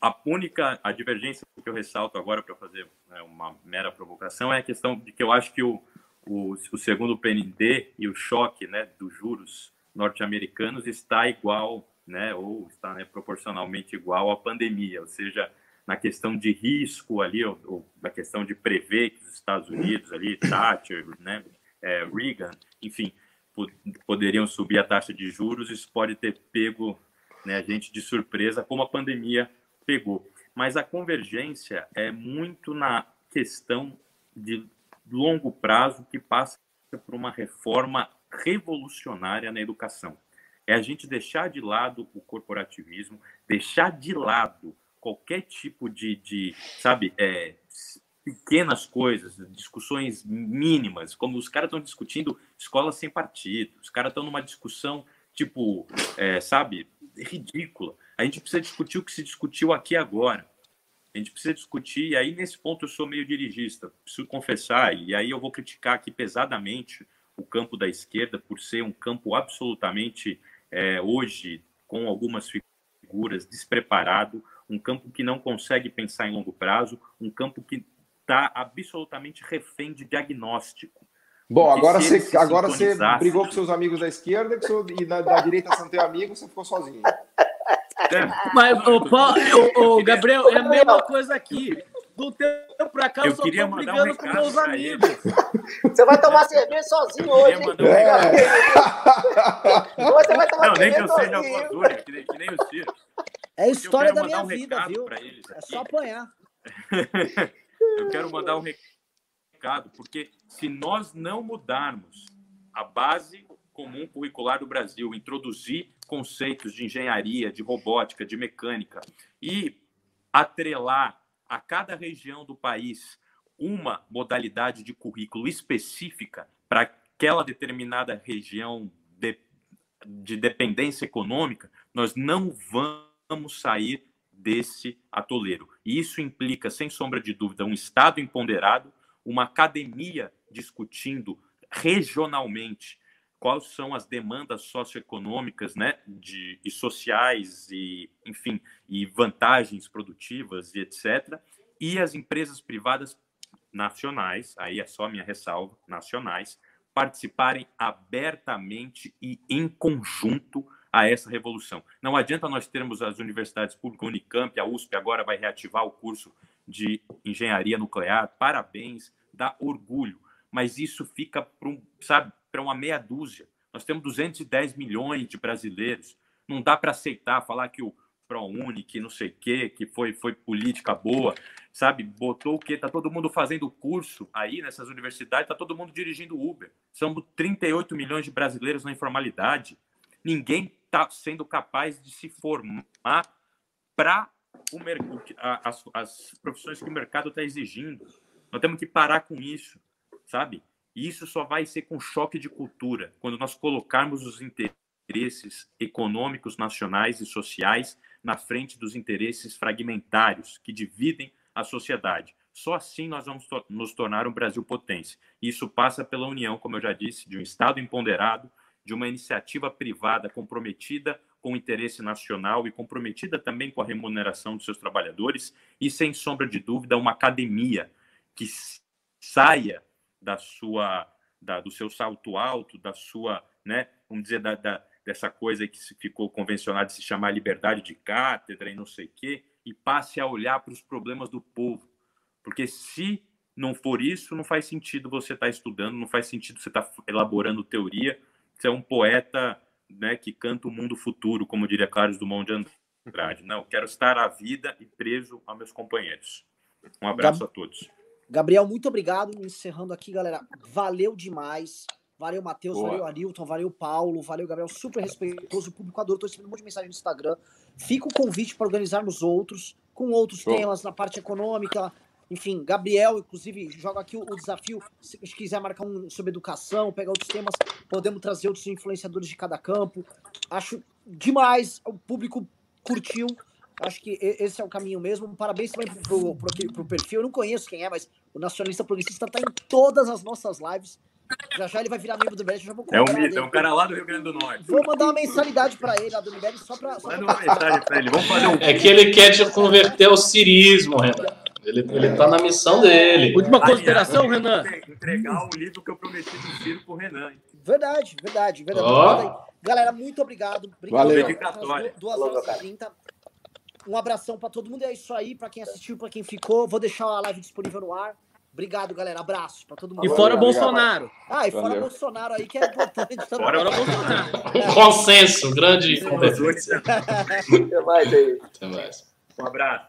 [0.00, 4.58] a única a divergência que eu ressalto agora para fazer né, uma mera provocação é
[4.58, 5.82] a questão de que eu acho que o,
[6.26, 12.66] o, o segundo PND e o choque né, dos juros norte-americanos está igual, né, ou
[12.68, 15.50] está né, proporcionalmente igual à pandemia, ou seja,
[15.86, 20.12] na questão de risco ali, ou, ou na questão de prever que os Estados Unidos
[20.12, 21.44] ali, Thatcher, né,
[21.82, 23.12] é, Reagan, enfim,
[24.06, 26.98] poderiam subir a taxa de juros, isso pode ter pego
[27.44, 29.50] né, a gente de surpresa, como a pandemia
[29.84, 30.26] pegou.
[30.54, 33.98] Mas a convergência é muito na questão
[34.34, 34.66] de
[35.10, 36.58] longo prazo que passa
[37.04, 38.08] por uma reforma
[38.44, 40.16] revolucionária na educação.
[40.66, 44.74] É a gente deixar de lado o corporativismo, deixar de lado
[45.04, 47.56] qualquer tipo de, de sabe, é,
[48.24, 54.24] pequenas coisas, discussões mínimas, como os caras estão discutindo escola sem partido, os caras estão
[54.24, 57.94] numa discussão, tipo, é, sabe, ridícula.
[58.16, 60.50] A gente precisa discutir o que se discutiu aqui agora.
[61.14, 65.14] A gente precisa discutir, e aí nesse ponto eu sou meio dirigista, preciso confessar, e
[65.14, 70.40] aí eu vou criticar aqui pesadamente o campo da esquerda por ser um campo absolutamente,
[70.70, 72.50] é, hoje, com algumas
[73.04, 74.42] figuras, despreparado,
[74.74, 77.86] um campo que não consegue pensar em longo prazo, um campo que
[78.20, 81.06] está absolutamente refém de diagnóstico.
[81.48, 84.58] Bom, agora você, agora você brigou com seus amigos da esquerda
[84.98, 87.02] e na, da direita você não tem amigos, você ficou sozinho.
[88.54, 89.36] Mas, o, Paulo,
[89.76, 91.76] o, o Gabriel, é a mesma coisa aqui.
[92.16, 95.10] Do tempo pra cá, eu, eu só tô brigando um com meus amigos.
[95.82, 97.68] Você vai tomar cerveja sozinho hoje, hein?
[97.68, 98.20] Um é.
[100.12, 102.68] Você vai tomar não, cerveja nem que eu seja voadora, que, nem, que nem o
[102.68, 102.94] Ciro.
[103.56, 105.06] É a história da minha um vida, viu?
[105.08, 106.26] É só apanhar.
[107.98, 112.26] eu quero mandar um recado, porque se nós não mudarmos
[112.72, 119.00] a base comum curricular do Brasil, introduzir conceitos de engenharia, de robótica, de mecânica
[119.40, 119.80] e
[120.32, 123.18] atrelar a cada região do país
[123.58, 129.38] uma modalidade de currículo específica para aquela determinada região de,
[130.04, 133.13] de dependência econômica, nós não vamos
[133.48, 135.68] sair desse atoleiro.
[135.84, 138.92] E isso implica, sem sombra de dúvida, um Estado empoderado,
[139.24, 141.38] uma academia discutindo
[141.70, 142.98] regionalmente
[143.44, 150.80] quais são as demandas socioeconômicas, né, de, e sociais e, enfim, e vantagens produtivas e
[150.80, 151.38] etc.
[151.78, 153.18] E as empresas privadas
[153.70, 156.58] nacionais, aí é só minha ressalva, nacionais,
[156.94, 161.82] participarem abertamente e em conjunto a essa revolução.
[162.00, 166.32] Não adianta nós termos as universidades públicas, Unicamp, a USP agora vai reativar o curso
[166.68, 170.20] de engenharia nuclear, parabéns, dá orgulho,
[170.52, 173.48] mas isso fica para um, sabe, para uma meia dúzia.
[173.72, 176.16] Nós temos 210 milhões de brasileiros.
[176.46, 177.92] Não dá para aceitar falar que o
[178.28, 181.34] ProUni, que não sei o quê, que foi, foi política boa.
[181.72, 182.04] sabe?
[182.04, 182.76] Botou o quê?
[182.76, 186.70] Tá todo mundo fazendo curso aí nessas universidades, tá todo mundo dirigindo Uber.
[186.92, 189.76] São 38 milhões de brasileiros na informalidade.
[190.24, 193.26] Ninguém está sendo capaz de se formar
[193.96, 194.30] para
[195.64, 198.06] as, as profissões que o mercado está exigindo.
[198.52, 199.80] Nós temos que parar com isso,
[200.24, 200.62] sabe?
[200.94, 206.56] E isso só vai ser com choque de cultura, quando nós colocarmos os interesses econômicos,
[206.56, 212.34] nacionais e sociais na frente dos interesses fragmentários que dividem a sociedade.
[212.52, 215.18] Só assim nós vamos nos tornar um Brasil potência.
[215.42, 218.48] Isso passa pela união, como eu já disse, de um Estado empoderado,
[218.84, 224.56] de uma iniciativa privada comprometida com o interesse nacional e comprometida também com a remuneração
[224.56, 227.90] dos seus trabalhadores, e sem sombra de dúvida, uma academia
[228.34, 228.46] que
[229.20, 229.82] saia
[230.20, 231.10] da sua
[231.44, 235.78] da, do seu salto alto, da sua, né, vamos dizer, da, da, dessa coisa que
[235.98, 240.20] ficou convencionada de se chamar liberdade de cátedra e não sei o quê, e passe
[240.20, 241.86] a olhar para os problemas do povo.
[242.42, 243.22] Porque se
[243.54, 246.82] não for isso, não faz sentido você estar tá estudando, não faz sentido você estar
[246.82, 248.20] tá elaborando teoria.
[248.58, 249.60] Você é um poeta
[249.90, 252.66] né, que canta o mundo futuro, como diria Carlos Dumont de
[253.06, 253.42] Andrade.
[253.42, 256.44] Não, quero estar à vida e preso a meus companheiros.
[257.02, 257.50] Um abraço Gab...
[257.50, 257.90] a todos.
[258.28, 259.32] Gabriel, muito obrigado.
[259.44, 260.40] Encerrando aqui, galera.
[260.68, 261.86] Valeu demais.
[262.18, 262.80] Valeu, Matheus.
[262.80, 263.44] Valeu, Arilton.
[263.44, 264.22] Valeu, Paulo.
[264.22, 264.68] Valeu, Gabriel.
[264.68, 265.70] Super respeitoso.
[265.70, 266.16] O público adorou.
[266.16, 267.36] Estou recebendo um monte de mensagem no Instagram.
[267.76, 270.56] Fica o convite para organizarmos outros, com outros Show.
[270.56, 271.92] temas na parte econômica.
[272.34, 274.82] Enfim, Gabriel, inclusive, joga aqui o, o desafio.
[275.00, 277.54] Se quiser marcar um sobre educação, pegar outros temas,
[277.88, 280.04] podemos trazer outros influenciadores de cada campo.
[280.50, 281.80] Acho demais.
[281.84, 282.44] O público
[282.82, 283.28] curtiu.
[283.80, 285.28] Acho que esse é o caminho mesmo.
[285.36, 287.20] Parabéns também pro, pro, pro, pro perfil.
[287.20, 290.98] Eu não conheço quem é, mas o Nacionalista Progressista está em todas as nossas lives.
[291.56, 293.48] Já já ele vai virar membro do MBL, já vou É um mito, é um
[293.48, 294.64] cara lá do Rio Grande do Norte.
[294.64, 296.98] Vou mandar uma mensalidade para ele lá do MBL só para.
[297.00, 298.10] Manda uma mensagem para ele.
[298.10, 298.54] Vamos fazer um...
[298.54, 301.43] É que ele quer te converter ao cirismo, Renan.
[301.64, 303.34] Ele, ele tá na missão dele.
[303.34, 304.62] Última consideração, Renan.
[304.88, 307.32] Entregar o livro que eu prometi do Ciro pro Renan.
[307.62, 308.86] Verdade, verdade, verdade.
[308.86, 309.54] Oh.
[309.62, 310.70] Galera, muito obrigado.
[310.78, 311.92] obrigado Valeu.
[311.98, 312.92] Duas horas e trinta.
[313.88, 314.84] Um abração para todo mundo.
[314.84, 316.68] É isso aí, para quem assistiu, para quem ficou.
[316.68, 318.14] Vou deixar a live disponível no ar.
[318.52, 319.18] Obrigado, galera.
[319.18, 320.06] Abraço para todo mundo.
[320.06, 321.10] E fora Bolsonaro.
[321.28, 321.80] Ah, e fora Valeu.
[321.80, 323.46] Bolsonaro aí, que é importante também.
[323.46, 324.74] Fora Bolsonaro.
[324.74, 326.70] consenso, grande consenso.
[326.86, 328.38] Até mais aí.
[328.42, 329.14] Até mais.
[329.38, 329.82] Um abraço.